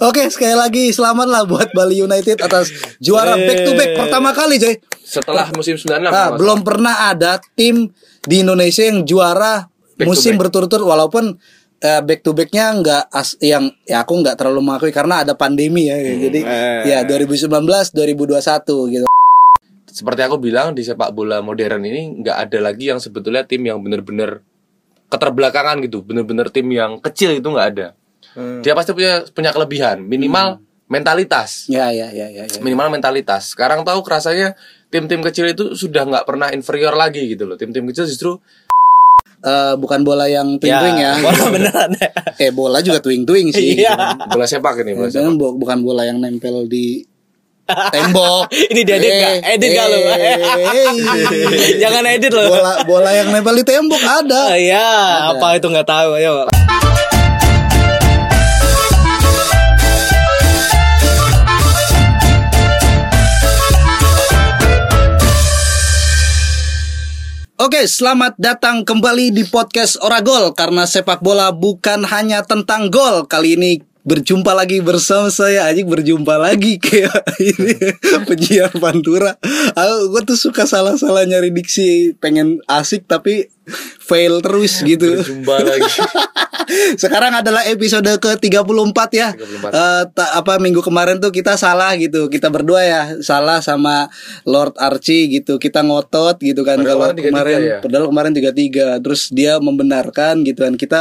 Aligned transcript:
Oke, 0.00 0.32
sekali 0.32 0.56
lagi 0.56 0.88
selamat 0.96 1.28
lah 1.28 1.42
buat 1.44 1.68
Bali 1.76 2.00
United 2.00 2.40
atas 2.40 2.72
juara 2.96 3.36
Eh. 3.36 3.44
back 3.44 3.58
to 3.68 3.72
back 3.76 3.90
pertama 4.00 4.32
kali, 4.32 4.56
coy. 4.56 4.74
Setelah 5.04 5.52
musim 5.52 5.76
96 5.76 6.08
Nah, 6.08 6.28
belum 6.40 6.64
pernah 6.64 7.12
ada 7.12 7.36
tim 7.52 7.92
di 8.24 8.40
Indonesia 8.40 8.80
yang 8.80 9.04
juara 9.04 9.68
Back 10.00 10.08
musim 10.08 10.40
berturut-turut 10.40 10.88
walaupun 10.88 11.36
eh, 11.80 12.00
back 12.00 12.24
to 12.24 12.32
backnya 12.32 12.72
nggak 12.80 13.02
as 13.12 13.36
yang 13.44 13.68
ya 13.84 14.00
aku 14.00 14.24
nggak 14.24 14.40
terlalu 14.40 14.64
mengakui 14.64 14.88
karena 14.88 15.20
ada 15.20 15.36
pandemi 15.36 15.92
ya 15.92 15.96
jadi 16.00 16.40
Eh. 16.40 16.80
ya 16.88 16.98
2019 17.04 17.92
2021 17.92 18.96
gitu 18.96 19.06
seperti 19.84 20.20
aku 20.24 20.36
bilang 20.40 20.72
di 20.72 20.80
sepak 20.80 21.12
bola 21.12 21.44
modern 21.44 21.84
ini 21.84 22.24
nggak 22.24 22.36
ada 22.48 22.58
lagi 22.62 22.88
yang 22.88 23.00
sebetulnya 23.00 23.44
tim 23.44 23.60
yang 23.64 23.80
bener-bener 23.84 24.40
keterbelakangan 25.10 25.82
gitu, 25.82 26.06
bener-bener 26.06 26.46
tim 26.54 26.70
yang 26.70 27.02
kecil 27.02 27.34
itu 27.34 27.42
nggak 27.42 27.68
ada. 27.74 27.86
Dia 28.60 28.72
pasti 28.72 28.92
punya 28.92 29.26
punya 29.26 29.50
kelebihan, 29.50 30.00
minimal 30.00 30.58
mentalitas, 30.86 31.66
ya 31.66 31.90
ya 31.90 32.10
ya 32.10 32.26
ya, 32.26 32.44
ya. 32.44 32.58
minimal 32.60 32.90
mentalitas. 32.90 33.54
Sekarang 33.54 33.82
tahu 33.82 34.02
kerasanya 34.02 34.54
tim-tim 34.86 35.18
kecil 35.20 35.46
itu 35.46 35.72
sudah 35.72 36.02
nggak 36.02 36.24
pernah 36.24 36.50
inferior 36.50 36.94
lagi 36.94 37.30
gitu 37.30 37.44
loh. 37.44 37.54
Tim-tim 37.54 37.86
kecil 37.86 38.06
justru 38.06 38.38
Eh, 39.40 39.72
bukan 39.72 40.04
bola 40.04 40.28
yang 40.28 40.60
twing-twing 40.60 41.00
ya, 41.00 41.16
Bola 41.24 41.48
beneran 41.48 41.88
ya. 41.96 42.12
eh 42.36 42.52
bola 42.52 42.84
juga 42.84 43.00
twing-twing 43.00 43.48
sih 43.48 43.72
Iya. 43.80 43.96
bola 44.28 44.44
sepak 44.44 44.84
ini, 44.84 44.92
bola 44.92 45.08
Ya, 45.08 45.24
sepak. 45.24 45.56
bukan 45.56 45.78
bola 45.80 46.04
yang 46.04 46.20
nempel 46.20 46.68
di 46.68 47.00
tembok. 47.64 48.52
Ini 48.76 48.84
diedit 48.84 49.08
nggak? 49.08 49.34
Edit 49.56 49.70
nggak 49.72 49.86
lu? 49.88 49.98
eh. 50.12 50.36
Jangan 51.82 52.04
edit 52.04 52.32
loh. 52.36 52.52
bola 52.52 52.84
bola 52.84 53.10
yang 53.16 53.32
nempel 53.32 53.56
di 53.56 53.64
tembok 53.64 54.02
ada. 54.04 54.52
Oh, 54.52 54.58
iya, 54.60 54.88
apa 55.32 55.56
itu 55.56 55.72
nggak 55.72 55.88
tahu. 55.88 56.20
Ayo. 56.20 56.44
Oke, 67.60 67.84
selamat 67.84 68.40
datang 68.40 68.88
kembali 68.88 69.36
di 69.36 69.44
podcast 69.44 70.00
Oragol 70.00 70.56
karena 70.56 70.88
sepak 70.88 71.20
bola 71.20 71.52
bukan 71.52 72.08
hanya 72.08 72.40
tentang 72.40 72.88
gol. 72.88 73.28
Kali 73.28 73.52
ini 73.52 73.84
berjumpa 74.00 74.56
lagi 74.56 74.80
bersama 74.80 75.28
saya 75.28 75.68
Ajik 75.68 75.84
berjumpa 75.84 76.40
lagi 76.40 76.80
kayak 76.84 77.20
ini 77.36 77.76
penyiar 78.24 78.72
Pantura. 78.72 79.36
Aku 79.76 80.08
gue 80.08 80.22
tuh 80.32 80.40
suka 80.40 80.64
salah-salah 80.64 81.28
nyari 81.28 81.52
diksi, 81.52 82.16
pengen 82.16 82.64
asik 82.64 83.04
tapi 83.04 83.52
fail 84.02 84.42
terus 84.42 84.82
gitu. 84.82 85.20
Jumpa 85.22 85.54
lagi. 85.62 85.90
Sekarang 87.02 87.34
adalah 87.34 87.66
episode 87.66 88.06
ke-34 88.06 88.98
ya. 89.10 89.28
34. 89.34 89.74
Eh, 89.74 90.02
ta- 90.14 90.32
apa 90.38 90.62
minggu 90.62 90.82
kemarin 90.84 91.18
tuh 91.18 91.34
kita 91.34 91.58
salah 91.58 91.94
gitu. 91.98 92.30
Kita 92.30 92.46
berdua 92.52 92.80
ya 92.86 93.02
salah 93.22 93.58
sama 93.58 94.06
Lord 94.46 94.78
Archie 94.78 95.26
gitu. 95.30 95.58
Kita 95.58 95.82
ngotot 95.82 96.38
gitu 96.38 96.62
kan 96.62 96.78
kalau 96.82 97.10
kemarin 97.10 97.18
33 97.18 97.26
kemarin 97.26 97.58
ya? 97.60 97.78
padahal 97.82 98.06
kemarin 98.10 98.32
33 98.36 99.02
terus 99.02 99.22
dia 99.34 99.58
membenarkan 99.58 100.46
gitu 100.46 100.60
kan 100.62 100.74
kita 100.78 101.00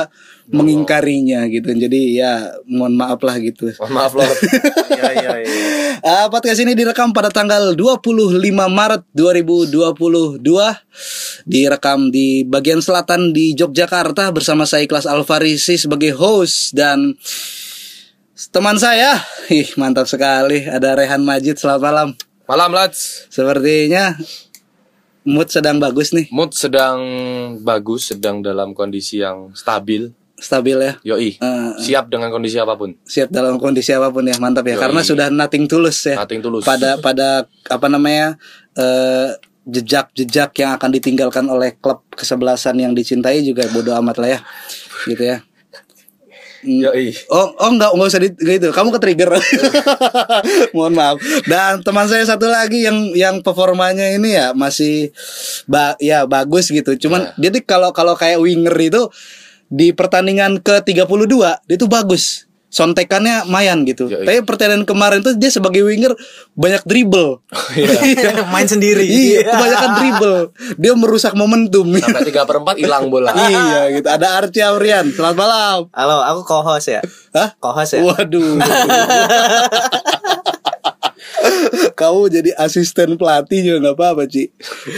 mengingkarinya 0.50 1.46
gitu. 1.46 1.70
Jadi 1.70 2.18
ya 2.18 2.58
mohon 2.66 2.98
maaf 2.98 3.22
lah 3.22 3.38
gitu. 3.38 3.70
Mohon 3.78 3.94
maaf 3.94 4.14
loh. 4.18 4.26
Iya, 5.00 5.16
iya, 5.16 5.32
iya. 5.40 5.56
Uh, 6.04 6.28
podcast 6.28 6.60
ini 6.60 6.76
direkam 6.76 7.16
pada 7.16 7.32
tanggal 7.32 7.72
25 7.72 8.36
Maret 8.52 9.08
2022 9.16 10.44
Direkam 11.48 12.12
di 12.12 12.44
bagian 12.60 12.84
selatan 12.84 13.32
di 13.32 13.56
Yogyakarta 13.56 14.36
Bersama 14.36 14.68
saya 14.68 14.84
Ikhlas 14.84 15.08
Alfarisi 15.08 15.80
sebagai 15.80 16.12
host 16.12 16.76
Dan 16.76 17.16
teman 18.52 18.76
saya 18.76 19.16
Ih 19.48 19.72
mantap 19.76 20.06
sekali 20.06 20.68
Ada 20.68 20.94
Rehan 20.94 21.24
Majid 21.24 21.56
selamat 21.56 21.80
malam 21.82 22.10
Malam 22.44 22.72
lads. 22.74 23.30
Sepertinya 23.30 24.18
mood 25.24 25.48
sedang 25.48 25.78
bagus 25.78 26.12
nih 26.12 26.28
Mood 26.30 26.52
sedang 26.52 26.98
bagus, 27.62 28.10
sedang 28.10 28.42
dalam 28.42 28.74
kondisi 28.74 29.22
yang 29.22 29.54
stabil. 29.54 30.10
Stabil 30.34 30.74
ya 30.74 30.94
Yoi. 31.06 31.38
Eh, 31.38 31.72
Siap 31.78 32.10
dengan 32.10 32.34
kondisi 32.34 32.58
apa 32.58 32.74
pun. 32.74 32.98
siap 33.06 33.30
dalam 33.30 33.62
kondisi 33.62 33.94
apa 33.94 34.10
pun 34.10 34.26
ya 34.26 34.34
mantap 34.42 34.66
ya 34.66 34.76
Yoi. 34.76 34.82
karena 34.82 35.02
sudah 35.06 35.28
nothing 35.30 35.70
tulus 35.70 36.02
ya 36.04 36.18
Nothing 36.18 36.42
tulus. 36.42 36.64
pada 36.66 36.98
pada 36.98 37.46
apa 37.70 37.86
namanya 37.86 38.34
eh, 38.74 39.38
jejak-jejak 39.70 40.52
yang 40.60 40.76
akan 40.76 40.90
ditinggalkan 40.92 41.46
oleh 41.48 41.78
klub 41.78 42.04
kesebelasan 42.14 42.82
yang 42.82 42.98
dicintai 42.98 43.46
juga 43.46 43.70
bodoh 43.70 43.94
amat 44.02 44.16
lah 44.18 44.30
ya 44.36 44.40
gitu 45.08 45.24
ya 45.24 45.38
Mm. 46.60 46.80
Yoi. 46.84 47.08
Oh, 47.32 47.56
oh 47.56 47.70
enggak, 47.72 47.96
enggak 47.96 48.10
usah 48.12 48.22
di, 48.22 48.30
gitu. 48.36 48.68
Kamu 48.76 48.92
ke 48.92 49.00
trigger. 49.00 49.30
Mohon 50.76 50.94
maaf. 50.96 51.18
Dan 51.48 51.80
teman 51.84 52.08
saya 52.12 52.24
satu 52.28 52.52
lagi 52.52 52.84
yang 52.84 53.16
yang 53.16 53.36
performanya 53.40 54.12
ini 54.12 54.36
ya 54.36 54.52
masih 54.52 55.16
ba 55.70 55.96
ya 56.04 56.28
bagus 56.28 56.68
gitu. 56.68 57.00
Cuman 57.00 57.32
dia 57.40 57.50
tuh 57.54 57.64
kalau 57.64 57.96
kalau 57.96 58.16
kayak 58.20 58.44
winger 58.44 58.76
itu 58.76 59.08
di 59.70 59.94
pertandingan 59.96 60.60
ke-32 60.60 61.36
dia 61.64 61.78
tuh 61.80 61.88
bagus. 61.88 62.49
Sontekannya 62.70 63.50
mayan 63.50 63.82
gitu. 63.82 64.06
Yoi. 64.06 64.30
Tapi 64.30 64.46
pertandingan 64.46 64.86
kemarin 64.86 65.26
tuh 65.26 65.34
dia 65.34 65.50
sebagai 65.50 65.82
winger 65.82 66.14
banyak 66.54 66.86
dribble. 66.86 67.42
Iya. 67.80 68.46
Main 68.50 68.66
sendiri. 68.70 69.06
iya, 69.06 69.42
kebanyakan 69.46 69.92
dribble. 69.98 70.40
Dia 70.78 70.94
merusak 70.94 71.34
momentum. 71.34 71.90
Sampai 71.98 72.30
3 72.30 72.46
per 72.46 72.58
4 72.62 72.82
hilang 72.82 73.10
bola. 73.10 73.34
iya 73.50 73.90
gitu. 73.94 74.06
Ada 74.06 74.28
Archie 74.38 74.62
Aurian. 74.62 75.10
Selamat 75.10 75.38
malam. 75.38 75.78
Halo, 75.94 76.22
aku 76.22 76.42
co-host 76.46 76.94
ya. 76.94 77.02
Hah? 77.34 77.58
Co-host 77.58 77.98
ya. 77.98 78.02
Waduh. 78.06 78.62
Kamu 82.00 82.32
jadi 82.32 82.52
asisten 82.56 83.18
pelatih 83.20 83.60
juga 83.66 83.78
nggak 83.90 83.96
apa-apa, 83.98 84.24
Ci. 84.30 84.50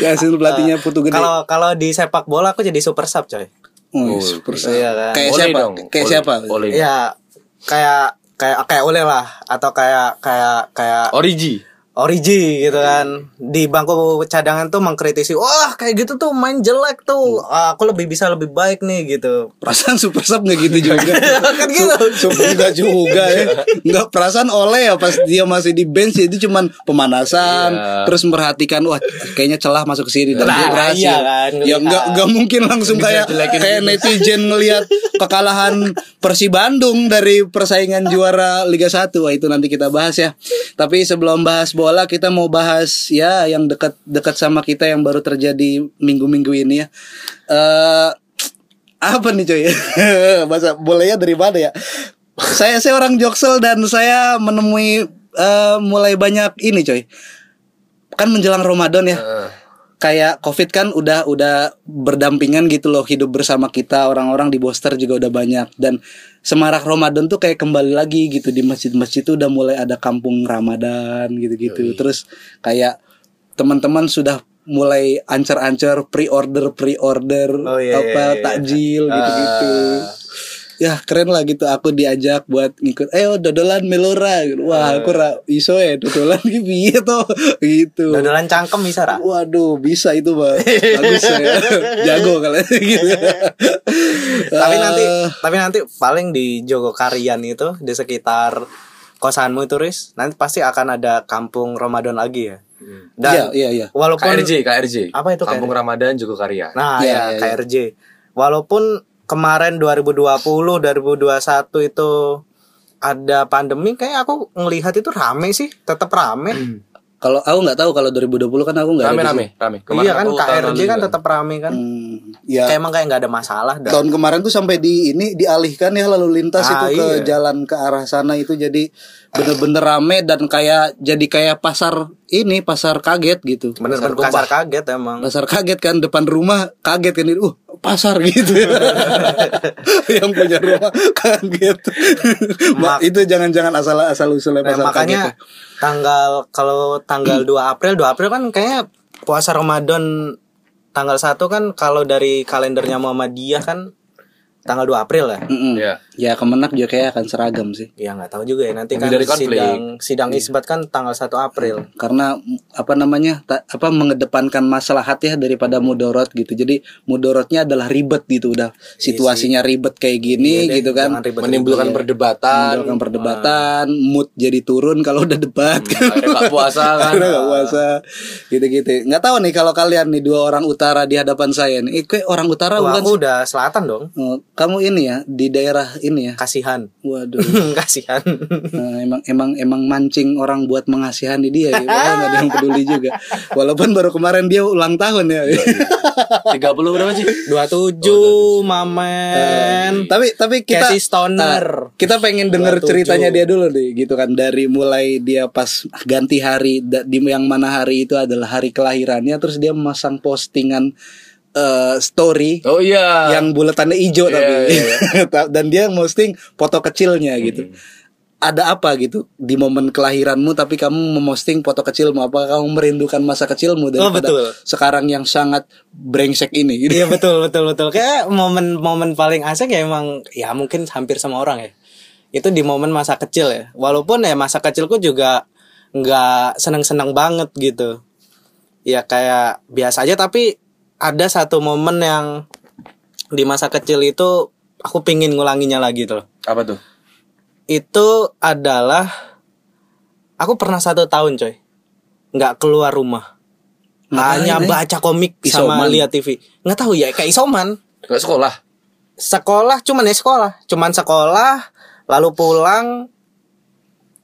Ya, 0.02 0.14
asisten 0.14 0.38
pelatihnya 0.38 0.78
Putu 0.78 1.02
Gede. 1.02 1.16
Kalau 1.18 1.46
kalau 1.46 1.72
di 1.74 1.90
sepak 1.92 2.28
bola 2.28 2.54
aku 2.54 2.62
jadi 2.62 2.78
super 2.78 3.06
sub, 3.10 3.26
coy. 3.26 3.48
oh, 3.92 4.22
super 4.22 4.56
sub. 4.56 4.72
iya 4.72 4.94
kan. 4.94 5.14
Kayak 5.18 5.32
Oleh 5.32 5.40
siapa? 5.42 5.60
dong. 5.60 5.74
Kayak 5.90 6.06
Oleh. 6.06 6.12
siapa? 6.14 6.32
Oleh. 6.48 6.70
Ya, 6.74 6.96
kayak 7.66 8.18
kayak 8.42 8.66
kayak 8.66 8.84
oleh 8.84 9.06
lah 9.06 9.26
atau 9.46 9.70
kayak 9.70 10.18
kayak 10.18 10.74
kayak 10.74 11.14
Origi. 11.14 11.62
Origi 11.92 12.64
gitu 12.64 12.80
kan 12.80 13.28
di 13.36 13.68
bangku 13.68 13.92
cadangan 14.24 14.68
tuh 14.68 14.80
mengkritisi 14.80 15.36
wah 15.36 15.76
kayak 15.76 16.00
gitu 16.00 16.16
tuh 16.16 16.32
main 16.32 16.58
jelek 16.58 17.04
tuh 17.04 17.44
Ah, 17.44 17.76
aku 17.76 17.84
lebih 17.84 18.08
bisa 18.08 18.32
lebih 18.32 18.48
baik 18.48 18.80
nih 18.80 19.12
gitu 19.12 19.52
Perasaan 19.60 20.00
super 20.00 20.24
sub 20.24 20.40
nggak 20.42 20.60
gitu 20.62 20.78
juga. 20.88 21.12
kan 21.60 21.68
gitu 21.68 21.96
Super 22.18 22.56
nggak 22.56 22.72
juga 22.74 23.24
ya. 23.28 23.44
Nggak 23.84 24.08
perasaan 24.08 24.48
oleh 24.48 24.88
ya 24.88 24.96
pas 24.96 25.20
dia 25.22 25.44
masih 25.44 25.72
di 25.72 25.84
bench 25.84 26.16
itu 26.18 26.48
cuman 26.48 26.72
pemanasan, 26.84 27.72
Iya. 27.72 28.08
terus 28.08 28.24
memperhatikan 28.24 28.82
wah 28.84 29.00
kayaknya 29.34 29.58
celah 29.58 29.84
masuk 29.84 30.08
ke 30.08 30.14
sini 30.14 30.32
dan 30.34 30.48
Nah, 30.48 30.56
dia 30.58 30.68
berhasil. 30.70 31.04
iya 31.04 31.18
kan, 31.20 31.52
ya 31.52 31.60
ngelihat. 31.60 31.80
nggak 31.82 32.04
nggak 32.10 32.30
mungkin 32.30 32.62
langsung 32.66 32.98
kayak 32.98 33.28
kayak 33.28 33.52
gitu. 33.52 33.86
netizen 33.86 34.42
ngelihat 34.48 34.84
kekalahan 35.18 35.92
Persi 36.18 36.48
Bandung 36.48 37.10
dari 37.10 37.42
persaingan 37.44 38.06
juara 38.06 38.62
Liga 38.64 38.88
1. 38.88 39.10
Wah, 39.18 39.34
itu 39.34 39.46
nanti 39.46 39.68
kita 39.68 39.90
bahas 39.90 40.14
ya. 40.16 40.38
Tapi 40.72 41.02
sebelum 41.02 41.42
bahas 41.42 41.74
bola 41.82 42.06
kita 42.06 42.30
mau 42.30 42.46
bahas 42.46 43.10
ya 43.10 43.50
yang 43.50 43.66
dekat 43.66 43.98
dekat 44.06 44.38
sama 44.38 44.62
kita 44.62 44.86
yang 44.86 45.02
baru 45.02 45.26
terjadi 45.26 45.82
minggu-minggu 45.98 46.54
ini 46.54 46.86
ya. 46.86 46.88
Eh 47.50 48.10
apa 49.02 49.34
nih 49.34 49.46
coy? 49.50 49.62
Bahasa 50.50 50.78
bolanya 50.78 51.18
dari 51.18 51.34
mana 51.34 51.58
ya? 51.58 51.72
saya 52.42 52.78
saya 52.82 52.98
orang 52.98 53.18
Joksel 53.18 53.58
dan 53.62 53.82
saya 53.90 54.38
menemui 54.38 55.10
eh, 55.34 55.78
mulai 55.82 56.14
banyak 56.14 56.54
ini 56.62 56.86
coy. 56.86 57.02
Kan 58.14 58.30
menjelang 58.30 58.62
Ramadan 58.62 59.10
ya. 59.10 59.18
Heeh. 59.18 59.61
Kayak 60.02 60.42
Covid 60.42 60.70
kan 60.74 60.88
udah 60.90 61.30
udah 61.30 61.78
berdampingan 61.86 62.66
gitu 62.74 62.90
loh 62.90 63.06
hidup 63.06 63.38
bersama 63.38 63.70
kita 63.70 64.10
orang-orang 64.10 64.50
di 64.50 64.58
Boster 64.58 64.98
juga 64.98 65.22
udah 65.22 65.30
banyak 65.30 65.78
dan 65.78 66.02
semarak 66.42 66.82
Ramadan 66.82 67.30
tuh 67.30 67.38
kayak 67.38 67.62
kembali 67.62 67.94
lagi 67.94 68.26
gitu 68.34 68.50
di 68.50 68.66
masjid-masjid 68.66 69.22
tuh 69.22 69.38
udah 69.38 69.50
mulai 69.54 69.78
ada 69.78 70.02
kampung 70.02 70.42
Ramadan 70.50 71.30
gitu-gitu. 71.38 71.94
Terus 71.94 72.26
kayak 72.66 72.98
teman-teman 73.54 74.10
sudah 74.10 74.42
mulai 74.66 75.22
ancar-ancar 75.26 76.06
pre-order 76.10 76.74
pre-order 76.74 77.50
Oh, 77.66 77.82
iya, 77.82 77.98
apa 77.98 78.10
iya, 78.10 78.26
iya. 78.34 78.42
takjil 78.42 79.04
gitu-gitu. 79.10 79.74
Ah. 79.74 80.21
Ya 80.82 80.98
keren 81.06 81.30
lah 81.30 81.46
gitu. 81.46 81.70
Aku 81.70 81.94
diajak 81.94 82.50
buat 82.50 82.74
ngikut 82.82 83.14
Ayo 83.14 83.38
dodolan 83.38 83.86
melora. 83.86 84.42
Gitu. 84.42 84.66
Wah 84.66 84.98
aku 84.98 85.14
ra 85.14 85.38
iso 85.46 85.78
ya 85.78 85.94
dodolan 85.94 86.42
gitu 86.42 86.66
piye 86.66 86.98
toh 87.06 87.22
gitu. 87.62 88.10
Dodolan 88.10 88.50
cangkem 88.50 88.82
bisa 88.82 89.06
ra? 89.06 89.22
Waduh 89.22 89.78
bisa 89.78 90.18
itu 90.18 90.34
bang 90.34 90.58
Bagus 90.98 91.22
ya. 91.22 91.38
Jago 92.10 92.42
kalian 92.42 92.66
gitu. 92.98 93.08
Tapi 94.50 94.76
nanti 94.76 95.04
Eh, 95.06 95.28
tapi 95.38 95.56
nanti 95.58 95.80
paling 95.98 96.34
di 96.34 96.66
Jogokarian 96.66 97.42
itu 97.46 97.78
di 97.78 97.94
sekitar 97.94 98.66
kosanmu 99.18 99.70
itu 99.70 99.78
Riz 99.78 100.18
nanti 100.18 100.34
pasti 100.34 100.66
akan 100.66 100.98
ada 100.98 101.30
kampung 101.30 101.78
Ramadan 101.78 102.18
lagi 102.18 102.50
ya? 102.50 102.58
Dan 103.14 103.34
Iya 103.38 103.46
iya 103.54 103.70
iya. 103.70 103.88
walaupun 103.94 104.26
KRJ, 104.26 104.66
KRJ. 104.66 104.96
Apa 105.14 105.38
itu 105.38 105.46
Kampung 105.46 105.70
KRJ? 105.70 105.78
Ramadan 105.78 106.12
Joko 106.18 106.34
Karya. 106.34 106.74
Nah, 106.74 106.98
Iya, 106.98 107.06
ya, 107.06 107.14
iya, 107.14 107.26
iya. 107.30 107.40
KRJ. 107.40 107.76
Walaupun 108.34 109.06
kemarin 109.32 109.80
2020, 109.80 110.44
2021 110.84 111.88
itu 111.88 112.12
ada 113.00 113.48
pandemi 113.48 113.96
kayak 113.96 114.28
aku 114.28 114.52
ngelihat 114.54 114.94
itu 114.94 115.10
rame 115.10 115.50
sih 115.52 115.72
tetap 115.82 116.12
rame. 116.12 116.84
Kalau 117.22 117.38
aku 117.38 117.60
nggak 117.62 117.78
tahu 117.78 117.94
kalau 117.94 118.10
2020 118.10 118.50
kan 118.66 118.74
aku 118.82 118.92
nggak 118.98 119.06
ada 119.06 119.14
di 119.14 119.18
Rame-rame, 119.22 119.46
rame. 119.62 119.78
iya 120.02 120.12
kan 120.18 120.26
aku 120.26 120.34
tahun 120.42 120.74
KRJ 120.74 120.80
kan 120.90 120.98
tetap 121.06 121.22
rame 121.22 121.56
kan. 121.62 121.70
Hmm, 121.70 122.34
ya 122.50 122.66
kayak 122.66 122.82
emang 122.82 122.92
kayak 122.92 123.06
nggak 123.14 123.22
ada 123.22 123.30
masalah 123.30 123.76
dah. 123.78 123.94
Tahun 123.94 124.10
kemarin 124.10 124.42
tuh 124.42 124.50
sampai 124.50 124.82
di 124.82 125.14
ini 125.14 125.38
dialihkan 125.38 125.94
ya 125.94 126.10
lalu 126.10 126.42
lintas 126.42 126.66
Ah, 126.66 126.90
itu 126.90 126.98
ke 126.98 127.06
iya. 127.22 127.22
jalan 127.22 127.70
ke 127.70 127.78
arah 127.78 128.10
sana 128.10 128.34
itu 128.42 128.58
jadi 128.58 128.90
bener-bener 129.32 129.80
rame 129.80 130.28
dan 130.28 130.44
kayak 130.52 131.00
jadi 131.00 131.26
kayak 131.32 131.58
pasar 131.64 132.12
ini 132.28 132.60
pasar 132.60 133.00
kaget 133.00 133.40
gitu. 133.48 133.72
Bener-bener 133.80 134.12
pasar 134.20 134.44
kaget 134.44 134.86
emang. 134.92 135.24
Pasar 135.24 135.48
kaget 135.48 135.80
kan 135.80 136.04
depan 136.04 136.28
rumah 136.28 136.76
kaget 136.84 137.16
kan 137.16 137.28
uh 137.40 137.54
pasar 137.80 138.20
gitu. 138.20 138.52
Yang 140.20 140.32
punya 140.36 140.58
rumah 140.60 140.92
kaget. 141.16 141.80
Ma, 142.76 143.00
Mak- 143.00 143.02
itu 143.08 143.20
jangan-jangan 143.24 143.74
asal 143.74 143.98
asal 144.04 144.28
usulnya 144.36 144.68
Nah, 144.68 144.70
pasar 144.76 144.86
makanya 144.92 145.22
kaget 145.24 145.32
ya. 145.32 145.80
tanggal 145.80 146.32
kalau 146.52 147.00
tanggal 147.02 147.40
2 147.48 147.72
April 147.72 147.94
2 147.96 148.12
April 148.12 148.30
kan 148.30 148.44
kayaknya 148.52 148.80
puasa 149.24 149.56
Ramadan 149.56 150.36
tanggal 150.92 151.16
1 151.16 151.40
kan 151.48 151.64
kalau 151.72 152.04
dari 152.04 152.44
kalendernya 152.44 153.00
Muhammadiyah 153.00 153.64
kan 153.64 153.96
tanggal 154.62 154.86
2 154.86 154.94
April 155.00 155.26
ya. 155.28 155.40
Mm-mm. 155.44 155.74
Iya. 155.74 155.94
ya 156.14 156.32
kemenak 156.34 156.70
juga 156.72 156.88
kayak 156.88 157.08
akan 157.12 157.26
seragam 157.26 157.68
sih 157.72 157.90
Ya 157.96 158.12
nggak 158.12 158.30
tahu 158.30 158.44
juga 158.44 158.64
ya 158.64 158.74
nanti 158.74 158.94
Lebih 158.94 159.02
kan 159.02 159.12
dari 159.12 159.26
konflik. 159.26 159.50
sidang 159.52 159.80
sidang 159.98 160.30
isbat 160.32 160.64
kan 160.64 160.80
tanggal 160.86 161.12
1 161.12 161.28
April. 161.36 161.76
karena 161.96 162.36
mm, 162.36 162.74
apa 162.74 162.94
namanya 162.94 163.42
ta- 163.42 163.64
apa 163.64 163.88
mengedepankan 163.90 164.62
maslahat 164.64 165.18
ya 165.20 165.34
daripada 165.36 165.78
mudorot 165.78 166.30
gitu 166.30 166.54
jadi 166.54 166.80
mudorotnya 167.04 167.64
adalah 167.64 167.88
ribet 167.88 168.24
gitu 168.28 168.52
udah 168.52 168.70
situasinya 168.96 169.60
ribet 169.60 169.96
kayak 169.96 170.20
gini 170.20 170.54
Iya 170.62 170.68
deh, 170.68 170.76
gitu 170.78 170.92
kan 170.92 171.10
ribet-ribet. 171.16 171.42
Menimbulkan 171.42 171.88
perdebatan. 171.90 172.72
menimbulkan 172.76 172.98
perdebatan 173.00 173.86
mood 173.90 174.30
jadi 174.36 174.62
turun 174.62 175.02
kalau 175.02 175.24
udah 175.24 175.38
debat 175.38 175.82
kan 175.82 176.06
Akhirnya 176.08 176.30
nggak 176.30 176.50
puasa 176.50 176.86
kan. 177.02 177.14
Puasa 177.18 177.86
gitu-gitu 178.48 179.06
nggak 179.06 179.22
tahu 179.22 179.36
nih 179.40 179.52
kalau 179.52 179.72
kalian 179.72 180.08
nih 180.08 180.22
dua 180.22 180.40
orang 180.44 180.64
utara 180.64 181.04
di 181.04 181.16
hadapan 181.16 181.50
saya 181.50 181.80
nih 181.80 181.92
eh, 181.94 182.04
kayak 182.04 182.26
orang 182.26 182.48
utara 182.48 182.78
Wah, 182.78 182.92
bukan 182.92 183.02
aku 183.02 183.12
udah 183.18 183.38
selatan 183.44 183.84
dong. 183.86 184.04
Oh, 184.14 184.38
kamu 184.52 184.84
ini 184.84 185.02
ya 185.08 185.18
di 185.24 185.48
daerah 185.48 185.96
ini 186.04 186.32
ya 186.32 186.34
Kasihan. 186.36 186.92
waduh 187.02 187.40
Kasihan. 187.80 188.20
Nah, 188.72 189.00
emang 189.00 189.22
emang 189.26 189.50
emang 189.56 189.82
mancing 189.88 190.36
orang 190.36 190.68
buat 190.68 190.86
mengasihani 190.92 191.48
dia 191.50 191.72
gitu. 191.72 191.88
Padahal 191.88 192.20
ada 192.28 192.38
yang 192.44 192.52
peduli 192.52 192.84
juga. 192.84 193.16
Walaupun 193.56 193.96
baru 193.96 194.12
kemarin 194.12 194.52
dia 194.52 194.68
ulang 194.68 195.00
tahun 195.00 195.32
ya. 195.32 195.42
30 195.48 196.60
berapa 196.96 197.12
sih? 197.16 197.26
27 197.48 198.68
Mamen. 198.68 200.08
tapi 200.12 200.36
tapi 200.36 200.64
kita 200.68 200.92
Casey 200.92 201.00
Stoner. 201.00 201.92
ah, 201.92 201.96
kita 201.96 202.20
pengen 202.20 202.52
denger 202.52 202.84
27. 202.84 202.88
ceritanya 202.92 203.30
dia 203.32 203.46
dulu 203.48 203.72
deh 203.72 203.96
gitu 203.96 204.14
kan 204.20 204.32
dari 204.36 204.68
mulai 204.68 205.20
dia 205.24 205.48
pas 205.48 205.88
ganti 206.04 206.44
hari 206.44 206.84
di 206.84 207.18
yang 207.24 207.48
mana 207.48 207.82
hari 207.82 208.04
itu 208.04 208.20
adalah 208.20 208.60
hari 208.60 208.76
kelahirannya 208.76 209.36
terus 209.40 209.58
dia 209.62 209.72
memasang 209.72 210.20
postingan 210.20 210.92
eh, 211.52 211.96
story 212.00 212.64
Oh 212.64 212.80
iya. 212.80 213.36
yang 213.36 213.52
buletannya 213.52 213.96
hijau 213.96 214.28
Iya, 214.28 214.36
tapi 214.36 214.54
iya, 214.72 214.96
dan 215.54 215.66
dia 215.68 215.88
posting 215.92 216.36
foto 216.56 216.80
kecilnya 216.80 217.36
gitu 217.40 217.72
ada 218.42 218.74
apa 218.74 218.98
gitu 218.98 219.30
di 219.38 219.54
momen 219.54 219.94
kelahiranmu 219.94 220.58
tapi 220.58 220.74
kamu 220.74 221.14
memosting 221.22 221.62
foto 221.62 221.86
kecilmu 221.86 222.26
apakah 222.26 222.58
kamu 222.58 222.74
merindukan 222.74 223.22
masa 223.22 223.46
kecilmu 223.46 223.94
daripada 223.94 224.34
betul. 224.34 224.50
sekarang 224.66 225.06
yang 225.06 225.30
sangat 225.30 225.70
brengsek 225.94 226.50
ini 226.58 226.90
gitu 226.90 226.98
Iya 226.98 227.06
betul 227.06 227.38
betul 227.46 227.70
betul. 227.70 227.94
Kayak 227.94 228.34
momen-momen 228.34 229.14
paling 229.14 229.46
asik 229.46 229.70
ya 229.70 229.86
emang 229.86 230.26
ya 230.34 230.58
mungkin 230.58 230.90
hampir 230.90 231.22
sama 231.22 231.38
orang 231.38 231.70
ya. 231.70 231.72
Itu 232.34 232.50
di 232.50 232.66
momen 232.66 232.90
masa 232.90 233.22
kecil 233.22 233.54
ya. 233.54 233.64
Walaupun 233.78 234.26
ya 234.26 234.34
masa 234.34 234.58
kecilku 234.58 234.98
juga 234.98 235.46
nggak 235.94 236.58
seneng-seneng 236.58 237.14
banget 237.14 237.54
gitu. 237.62 238.02
Ya 238.82 239.06
kayak 239.06 239.62
biasa 239.70 240.10
aja 240.10 240.18
tapi 240.18 240.58
ada 241.02 241.26
satu 241.26 241.58
momen 241.58 241.98
yang 241.98 242.26
di 243.28 243.42
masa 243.42 243.68
kecil 243.68 243.98
itu 244.00 244.54
aku 244.78 245.02
pingin 245.02 245.34
ngulanginya 245.34 245.82
lagi 245.82 246.06
tuh. 246.06 246.22
Apa 246.46 246.62
tuh? 246.62 246.78
Itu 247.66 248.38
adalah 248.38 249.10
aku 250.36 250.54
pernah 250.56 250.78
satu 250.78 251.10
tahun 251.10 251.36
coy 251.36 251.58
nggak 252.32 252.62
keluar 252.62 252.94
rumah. 252.94 253.42
Ngapain, 254.12 254.44
Hanya 254.44 254.56
eh? 254.60 254.68
baca 254.68 254.98
komik 255.00 255.40
sama 255.48 255.82
Isoman. 255.82 255.88
lihat 255.90 256.10
TV. 256.12 256.28
Nggak 256.62 256.78
tahu 256.78 256.94
ya 256.94 257.10
kayak 257.10 257.32
isoman 257.32 257.80
Gak 258.02 258.20
sekolah. 258.20 258.54
sekolah 259.16 259.78
cuman 259.86 260.04
ya 260.04 260.16
sekolah 260.18 260.52
cuman 260.66 260.92
sekolah 260.92 261.54
lalu 262.10 262.30
pulang 262.34 263.06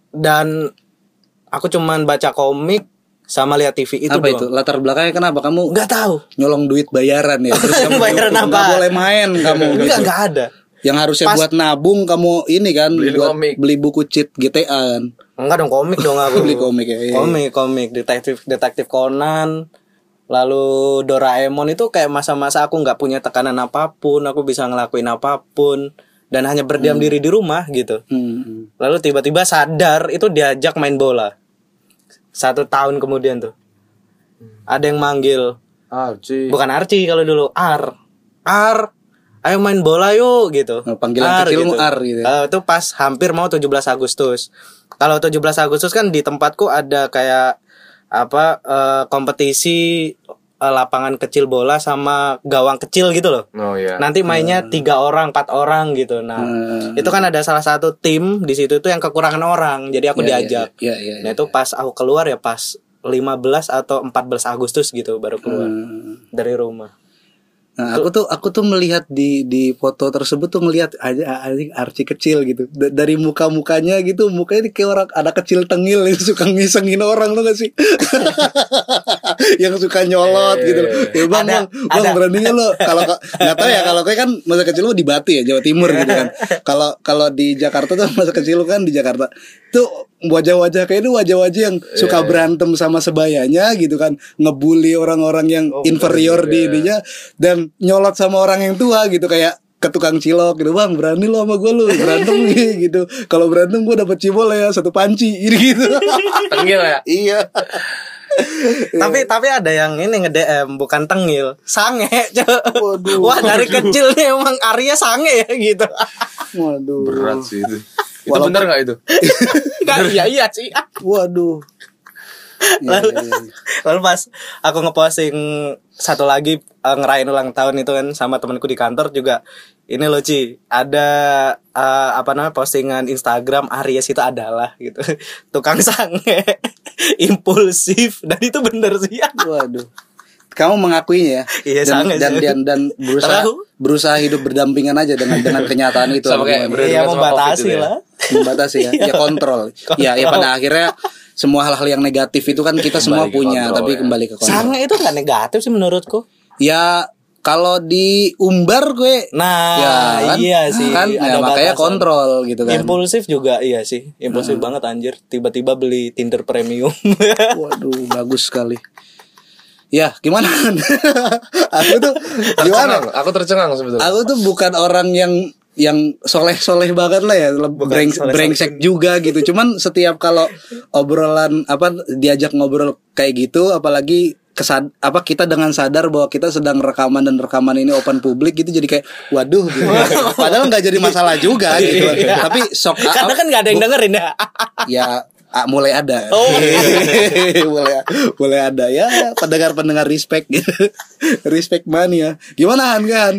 dan 0.10 0.74
aku 1.48 1.70
cuman 1.70 2.04
baca 2.04 2.34
komik 2.34 2.90
sama 3.28 3.54
lihat 3.54 3.76
TV 3.76 4.00
itu 4.02 4.10
apa 4.10 4.24
itu 4.26 4.40
doang 4.42 4.56
latar 4.56 4.80
belakangnya 4.80 5.12
kenapa 5.12 5.44
kamu 5.44 5.70
nggak 5.70 5.86
tahu 5.86 6.24
nyolong 6.36 6.66
duit 6.66 6.88
bayaran 6.88 7.44
ya 7.44 7.52
terus 7.54 7.76
kamu 7.84 8.00
Bayaran 8.00 8.32
nggak 8.32 8.48
apa? 8.48 8.72
boleh 8.74 8.90
main 8.90 9.30
kamu 9.36 9.64
nggak 9.76 9.84
gitu. 9.86 10.02
nggak 10.02 10.20
ada 10.26 10.46
yang 10.80 10.96
harusnya 10.96 11.28
Pas- 11.28 11.38
buat 11.38 11.52
nabung 11.52 12.08
kamu 12.08 12.48
ini 12.48 12.72
kan 12.72 12.90
Beli 12.90 13.12
buat 13.12 13.36
komik. 13.36 13.54
beli 13.60 13.76
buku 13.76 14.02
cheat 14.06 14.32
GTA 14.32 14.64
kan 14.64 15.04
enggak 15.36 15.58
dong 15.60 15.68
komik 15.68 16.00
dong 16.00 16.16
aku 16.16 16.40
Beli 16.48 16.56
komik 16.56 16.88
ya, 16.88 17.00
iya. 17.04 17.14
komik 17.14 17.52
komik 17.52 17.90
detektif 17.92 18.42
detektif 18.44 18.88
Conan 18.88 19.68
lalu 20.26 20.66
Doraemon 21.04 21.68
itu 21.70 21.88
kayak 21.88 22.08
masa-masa 22.08 22.62
aku 22.62 22.76
nggak 22.78 22.96
punya 22.96 23.20
tekanan 23.20 23.56
apa 23.58 23.92
pun 23.94 24.20
aku 24.22 24.44
bisa 24.44 24.64
ngelakuin 24.66 25.08
apa 25.08 25.44
pun 25.48 25.92
dan 26.28 26.44
hanya 26.44 26.62
berdiam 26.62 26.96
diri 26.96 27.18
di 27.18 27.28
rumah 27.28 27.64
gitu 27.68 28.04
Hmm. 28.06 28.68
Lalu 28.76 29.00
tiba-tiba 29.00 29.44
sadar 29.44 30.08
itu 30.10 30.28
diajak 30.28 30.76
main 30.76 30.96
bola. 30.96 31.40
Satu 32.38 32.69
tahun 32.69 33.01
kemudian 33.01 33.42
tuh. 33.42 33.57
Ada 34.63 34.94
yang 34.94 35.01
manggil, 35.01 35.57
Ah, 35.89 36.13
cuy. 36.13 36.54
bukan 36.54 36.69
Archie 36.69 37.10
kalau 37.10 37.25
dulu, 37.25 37.50
Ar. 37.51 37.98
Ar, 38.45 38.94
ayo 39.42 39.57
main 39.57 39.81
bola 39.81 40.13
yuk 40.13 40.54
gitu. 40.54 40.86
Oh, 40.86 40.94
panggilan 40.94 41.42
kecilmu 41.44 41.74
Ar 41.74 41.98
gitu 42.00 42.22
ya? 42.22 42.25
Eh, 42.28 42.44
itu 42.45 42.57
pas 42.62 42.84
hampir 43.01 43.34
mau 43.34 43.50
17 43.50 43.66
Agustus. 43.88 44.54
Kalau 44.94 45.18
17 45.18 45.34
Agustus 45.57 45.89
kan 45.89 46.13
di 46.13 46.22
tempatku 46.22 46.69
ada 46.69 47.10
kayak 47.10 47.57
apa 48.07 48.45
eh, 48.62 49.04
kompetisi 49.10 50.13
eh, 50.57 50.74
lapangan 50.74 51.15
kecil 51.15 51.45
bola 51.45 51.77
sama 51.77 52.42
gawang 52.42 52.77
kecil 52.77 53.09
gitu 53.12 53.30
loh. 53.30 53.45
Oh 53.51 53.74
iya. 53.74 53.98
Nanti 53.98 54.21
mainnya 54.21 54.65
tiga 54.65 54.98
orang, 54.98 55.30
empat 55.30 55.48
orang 55.50 55.94
gitu. 55.94 56.19
Nah, 56.19 56.39
Hmm. 56.39 56.94
itu 56.94 57.07
kan 57.07 57.21
ada 57.21 57.39
salah 57.39 57.62
satu 57.62 57.94
tim 57.94 58.42
di 58.42 58.54
situ 58.54 58.74
itu 58.74 58.88
yang 58.88 58.98
kekurangan 58.98 59.39
orang, 59.39 59.80
jadi 59.89 60.12
aku 60.12 60.21
Ya, 60.21 60.27
ya, 60.27 60.30
diajak. 60.42 60.69
ya, 60.78 60.94
ya, 60.94 61.14
ya, 61.14 61.16
Nah 61.21 61.31
itu 61.31 61.45
pas 61.47 61.71
aku 61.71 61.94
keluar 61.94 62.26
ya 62.26 62.35
pas 62.35 62.76
15 63.02 63.69
atau 63.69 64.02
14 64.02 64.44
Agustus 64.44 64.90
gitu 64.90 65.16
baru 65.18 65.37
keluar 65.37 65.66
Hmm. 65.66 66.26
dari 66.30 66.54
rumah. 66.54 66.92
Nah, 67.78 67.94
aku 67.94 68.10
tuh 68.10 68.26
aku 68.26 68.50
tuh 68.50 68.66
melihat 68.66 69.06
di 69.06 69.46
di 69.46 69.69
foto 69.78 70.10
tersebut 70.10 70.50
tuh 70.50 70.66
ngelihat 70.66 70.98
aja 70.98 71.46
Archie 71.78 72.10
kecil 72.10 72.42
gitu. 72.42 72.66
Da- 72.74 72.90
dari 72.90 73.22
muka-mukanya 73.22 74.02
gitu, 74.02 74.34
mukanya 74.34 74.66
kayak 74.74 74.90
orang 74.90 75.07
ada 75.14 75.30
kecil 75.30 75.62
tengil 75.69 76.02
yang 76.10 76.18
suka 76.18 76.50
ngisengin 76.50 77.06
orang 77.06 77.38
tuh 77.38 77.46
gak 77.46 77.54
sih? 77.54 77.69
yang 79.64 79.78
suka 79.78 80.04
nyolot 80.10 80.57
gitu. 80.62 80.81
Ya 81.14 81.26
bang, 81.30 81.46
Ada, 81.46 81.54
bang, 81.54 81.66
bang 81.69 82.04
ada. 82.04 82.10
beraninya 82.18 82.52
lo 82.54 82.68
kalau 82.76 83.04
nggak 83.06 83.56
tahu 83.57 83.69
ya 83.69 83.81
kalau 83.86 84.02
kayak 84.02 84.19
kan 84.26 84.30
masa 84.50 84.64
kecil 84.66 84.84
lu 84.90 84.94
di 84.98 85.06
Batu 85.06 85.30
ya 85.34 85.42
Jawa 85.46 85.62
Timur 85.62 85.90
gitu 85.94 86.10
kan. 86.12 86.28
Kalau 86.68 86.90
kalau 87.00 87.28
di 87.31 87.56
Jakarta 87.56 87.96
tuh 87.96 88.10
masa 88.18 88.31
kecil 88.34 88.60
lu 88.60 88.66
kan 88.68 88.84
di 88.84 88.92
Jakarta 88.92 89.30
tuh 89.72 90.10
wajah-wajah 90.26 90.90
kayak 90.90 91.06
itu 91.06 91.12
wajah-wajah 91.14 91.62
yang 91.62 91.78
suka 91.94 92.26
berantem 92.26 92.74
sama 92.74 92.97
sebayanya 92.97 93.69
gitu 93.78 94.02
kan 94.02 94.18
ngebully 94.42 94.97
orang-orang 94.97 95.45
yang 95.45 95.66
inferior 95.86 96.42
di 96.50 96.66
ininya 96.66 96.97
dan 97.38 97.69
nyolot 97.78 98.18
sama 98.18 98.42
orang 98.42 98.66
yang 98.66 98.76
tua 98.81 99.06
gitu 99.14 99.30
kayak 99.30 99.62
ke 99.78 99.94
tukang 99.94 100.18
cilok 100.18 100.57
gitu 100.57 100.74
bang 100.74 100.97
berani 100.97 101.30
lo 101.30 101.45
sama 101.45 101.62
gue 101.62 101.69
lu 101.69 101.86
berantem 101.86 102.33
gitu 102.90 103.06
kalau 103.30 103.45
berantem 103.45 103.86
gue 103.86 103.94
dapet 103.94 104.18
cibol 104.18 104.50
ya 104.50 104.74
satu 104.74 104.90
panci 104.90 105.38
gitu 105.54 105.86
Tenggil 106.50 106.81
ya. 106.81 107.00
iya 107.06 107.40
Tapi 109.02 109.26
tapi 109.26 109.47
ada 109.50 109.71
yang 109.74 109.97
ini 109.97 110.14
nge-DM 110.28 110.78
bukan 110.78 111.09
tengil, 111.09 111.57
sange. 111.66 112.06
Waduh. 112.78 113.18
Wah, 113.18 113.42
dari 113.42 113.66
kecil 113.66 114.14
nih 114.14 114.30
emang 114.30 114.54
Arya 114.62 114.94
sange 114.94 115.42
ya 115.42 115.50
gitu. 115.57 115.88
waduh 116.54 117.02
Berat 117.02 117.42
sih 117.44 117.66
itu. 117.66 117.81
Itu 118.28 118.40
bener 118.52 118.62
gak 118.68 118.80
itu? 118.84 118.96
Kan 119.88 120.12
iya 120.12 120.28
iya 120.28 120.46
sih. 120.52 120.68
waduh. 121.00 121.64
Lalu, 122.81 123.14
lalu 123.86 124.00
pas 124.02 124.22
aku 124.66 124.78
ngeposting 124.81 125.38
satu 125.94 126.26
lagi 126.26 126.57
eh, 126.62 126.96
ngerayain 126.98 127.30
ulang 127.30 127.54
tahun 127.54 127.81
itu 127.81 127.92
kan 127.94 128.07
sama 128.18 128.42
temanku 128.42 128.66
di 128.66 128.78
kantor 128.78 129.14
juga. 129.14 129.46
Ini 129.88 130.04
loh 130.10 130.19
Ci 130.19 130.57
ada 130.68 131.10
eh, 131.56 132.12
apa 132.18 132.34
namanya 132.34 132.57
postingan 132.57 133.07
Instagram 133.07 133.69
Aries 133.69 134.10
itu 134.10 134.19
adalah 134.22 134.74
gitu. 134.81 135.00
Tukang 135.54 135.80
sange 135.86 136.44
impulsif. 137.30 138.26
Dan 138.26 138.42
itu 138.42 138.57
bener 138.60 138.98
sih. 139.06 139.22
Waduh. 139.22 139.86
Kamu 140.57 140.76
mengakuinya 140.81 141.31
ya. 141.31 141.44
Iya, 141.64 141.81
dan, 141.85 141.94
sangat 141.94 142.18
dan, 142.18 142.33
dan 142.42 142.57
dan 142.66 142.80
berusaha 142.97 143.45
Tahu. 143.45 143.54
berusaha 143.78 144.18
hidup 144.18 144.42
berdampingan 144.42 144.97
aja 144.97 145.14
dengan 145.14 145.40
dengan 145.45 145.64
kenyataan 145.69 146.09
itu. 146.18 146.28
Sama 146.28 146.44
kayak 146.49 146.73
Iya 146.73 147.06
membatasi 147.06 147.61
COVID 147.61 147.69
itu 147.69 147.69
ya? 147.69 147.80
lah. 147.80 147.97
membatasi 148.28 148.78
ya, 148.81 148.92
ya 149.09 149.14
kontrol. 149.14 149.61
Ya, 150.02 150.11
ya 150.18 150.26
pada 150.33 150.57
akhirnya 150.57 150.97
semua 151.37 151.61
hal-hal 151.69 151.85
yang 151.85 152.02
negatif 152.02 152.42
itu 152.49 152.66
kan 152.66 152.73
kita 152.73 152.97
semua 152.97 153.30
punya, 153.30 153.69
kontrol, 153.69 153.78
tapi 153.78 153.92
ya. 153.94 153.97
kembali 154.02 154.26
ke 154.26 154.35
kontrol. 154.42 154.49
Sange 154.49 154.78
itu 154.81 154.94
nggak 154.97 155.16
negatif 155.16 155.59
sih 155.61 155.69
menurutku. 155.69 156.19
Ya 156.57 157.06
kalau 157.45 157.80
diumbar 157.80 158.92
gue 158.92 159.31
Nah, 159.31 159.78
ya 159.80 159.95
kan? 160.33 160.37
iya 160.42 160.61
sih. 160.68 160.90
Kan 160.92 161.16
ya, 161.16 161.31
ada 161.31 161.40
makanya 161.40 161.71
batasan. 161.71 161.80
kontrol 161.80 162.30
gitu 162.44 162.61
kan. 162.68 162.73
Impulsif 162.76 163.23
juga 163.30 163.64
iya 163.64 163.87
sih. 163.87 164.11
Impulsif 164.19 164.59
banget 164.59 164.83
anjir. 164.83 165.16
Tiba-tiba 165.31 165.80
beli 165.80 166.11
Tinder 166.11 166.44
premium. 166.44 166.92
Waduh, 167.56 168.09
bagus 168.11 168.52
sekali. 168.52 168.76
Ya, 169.88 170.12
gimana? 170.20 170.52
aku 171.80 171.96
tuh 172.04 172.14
gimana? 172.60 173.00
Tercengang, 173.00 173.06
aku 173.16 173.30
tercengang 173.32 173.72
sebetulnya. 173.80 174.04
Aku 174.12 174.20
tuh 174.28 174.38
bukan 174.44 174.72
orang 174.76 175.08
yang 175.16 175.32
yang 175.78 176.18
soleh-soleh 176.26 176.90
banget 176.92 177.22
lah 177.22 177.38
ya, 177.38 177.50
Breng, 177.54 178.10
brengsek 178.12 178.82
juga 178.82 179.22
gitu. 179.22 179.54
Cuman 179.54 179.78
setiap 179.78 180.18
kalau 180.18 180.50
obrolan 180.92 181.64
apa 181.70 181.94
diajak 182.18 182.52
ngobrol 182.52 183.00
kayak 183.14 183.48
gitu, 183.48 183.72
apalagi 183.72 184.36
kesad 184.58 184.90
apa 185.06 185.22
kita 185.22 185.46
dengan 185.46 185.70
sadar 185.70 186.10
bahwa 186.10 186.34
kita 186.34 186.50
sedang 186.50 186.82
rekaman 186.82 187.22
dan 187.22 187.38
rekaman 187.38 187.78
ini 187.78 187.94
open 187.94 188.18
publik 188.18 188.58
gitu 188.58 188.74
jadi 188.74 188.90
kayak 188.90 189.06
waduh 189.30 189.70
gitu. 189.70 189.86
Padahal 190.42 190.66
nggak 190.66 190.82
jadi 190.82 190.98
masalah 190.98 191.38
juga 191.38 191.78
gitu. 191.78 192.10
Tapi 192.26 192.74
sok 192.74 192.98
Karena 193.06 193.34
kan 193.38 193.46
nggak 193.46 193.62
ada 193.62 193.70
yang 193.70 193.82
dengerin 193.86 194.14
ya. 194.18 194.28
ya 194.90 195.06
ah, 195.64 195.66
mulai 195.66 195.92
ada. 195.95 196.30
Oh. 196.30 196.54
mulai 197.73 197.94
mulai 198.37 198.59
ada. 198.69 198.85
Ya 198.92 199.07
pendengar 199.37 199.73
pendengar 199.73 200.06
respect 200.06 200.52
gitu. 200.52 200.69
Respect 201.47 201.90
mania 201.90 202.37
gimana 202.54 202.97
Han? 202.97 203.04
Kan 203.07 203.35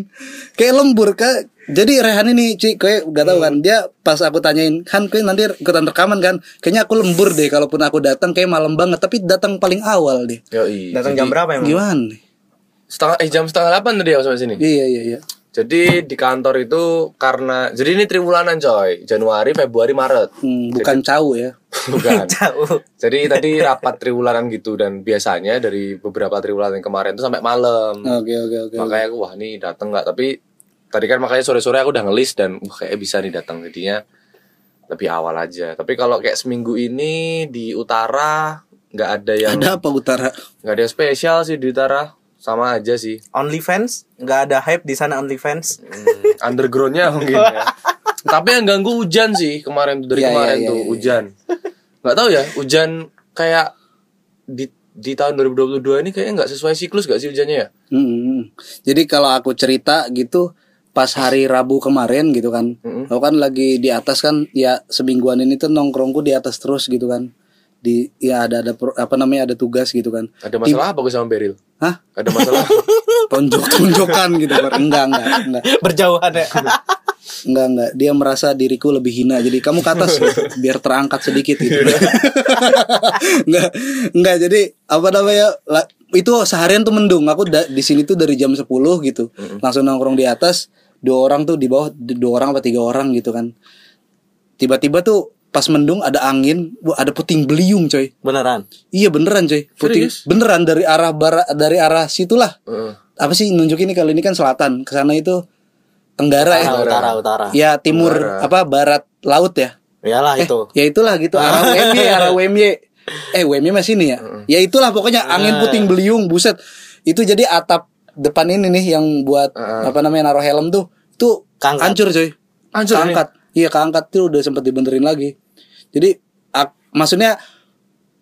kayak 0.58 0.74
lembur 0.74 1.14
kak. 1.14 1.50
Jadi 1.68 2.00
Rehan 2.00 2.32
ini 2.32 2.56
Ci 2.56 2.80
kayak 2.80 3.12
gak 3.12 3.28
tau 3.28 3.44
kan 3.44 3.60
dia 3.60 3.92
pas 4.00 4.16
aku 4.16 4.40
tanyain 4.40 4.88
Han 4.88 5.12
kayak 5.12 5.24
nanti 5.28 5.44
ikutan 5.60 5.84
rekaman 5.84 6.18
kan? 6.18 6.40
Kayaknya 6.64 6.88
aku 6.88 6.94
lembur 6.96 7.28
deh 7.36 7.48
kalaupun 7.52 7.80
aku 7.84 8.00
datang 8.00 8.32
kayak 8.32 8.48
malam 8.48 8.74
banget. 8.74 8.98
Tapi 8.98 9.20
datang 9.22 9.60
paling 9.60 9.84
awal 9.84 10.24
deh. 10.24 10.40
Yoi. 10.50 10.96
Datang 10.96 11.12
jam 11.14 11.28
berapa 11.28 11.60
emang? 11.60 11.68
gimana? 11.68 12.08
Nih? 12.08 12.20
Setengah 12.88 13.16
eh 13.20 13.28
jam 13.28 13.44
setengah 13.44 13.68
delapan 13.68 14.00
tadi 14.00 14.10
aku 14.16 14.22
sampai 14.24 14.40
sini. 14.40 14.54
iya 14.56 14.84
iya 14.88 15.02
iya 15.14 15.20
Jadi 15.48 16.04
di 16.04 16.16
kantor 16.16 16.54
itu 16.60 17.16
karena 17.16 17.72
jadi 17.72 17.96
ini 17.96 18.04
triwulanan 18.04 18.60
coy. 18.60 19.02
Januari, 19.08 19.56
Februari, 19.56 19.96
Maret. 19.96 20.44
Hmm, 20.44 20.68
bukan 20.76 21.00
cau 21.00 21.32
ya 21.34 21.56
Bukan. 21.92 22.24
Jauh. 22.36 22.84
Jadi 23.00 23.26
tadi 23.26 23.50
rapat 23.58 23.96
triwulanan 23.96 24.52
gitu 24.52 24.76
dan 24.76 25.00
biasanya 25.00 25.56
dari 25.56 25.96
beberapa 25.96 26.36
triwulan 26.38 26.76
yang 26.76 26.84
kemarin 26.84 27.16
itu 27.16 27.24
sampai 27.24 27.40
malam. 27.40 27.96
oke 28.00 28.34
oke 28.48 28.56
oke 28.70 28.76
Makanya 28.76 29.04
aku 29.08 29.16
wah 29.18 29.32
nih 29.34 29.56
dateng 29.56 29.88
nggak 29.88 30.06
tapi 30.12 30.36
tadi 30.88 31.06
kan 31.08 31.18
makanya 31.20 31.44
sore-sore 31.44 31.80
aku 31.80 31.92
udah 31.96 32.04
ngelis 32.08 32.36
dan 32.36 32.60
wah 32.60 32.76
kayak 32.84 32.96
bisa 33.00 33.20
nih 33.20 33.32
datang 33.32 33.64
jadinya 33.64 34.04
lebih 34.88 35.08
awal 35.08 35.36
aja. 35.36 35.76
Tapi 35.76 35.92
kalau 35.96 36.20
kayak 36.20 36.36
seminggu 36.36 36.76
ini 36.76 37.44
di 37.48 37.72
utara 37.72 38.64
nggak 38.88 39.10
ada 39.20 39.34
yang 39.36 39.52
ada 39.60 39.76
apa 39.76 39.88
utara 39.92 40.32
nggak 40.64 40.72
ada 40.72 40.80
yang 40.80 40.92
spesial 40.92 41.44
sih 41.44 41.60
di 41.60 41.68
utara 41.68 42.08
sama 42.48 42.80
aja 42.80 42.96
sih. 42.96 43.20
OnlyFans 43.36 44.08
nggak 44.16 44.40
ada 44.48 44.58
hype 44.64 44.88
di 44.88 44.96
sana 44.96 45.20
OnlyFans. 45.20 45.84
Hmm, 45.84 46.48
undergroundnya 46.48 47.12
mungkin 47.12 47.36
ya. 47.36 47.68
Tapi 48.32 48.48
yang 48.56 48.64
ganggu 48.64 49.04
hujan 49.04 49.36
sih 49.36 49.60
kemarin 49.60 50.00
tuh 50.00 50.16
dari 50.16 50.24
Iya, 50.24 50.32
kemarin 50.32 50.56
iya, 50.56 50.64
iya, 50.64 50.68
tuh 50.68 50.78
iya. 50.80 50.86
hujan. 50.88 51.24
Nggak 52.02 52.16
tahu 52.16 52.28
ya 52.32 52.42
hujan 52.56 52.90
kayak 53.36 53.66
di 54.48 54.64
di 54.98 55.12
tahun 55.14 55.38
2022 55.38 56.02
ini 56.02 56.10
kayaknya 56.10 56.32
nggak 56.42 56.50
sesuai 56.50 56.74
siklus 56.74 57.06
gak 57.06 57.22
sih 57.22 57.30
hujannya 57.30 57.56
ya? 57.62 57.68
Hmm. 57.94 58.50
Jadi 58.82 59.06
kalau 59.06 59.30
aku 59.30 59.54
cerita 59.54 60.10
gitu 60.10 60.56
pas 60.90 61.06
hari 61.14 61.46
Rabu 61.46 61.78
kemarin 61.78 62.34
gitu 62.34 62.50
kan, 62.50 62.74
Mm-mm. 62.82 63.06
aku 63.06 63.20
kan 63.22 63.38
lagi 63.38 63.78
di 63.78 63.86
atas 63.94 64.18
kan, 64.18 64.50
ya 64.50 64.82
semingguan 64.90 65.38
ini 65.38 65.54
tuh 65.54 65.70
nongkrongku 65.70 66.26
di 66.26 66.34
atas 66.34 66.58
terus 66.58 66.90
gitu 66.90 67.06
kan, 67.06 67.30
di 67.78 68.10
ya 68.18 68.44
ada 68.44 68.58
ada 68.58 68.74
pro- 68.74 68.92
apa 68.92 69.14
namanya 69.14 69.46
ada 69.46 69.54
tugas 69.54 69.90
gitu 69.90 70.10
kan, 70.10 70.26
Ada 70.40 70.58
masalah 70.58 70.90
apa 70.90 70.98
gue 70.98 71.12
sama 71.12 71.26
Beril? 71.26 71.54
hah? 71.78 72.02
Ada 72.12 72.28
masalah? 72.28 72.66
tonjok 73.32 73.64
tonjokan 73.68 74.30
gitu 74.36 74.50
kan, 74.50 74.72
enggak 74.74 75.04
enggak 75.06 75.26
enggak. 75.44 75.62
Berjauhan 75.78 76.32
ya. 76.32 76.46
enggak 77.44 77.66
enggak. 77.68 77.90
Dia 77.94 78.10
merasa 78.12 78.50
diriku 78.50 78.88
lebih 78.88 79.12
hina. 79.12 79.38
Jadi 79.38 79.60
kamu 79.60 79.78
ke 79.78 79.90
atas 79.90 80.16
gitu, 80.16 80.32
biar 80.58 80.80
terangkat 80.80 81.20
sedikit 81.22 81.54
gitu. 81.56 81.76
Enggak 83.46 83.68
enggak. 84.10 84.36
Jadi 84.40 84.60
apa 84.86 85.08
namanya 85.12 85.46
la- 85.64 85.86
itu 86.10 86.32
seharian 86.42 86.82
tuh 86.82 86.90
mendung. 86.90 87.24
Aku 87.26 87.44
da- 87.44 87.68
di 87.68 87.78
sini 87.78 88.02
tuh 88.02 88.16
dari 88.16 88.34
jam 88.34 88.52
10 88.52 88.64
gitu. 89.04 89.30
Langsung 89.60 89.84
nongkrong 89.84 90.16
di 90.16 90.24
atas. 90.24 90.72
Dua 90.98 91.22
orang 91.22 91.46
tuh 91.46 91.54
di 91.54 91.70
bawah 91.70 91.92
dua 91.94 92.42
orang 92.42 92.48
apa 92.50 92.60
tiga 92.60 92.82
orang 92.82 93.14
gitu 93.14 93.30
kan. 93.30 93.54
Tiba-tiba 94.56 94.98
tuh 95.00 95.30
pas 95.48 95.64
mendung 95.66 96.04
ada 96.04 96.20
angin 96.22 96.76
wah 96.80 96.94
ada 96.94 97.08
puting 97.08 97.48
beliung 97.48 97.88
coy 97.88 98.12
Beneran. 98.20 98.68
iya 98.90 99.08
beneran 99.08 99.48
coy 99.48 99.64
puting 99.74 100.06
Serius? 100.06 100.28
beneran 100.28 100.62
dari 100.62 100.84
arah 100.84 101.10
barat 101.10 101.48
dari 101.52 101.80
arah 101.80 102.04
situlah 102.06 102.60
Heeh. 102.64 102.92
apa 103.16 103.32
sih 103.32 103.48
nunjukin 103.50 103.88
nih 103.88 103.96
kalau 103.96 104.12
ini 104.12 104.20
kan 104.20 104.36
selatan 104.36 104.84
ke 104.84 104.92
sana 104.92 105.16
itu 105.16 105.40
tenggara 106.14 106.58
ya 106.58 106.68
Utara, 106.74 106.82
utara, 106.84 107.10
utara. 107.14 107.46
ya 107.52 107.70
timur 107.78 108.12
Tenggara. 108.12 108.44
apa 108.44 108.58
barat 108.64 109.02
laut 109.24 109.54
ya 109.56 109.78
Iyalah 109.98 110.38
itu. 110.38 110.70
ya 110.72 110.84
itulah 110.86 111.14
gitu 111.18 111.36
arah 111.36 111.62
UMY 111.64 112.00
arah 112.06 112.30
UMY 112.30 112.62
eh 113.34 113.42
UMY 113.42 113.70
masih 113.72 113.96
ini 113.96 114.12
ya 114.12 114.18
ya 114.46 114.58
itulah 114.60 114.92
pokoknya 114.92 115.26
angin 115.26 115.58
puting 115.58 115.88
beliung 115.88 116.28
buset 116.28 116.54
itu 117.02 117.24
jadi 117.24 117.48
atap 117.48 117.88
depan 118.14 118.46
ini 118.50 118.68
nih 118.68 118.94
yang 118.94 119.04
buat 119.24 119.54
apa 119.56 119.98
namanya 120.02 120.30
naruh 120.30 120.44
helm 120.44 120.68
tuh 120.68 120.86
tuh 121.14 121.48
Keangkat. 121.58 121.82
hancur 121.82 122.08
coy 122.12 122.28
Hancur 122.68 122.96
nih? 123.00 123.16
Iya 123.56 123.68
keangkat 123.72 124.10
tuh 124.12 124.32
udah 124.32 124.40
sempat 124.44 124.64
dibenerin 124.64 125.04
lagi. 125.04 125.36
Jadi 125.92 126.18
ak- 126.52 126.76
maksudnya 126.92 127.40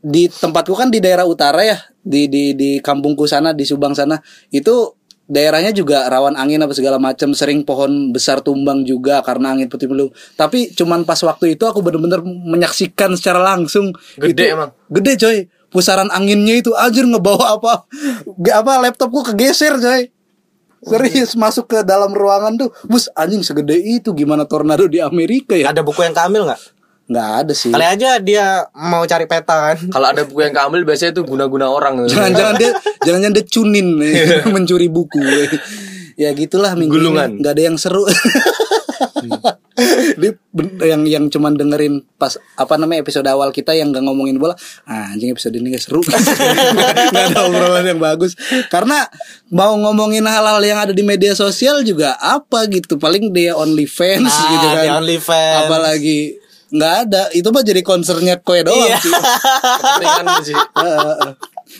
di 0.07 0.31
tempatku 0.31 0.75
kan 0.79 0.93
di 0.93 1.03
daerah 1.03 1.27
utara 1.27 1.67
ya 1.67 1.79
di 1.99 2.31
di 2.31 2.55
di 2.55 2.71
kampungku 2.79 3.27
sana 3.27 3.51
di 3.51 3.67
Subang 3.67 3.91
sana 3.91 4.23
itu 4.55 4.95
daerahnya 5.27 5.75
juga 5.75 6.07
rawan 6.07 6.39
angin 6.39 6.63
apa 6.63 6.71
segala 6.71 7.03
macam 7.03 7.35
sering 7.35 7.67
pohon 7.67 8.15
besar 8.15 8.39
tumbang 8.39 8.87
juga 8.87 9.19
karena 9.27 9.59
angin 9.59 9.67
puting 9.67 9.91
beliung 9.91 10.15
tapi 10.39 10.71
cuman 10.71 11.03
pas 11.03 11.19
waktu 11.27 11.59
itu 11.59 11.67
aku 11.67 11.83
bener-bener 11.83 12.23
menyaksikan 12.23 13.19
secara 13.19 13.43
langsung. 13.43 13.91
Gede 14.15 14.31
itu, 14.31 14.55
emang? 14.55 14.71
gede 14.91 15.13
coy. 15.19 15.39
Pusaran 15.67 16.09
anginnya 16.15 16.63
itu 16.63 16.71
anjir 16.79 17.03
ngebawa 17.03 17.59
apa 17.59 17.91
apa 18.63 18.73
laptopku 18.87 19.35
kegeser 19.35 19.83
coy 19.83 20.15
serius 20.81 21.33
masuk 21.35 21.67
ke 21.67 21.79
dalam 21.83 22.13
ruangan 22.13 22.57
tuh 22.57 22.69
bus 22.85 23.09
anjing 23.13 23.41
segede 23.41 23.77
itu 23.77 24.13
gimana 24.13 24.45
tornado 24.45 24.85
di 24.85 25.01
Amerika 25.01 25.55
ya 25.55 25.71
Ada 25.71 25.81
buku 25.81 26.05
yang 26.05 26.13
kamil 26.13 26.45
nggak? 26.45 26.61
nggak 27.07 27.29
ada 27.39 27.53
sih 27.55 27.71
Kali 27.71 27.87
aja 27.87 28.19
dia 28.19 28.67
mau 28.75 29.07
cari 29.07 29.31
peta 29.31 29.71
kan. 29.71 29.79
Kalau 29.79 30.11
ada 30.11 30.27
buku 30.27 30.43
yang 30.43 30.51
keambil 30.51 30.83
biasanya 30.83 31.15
itu 31.15 31.23
guna-guna 31.23 31.71
orang. 31.71 32.03
jangan-jangan 32.11 32.55
dia 32.59 32.71
jangan-jangan 33.07 33.35
dia 33.39 33.47
cunin 33.47 33.87
mencuri 34.55 34.91
buku 34.91 35.23
ya 36.23 36.35
gitulah 36.35 36.75
minggu 36.75 36.97
Gulungan. 36.99 37.39
ini 37.39 37.45
nggak 37.45 37.53
ada 37.55 37.63
yang 37.63 37.77
seru 37.79 38.03
dia 40.17 40.33
ben- 40.51 40.81
yang 40.81 41.03
yang 41.05 41.25
cuman 41.27 41.53
dengerin 41.53 42.01
pas 42.15 42.31
apa 42.55 42.75
namanya 42.75 43.01
episode 43.01 43.25
awal 43.25 43.51
kita 43.51 43.73
yang 43.73 43.91
gak 43.91 44.01
ngomongin 44.01 44.37
bola 44.37 44.57
ah, 44.85 45.11
anjing 45.11 45.29
episode 45.29 45.53
ini 45.53 45.69
gak 45.69 45.83
seru 45.83 46.01
nggak 47.13 47.25
ada 47.27 47.39
obrolan 47.45 47.85
yang 47.85 47.99
bagus 47.99 48.33
karena 48.67 49.05
mau 49.49 49.77
ngomongin 49.77 50.25
hal-hal 50.25 50.59
yang 50.61 50.79
ada 50.79 50.91
di 50.91 51.03
media 51.03 51.33
sosial 51.33 51.81
juga 51.81 52.17
apa 52.17 52.65
gitu 52.67 52.97
paling 52.97 53.31
dia 53.31 53.53
only 53.53 53.85
fans 53.85 54.29
Ah, 54.29 54.49
gitu 54.51 54.67
kan 54.67 54.83
dia 54.83 54.95
OnlyFans. 54.95 55.57
apalagi 55.63 56.21
nggak 56.67 56.95
ada 57.05 57.23
itu 57.31 57.47
mah 57.47 57.63
jadi 57.63 57.79
concernnya 57.81 58.37
kue 58.39 58.61
doang 58.61 58.75
Iya. 58.83 58.99
sih 58.99 59.13
Kepentingan 59.13 60.27
sih. 60.43 60.57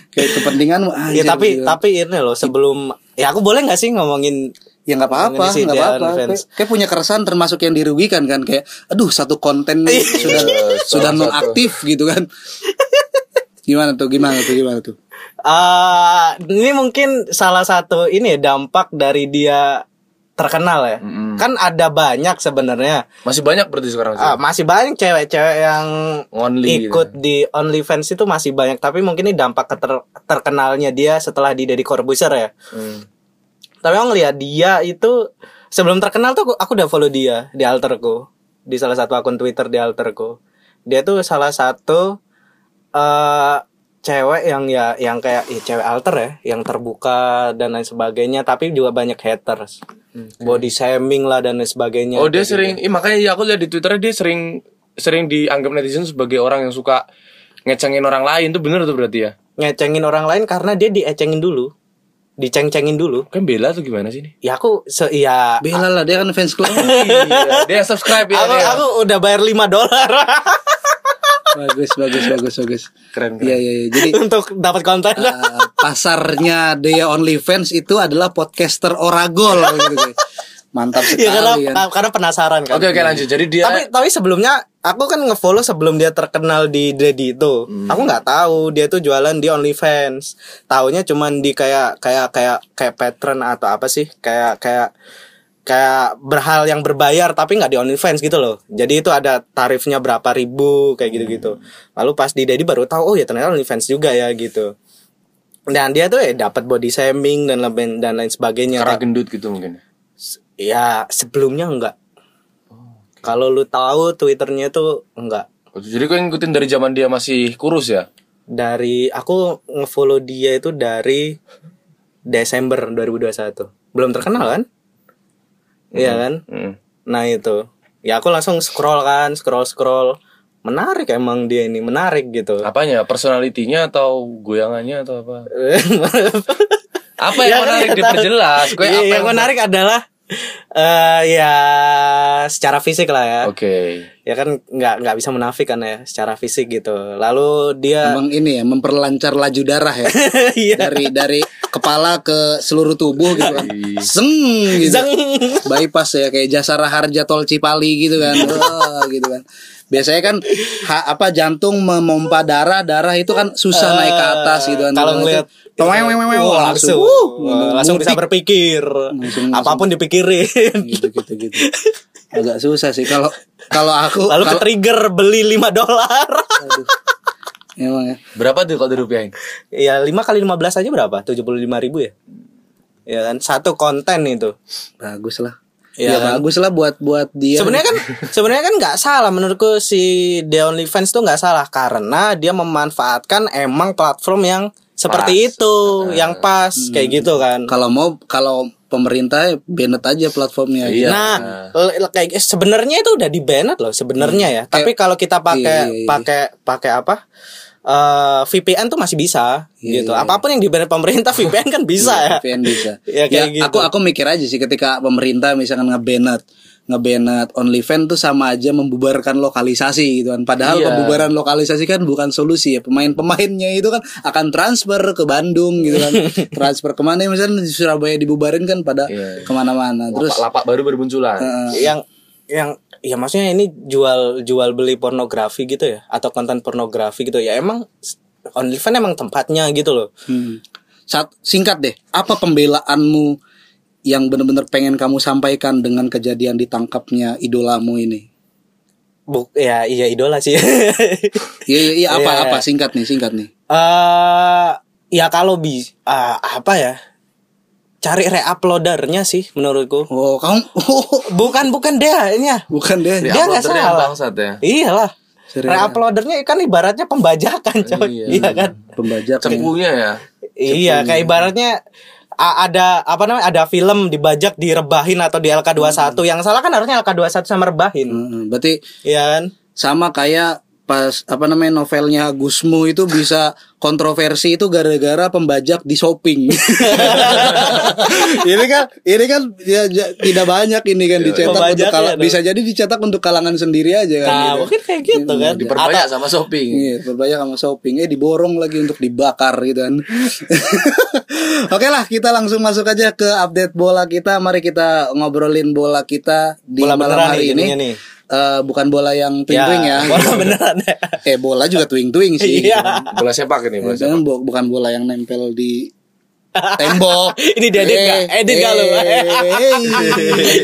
Kayak 0.09 0.31
kepentingan 0.37 0.81
Ya 1.11 1.23
tapi 1.25 1.59
gitu. 1.59 1.65
tapi 1.65 1.89
ini 1.97 2.19
loh 2.19 2.35
sebelum 2.35 2.91
ya 3.15 3.31
aku 3.31 3.41
boleh 3.41 3.63
nggak 3.63 3.75
sih 3.77 3.91
ngomongin 3.91 4.51
ya 4.87 4.95
nggak 4.95 5.11
apa-apa 5.11 5.45
nggak 5.51 5.75
apa-apa 5.75 6.09
kayak, 6.17 6.29
kayak 6.55 6.69
punya 6.71 6.87
keresahan 6.87 7.27
termasuk 7.27 7.59
yang 7.61 7.75
dirugikan 7.75 8.23
kan 8.25 8.47
kayak 8.47 8.63
aduh 8.87 9.11
satu 9.11 9.37
konten 9.37 9.83
nih 9.83 9.99
sudah 9.99 10.43
sudah 10.87 11.11
non 11.11 11.27
satu. 11.29 11.43
aktif 11.43 11.83
gitu 11.83 12.07
kan 12.07 12.31
gimana 13.63 13.99
tuh 13.99 14.07
gimana 14.07 14.39
tuh 14.41 14.55
gimana 14.55 14.79
tuh 14.81 14.97
Ah, 15.47 16.35
ini 16.43 16.75
mungkin 16.75 17.31
salah 17.31 17.63
satu 17.63 18.11
ini 18.11 18.35
ya 18.35 18.53
dampak 18.53 18.91
dari 18.91 19.31
dia 19.31 19.87
terkenal 20.35 20.85
ya. 20.85 20.99
Kan 21.39 21.55
ada 21.55 21.87
banyak 21.87 22.37
sebenarnya. 22.37 23.07
Masih 23.23 23.41
banyak 23.41 23.71
berarti 23.71 23.95
sekarang. 23.95 24.19
Ah, 24.19 24.35
masih 24.35 24.67
banyak 24.67 24.99
cewek-cewek 24.99 25.57
yang 25.57 25.87
Only 26.29 26.91
ikut 26.91 27.15
di 27.15 27.47
OnlyFans 27.47 28.11
itu 28.11 28.27
masih 28.27 28.53
banyak, 28.53 28.77
tapi 28.77 29.01
mungkin 29.01 29.31
ini 29.31 29.39
dampak 29.39 29.71
keter- 29.71 30.05
terkenalnya 30.27 30.91
dia 30.91 31.17
setelah 31.17 31.55
di 31.55 31.63
Deddy 31.65 31.87
Corbuzier 31.87 32.33
ya. 32.33 32.51
Hmm. 32.75 33.16
Tapi 33.87 33.95
aku 34.03 34.07
ngeliat 34.11 34.35
dia 34.35 34.83
itu 34.83 35.31
sebelum 35.71 36.03
terkenal 36.03 36.35
tuh 36.35 36.51
aku, 36.51 36.53
aku 36.59 36.71
udah 36.75 36.91
follow 36.91 37.07
dia 37.07 37.55
di 37.55 37.63
alterku 37.63 38.27
di 38.67 38.83
salah 38.83 38.99
satu 38.99 39.15
akun 39.15 39.39
Twitter 39.39 39.71
di 39.71 39.79
alterku. 39.79 40.43
Dia 40.83 41.07
tuh 41.07 41.23
salah 41.23 41.55
satu 41.55 42.19
eh 42.91 43.59
cewek 44.03 44.43
yang 44.47 44.67
ya 44.67 44.99
yang 44.99 45.23
kayak 45.23 45.47
ya 45.47 45.61
cewek 45.63 45.87
alter 45.87 46.15
ya, 46.19 46.31
yang 46.55 46.67
terbuka 46.67 47.55
dan 47.55 47.79
lain 47.79 47.87
sebagainya, 47.87 48.43
tapi 48.43 48.75
juga 48.75 48.91
banyak 48.91 49.19
haters. 49.19 49.87
Body 50.43 50.71
shaming 50.73 51.23
lah 51.23 51.39
dan 51.39 51.63
lain 51.63 51.71
sebagainya. 51.71 52.19
Oh 52.19 52.27
dia 52.27 52.43
sering, 52.43 52.81
ih, 52.83 52.91
makanya 52.91 53.19
ya 53.23 53.31
aku 53.39 53.47
lihat 53.47 53.63
di 53.63 53.69
Twitter 53.71 54.01
dia 54.03 54.11
sering 54.11 54.67
sering 54.97 55.31
dianggap 55.31 55.71
netizen 55.71 56.09
sebagai 56.09 56.41
orang 56.41 56.67
yang 56.67 56.75
suka 56.75 57.05
ngecengin 57.69 58.03
orang 58.03 58.25
lain 58.25 58.51
tuh 58.51 58.63
bener 58.65 58.83
tuh 58.89 58.97
berarti 58.97 59.19
ya? 59.29 59.31
gitu. 59.37 59.61
ngecengin 59.61 60.05
orang 60.09 60.25
lain 60.25 60.43
karena 60.49 60.73
dia 60.75 60.89
diecengin 60.89 61.39
dulu. 61.39 61.71
Diceng-cengin 62.37 63.01
dulu. 63.01 63.25
Kan 63.33 63.49
Bella 63.49 63.73
tuh 63.73 63.81
gimana 63.81 64.13
sih 64.13 64.21
nih? 64.21 64.33
Ya 64.45 64.61
aku 64.61 64.85
se 64.85 65.09
ya 65.13 65.57
Bela 65.65 65.89
lah 65.89 66.05
dia 66.05 66.21
kan 66.21 66.29
fans 66.37 66.53
club. 66.53 66.69
iya, 66.77 67.65
dia 67.65 67.81
subscribe 67.81 68.29
ya. 68.29 68.37
aku, 68.45 68.55
dia. 68.55 68.67
aku 68.77 68.85
udah 69.09 69.19
bayar 69.19 69.41
5 69.41 69.57
dolar 69.73 70.11
bagus 71.57 71.91
bagus 71.97 72.25
bagus 72.29 72.55
bagus. 72.61 72.83
Keren 73.11 73.41
keren. 73.41 73.49
Iya 73.49 73.57
iya 73.57 73.73
iya. 73.73 73.87
Jadi 73.89 74.11
untuk 74.29 74.45
dapat 74.61 74.83
konten. 74.85 75.17
uh, 75.17 75.73
pasarnya 75.73 76.77
Dea 76.77 77.09
OnlyFans 77.09 77.73
itu 77.73 77.97
adalah 77.97 78.31
podcaster 78.31 78.93
oragol 78.93 79.57
gitu 79.65 79.95
guys. 79.97 80.19
Mantap 80.77 81.09
sekali 81.09 81.25
ya 81.25 81.33
karena 81.33 81.55
kan. 81.73 81.89
karena 81.89 82.11
penasaran 82.13 82.63
kan. 82.69 82.77
Oke 82.77 82.87
oke 82.93 83.01
lanjut. 83.01 83.27
Jadi 83.27 83.45
dia 83.49 83.65
Tapi 83.65 83.81
tapi 83.89 84.09
sebelumnya 84.13 84.61
aku 84.87 85.11
kan 85.11 85.19
ngefollow 85.19 85.67
sebelum 85.67 85.99
dia 85.99 86.15
terkenal 86.15 86.71
di 86.71 86.95
Dedi 86.95 87.35
itu. 87.35 87.67
Aku 87.91 88.01
nggak 88.07 88.23
tahu 88.23 88.71
dia 88.71 88.87
tuh 88.87 89.03
jualan 89.03 89.35
di 89.43 89.51
OnlyFans. 89.51 90.39
Taunya 90.71 91.03
cuman 91.03 91.43
di 91.43 91.51
kayak 91.51 91.99
kayak 91.99 92.31
kayak 92.31 92.59
kayak 92.79 92.95
patron 92.95 93.43
atau 93.43 93.67
apa 93.67 93.91
sih? 93.91 94.07
Kayak 94.23 94.63
kayak 94.63 94.95
kayak 95.67 96.23
berhal 96.23 96.71
yang 96.71 96.87
berbayar 96.87 97.35
tapi 97.35 97.59
nggak 97.59 97.75
di 97.75 97.79
OnlyFans 97.83 98.23
gitu 98.23 98.39
loh. 98.39 98.63
Jadi 98.71 99.03
itu 99.03 99.11
ada 99.11 99.43
tarifnya 99.43 99.99
berapa 99.99 100.31
ribu 100.31 100.95
kayak 100.95 101.11
gitu-gitu. 101.11 101.59
Lalu 101.99 102.11
pas 102.15 102.31
di 102.31 102.47
Dedi 102.47 102.63
baru 102.63 102.87
tahu 102.87 103.03
oh 103.03 103.15
ya 103.19 103.27
ternyata 103.27 103.51
OnlyFans 103.51 103.91
juga 103.91 104.15
ya 104.15 104.31
gitu. 104.31 104.79
Dan 105.67 105.91
dia 105.91 106.07
tuh 106.07 106.23
ya 106.23 106.31
dapat 106.31 106.63
body 106.63 106.95
shaming 106.95 107.51
dan 107.51 107.59
lain 107.59 107.99
dan 107.99 108.15
lain 108.15 108.31
sebagainya. 108.31 108.87
karena 108.87 109.03
gendut 109.03 109.27
gitu 109.27 109.51
mungkin. 109.51 109.83
Ya 110.55 111.11
sebelumnya 111.11 111.67
enggak. 111.67 111.95
Kalau 113.27 113.51
lu 113.51 113.67
tahu 113.67 114.15
Twitternya 114.15 114.71
tuh 114.71 115.03
enggak. 115.19 115.51
Jadi 115.75 116.07
kau 116.07 116.15
ngikutin 116.15 116.55
dari 116.55 116.71
zaman 116.71 116.95
dia 116.95 117.11
masih 117.11 117.59
kurus 117.59 117.91
ya? 117.91 118.07
Dari 118.47 119.11
aku 119.11 119.67
ngefollow 119.67 120.23
dia 120.23 120.57
itu 120.63 120.71
dari 120.71 121.35
Desember 122.23 122.87
2021. 122.95 123.67
Belum 123.91 124.15
terkenal 124.15 124.47
kan? 124.47 124.63
Iya 125.91 126.15
kan? 126.15 126.33
Hmm. 126.47 126.73
Nah 127.05 127.27
itu. 127.27 127.67
Ya 128.07 128.23
aku 128.23 128.31
langsung 128.31 128.63
scroll 128.63 129.03
kan, 129.03 129.35
scroll 129.35 129.67
scroll. 129.67 130.23
Menarik 130.63 131.11
emang 131.11 131.47
dia 131.47 131.67
ini, 131.67 131.79
menarik 131.79 132.31
gitu. 132.31 132.63
Apanya? 132.63 133.03
Personalitinya 133.07 133.87
atau 133.87 134.27
goyangannya 134.43 135.03
atau 135.03 135.23
apa? 135.23 135.47
Apa 137.17 137.43
Ya, 137.49 137.57
yang 137.57 137.65
kan 137.65 137.69
menarik 137.81 137.91
diperjelas? 137.97 138.67
Gue 138.77 138.87
Iya, 138.93 139.01
apa 139.01 139.15
yang 139.17 139.27
menarik 139.33 139.59
adalah 139.59 140.01
eh 140.75 141.23
ya 141.39 141.55
secara 142.51 142.83
fisik 142.83 143.07
lah 143.11 143.25
ya. 143.25 143.41
Oke. 143.47 144.03
Ya 144.27 144.35
kan 144.35 144.59
nggak 144.59 145.07
nggak 145.07 145.17
bisa 145.23 145.31
munafik 145.31 145.71
kan 145.71 145.79
ya 145.83 146.03
secara 146.03 146.35
fisik 146.35 146.67
gitu. 146.67 146.95
Lalu 147.15 147.79
dia 147.79 148.11
Emang 148.11 148.35
ini 148.35 148.59
ya 148.59 148.65
memperlancar 148.67 149.39
laju 149.39 149.63
darah 149.63 149.95
ya. 149.95 150.11
Iya. 150.57 150.77
dari 150.89 151.05
dari 151.15 151.41
kepala 151.71 152.25
ke 152.27 152.59
seluruh 152.59 152.99
tubuh 152.99 153.39
gitu 153.39 153.55
kan. 153.55 153.67
Zeng 154.03 154.33
gitu. 154.83 154.93
Zeng. 154.99 155.11
Bypass 155.71 156.19
ya 156.19 156.29
kayak 156.35 156.51
jasara 156.51 156.91
harja 156.91 157.23
tol 157.23 157.47
Cipali 157.47 158.09
gitu 158.09 158.19
kan. 158.19 158.35
Wah, 158.51 159.07
gitu 159.07 159.27
kan. 159.31 159.43
Biasanya 159.87 160.19
kan 160.21 160.37
ha- 160.85 161.07
apa 161.09 161.31
jantung 161.31 161.79
memompa 161.79 162.43
darah, 162.43 162.83
darah 162.83 163.15
itu 163.15 163.31
kan 163.31 163.55
susah 163.55 163.95
naik 163.95 164.11
ke 164.13 164.27
atas 164.35 164.61
gitu 164.67 164.83
kan. 164.83 164.93
Kalau 164.93 165.13
ngeliat 165.17 165.47
weng, 165.79 166.43
Wah, 166.43 166.75
langsung, 166.75 166.99
langsung, 166.99 166.99
wuh, 166.99 167.27
Wah, 167.45 167.71
langsung 167.77 167.97
bisa 167.97 168.13
berpikir. 168.13 168.83
Langsung- 168.83 169.55
Apa 169.55 169.79
pun 169.79 169.87
dipikirin. 169.87 170.75
gitu 170.85 171.07
gitu 171.09 171.33
gitu. 171.39 171.59
Agak 172.27 172.59
susah 172.59 172.91
sih 172.91 173.07
kalau 173.07 173.31
kalau 173.69 173.95
aku 173.95 174.27
Lalu 174.27 174.43
ke 174.43 174.49
kalau, 174.49 174.61
trigger 174.61 174.99
beli 175.15 175.47
5 175.49 175.71
dolar. 175.71 176.27
emang 177.77 178.05
ya. 178.09 178.17
Berapa 178.35 178.65
tuh 178.65 178.75
kalau 178.75 178.91
dirupiahin? 178.91 179.31
ya 179.69 180.01
5 180.01 180.11
kali 180.25 180.43
15 180.43 180.81
aja 180.83 180.89
berapa? 180.89 181.17
75 181.23 181.47
ribu 181.79 182.03
ya? 182.03 182.13
Ya 183.07 183.23
kan 183.23 183.39
satu 183.39 183.79
konten 183.79 184.27
itu. 184.27 184.59
Bagus 184.99 185.39
lah. 185.39 185.63
Iya 185.97 186.09
Ya, 186.09 186.19
kan? 186.19 186.33
bagus 186.37 186.57
lah 186.57 186.69
buat 186.69 186.95
buat 186.99 187.29
dia. 187.33 187.57
Sebenarnya 187.57 187.87
kan 187.87 187.97
sebenarnya 188.37 188.65
kan 188.65 188.75
nggak 188.77 188.97
salah 188.97 189.29
menurutku 189.29 189.77
si 189.79 190.03
The 190.43 190.65
OnlyFans 190.67 191.09
tuh 191.09 191.21
nggak 191.21 191.37
salah 191.37 191.67
karena 191.67 192.33
dia 192.33 192.53
memanfaatkan 192.53 193.49
emang 193.51 193.93
platform 193.93 194.43
yang 194.43 194.63
seperti 194.93 195.33
Pas. 195.35 195.47
itu, 195.51 195.75
yang 196.15 196.33
pas 196.39 196.73
kayak 196.89 197.21
gitu 197.21 197.37
kan. 197.37 197.65
kalau 197.65 197.89
mau 197.89 198.17
kalau 198.25 198.65
pemerintah 198.87 199.61
banned 199.63 200.01
aja 200.01 200.31
platformnya. 200.31 200.89
Iya. 200.89 201.09
Nah, 201.09 201.35
le- 201.75 201.99
le- 201.99 202.09
kayak 202.09 202.33
sebenarnya 202.35 203.01
itu 203.01 203.13
udah 203.13 203.27
di 203.27 203.41
banned 203.41 203.77
loh 203.77 203.91
sebenarnya 203.91 204.49
ya. 204.49 204.63
Tapi 204.65 204.95
kalau 204.95 205.13
kita 205.15 205.43
pakai 205.43 205.61
Iya, 205.61 205.85
iya, 205.85 205.97
iya. 205.97 206.07
pakai 206.07 206.41
pakai 206.59 206.91
apa? 206.95 207.29
Eh 207.87 208.43
VPN 208.45 208.91
tuh 208.91 208.99
masih 208.99 209.15
bisa 209.15 209.71
Iya, 209.79 210.03
gitu. 210.03 210.11
iya. 210.11 210.27
Apa 210.27 210.37
pun 210.37 210.51
yang 210.51 210.59
di 210.59 210.67
banned 210.67 210.87
pemerintah 210.87 211.31
VPN 211.39 211.71
kan 211.71 211.83
bisa 211.85 212.15
ya. 212.17 212.31
VPN 212.39 212.61
bisa. 212.61 212.93
Ya, 213.07 213.25
kayak 213.27 213.49
gitu. 213.53 213.63
Aku 213.63 213.79
aku 213.79 213.97
mikir 213.99 214.27
aja 214.27 214.43
sih 214.43 214.59
ketika 214.59 214.99
pemerintah 214.99 215.55
misalkan 215.55 215.87
ngebanned 215.87 216.43
ngebanned 216.87 217.51
OnlyFans 217.53 218.07
tuh 218.07 218.15
sama 218.17 218.55
aja 218.55 218.71
membubarkan 218.71 219.39
lokalisasi 219.39 220.23
gitu 220.23 220.31
kan. 220.31 220.43
Padahal 220.43 220.79
Iya. 220.79 220.87
pembubaran 220.89 221.31
lokalisasi 221.31 221.83
kan 221.83 222.03
bukan 222.03 222.31
solusi 222.31 222.75
ya. 222.75 222.81
Pemain-pemainnya 222.81 223.75
itu 223.75 223.87
kan 223.87 223.99
akan 224.25 224.51
transfer 224.51 225.03
ke 225.11 225.23
Bandung 225.23 225.83
gitu 225.83 225.99
kan. 225.99 226.11
transfer 226.59 226.91
ke 226.91 227.03
mana 227.03 227.23
ya 227.23 227.31
misalnya 227.31 227.59
di 227.59 227.71
Surabaya 227.71 228.15
dibubarin 228.15 228.63
kan 228.65 228.83
pada 228.83 229.07
Iya. 229.07 229.43
ke 229.43 229.51
mana-mana. 229.51 230.11
Terus 230.11 230.35
lapak, 230.35 230.43
lapak 230.43 230.63
baru 230.65 230.83
bermunculan. 230.85 231.39
eh, 231.39 231.71
yang 231.83 231.99
yang 232.47 232.79
ya 233.07 233.15
maksudnya 233.15 233.55
ini 233.55 233.71
jual 233.87 234.43
jual 234.43 234.75
beli 234.75 234.99
pornografi 234.99 235.63
gitu 235.71 235.87
ya 235.87 236.03
atau 236.11 236.35
konten 236.35 236.59
pornografi 236.59 237.23
gitu 237.23 237.39
ya 237.39 237.55
emang 237.55 237.87
OnlyFans 238.55 238.99
emang 238.99 239.15
tempatnya 239.19 239.67
gitu 239.75 239.91
loh. 239.95 240.09
Hmm. 240.27 240.63
Saat, 241.07 241.35
singkat 241.39 241.79
deh, 241.83 241.95
apa 242.11 242.35
pembelaanmu 242.35 243.39
yang 244.03 244.31
benar-benar 244.31 244.67
pengen 244.71 244.95
kamu 244.95 245.19
sampaikan 245.19 245.83
dengan 245.83 246.07
kejadian 246.07 246.55
ditangkapnya 246.55 247.39
idolamu 247.43 247.99
ini? 247.99 248.31
Buk 249.27 249.51
ya 249.59 249.83
iya 249.83 250.07
idola 250.07 250.39
sih. 250.39 250.55
Iya 251.67 251.79
iya 251.83 251.93
iya 251.99 252.09
apa 252.15 252.31
Iya. 252.31 252.43
apa 252.47 252.57
singkat 252.63 252.95
nih 252.95 253.03
singkat 253.03 253.35
nih. 253.35 253.51
Eh 253.67 254.71
ya 255.11 255.27
kalau 255.27 255.59
bi 255.59 255.83
ah, 256.07 256.39
apa 256.39 256.79
ya? 256.79 256.95
Cari 258.07 258.25
reuploadernya 258.29 259.23
sih 259.23 259.51
menurutku. 259.53 260.07
Oh 260.07 260.39
kamu 260.39 260.63
oh, 260.79 261.21
Bukan 261.41 261.69
bukan 261.69 261.99
dia 261.99 262.31
ini 262.31 262.47
ya. 262.47 262.63
bukan 262.67 263.03
Dia 263.03 263.19
nggak 263.19 263.35
uploadernya 263.35 263.83
salah. 263.83 264.09
ya. 264.39 264.55
Iyalah. 264.61 265.11
Serius. 265.47 265.71
Reuploadernya 265.71 266.37
kan 266.43 266.59
ibaratnya 266.59 267.05
pembajakan 267.05 267.77
coy. 267.83 268.09
Iya. 268.09 268.27
Iya 268.29 268.51
kan? 268.53 268.71
Pembajak. 268.95 269.39
Cepunya 269.41 269.91
ya. 269.91 270.13
Iya, 270.57 270.97
kayak 271.05 271.21
ibaratnya 271.23 271.71
a- 272.33 272.65
ada 272.65 273.01
apa 273.01 273.25
namanya 273.25 273.47
ada 273.47 273.63
film 273.65 274.09
dibajak 274.09 274.57
direbahin 274.57 275.21
atau 275.21 275.37
di 275.37 275.49
LK21 275.49 276.17
yang 276.23 276.41
salah 276.41 276.61
kan 276.61 276.73
harusnya 276.73 277.01
LK21 277.01 277.45
sama 277.45 277.65
rebahin 277.67 278.09
Hmm, 278.09 278.43
berarti 278.49 278.81
Iya 279.03 279.23
kan 279.27 279.45
sama 279.73 280.09
kayak 280.11 280.66
pas 280.87 281.27
apa 281.27 281.45
namanya 281.45 281.77
novelnya 281.77 282.31
Gusmu 282.31 282.87
itu 282.87 283.05
bisa 283.05 283.53
kontroversi 283.77 284.55
itu 284.55 284.67
gara-gara 284.67 285.27
pembajak 285.27 285.83
di 285.83 285.93
shopping. 285.93 286.47
ini 288.47 288.65
kan 288.65 288.83
ini 289.03 289.25
kan 289.27 289.43
ya, 289.61 289.83
ja- 289.87 290.13
tidak 290.15 290.47
banyak 290.47 290.83
ini 290.87 291.05
kan 291.07 291.21
dicetak 291.23 291.61
untuk 291.75 291.91
kala- 291.91 292.15
dong. 292.15 292.23
bisa 292.23 292.39
jadi 292.39 292.57
dicetak 292.57 292.99
untuk 292.99 293.19
kalangan 293.19 293.55
sendiri 293.55 293.93
aja 293.93 294.17
kan. 294.23 294.29
nah 294.31 294.43
gitu. 294.47 294.59
mungkin 294.63 294.81
kayak 294.81 295.01
gitu 295.03 295.33
kan 295.37 295.53
Diperbanyak 295.57 296.07
sama 296.07 296.27
shopping. 296.27 296.67
Iya, 296.71 296.95
berbanyak 297.03 297.37
sama 297.37 297.55
shopping. 297.57 297.95
Eh 297.99 298.07
diborong 298.07 298.55
lagi 298.57 298.79
untuk 298.79 298.97
dibakar 298.97 299.55
gitu 299.63 299.81
kan. 299.83 299.95
Oke 301.67 301.87
lah, 301.89 302.05
kita 302.05 302.31
langsung 302.31 302.61
masuk 302.61 302.85
aja 302.87 303.11
ke 303.11 303.27
update 303.27 303.73
bola 303.73 304.05
kita. 304.07 304.39
Mari 304.39 304.61
kita 304.61 305.11
ngobrolin 305.13 305.73
bola 305.73 306.03
kita 306.03 306.55
di 306.63 306.83
Bola 306.83 306.95
malam 306.95 307.19
hari 307.19 307.51
ini. 307.51 307.63
nih. 307.75 307.95
Eh, 308.27 308.61
bukan 308.61 308.87
bola 308.89 309.13
yang 309.13 309.43
twing-twing 309.43 309.83
ya. 309.83 310.03
bola 310.11 310.31
beneran 310.35 310.77
ya. 310.81 310.95
Eh, 311.25 311.37
bola 311.37 311.65
juga 311.67 311.87
twing-twing 311.87 312.35
sih. 312.37 312.67
Iya. 312.67 312.83
Bola 313.13 313.31
sepak 313.31 313.67
ini, 313.67 313.79
bola 313.79 313.95
Ya, 313.95 314.11
sepak. 314.11 314.19
bu- 314.21 314.43
bukan 314.43 314.67
bola 314.67 314.91
yang 314.91 315.05
nempel 315.05 315.51
di 315.53 315.87
tembok. 316.75 317.37
Ini 317.61 317.69
diedit 317.69 317.99
nggak? 318.01 318.21
Eh, 318.27 318.41
Edit 318.41 318.57
nggak 318.57 318.73
lu? 318.73 318.85
eh. 318.89 319.23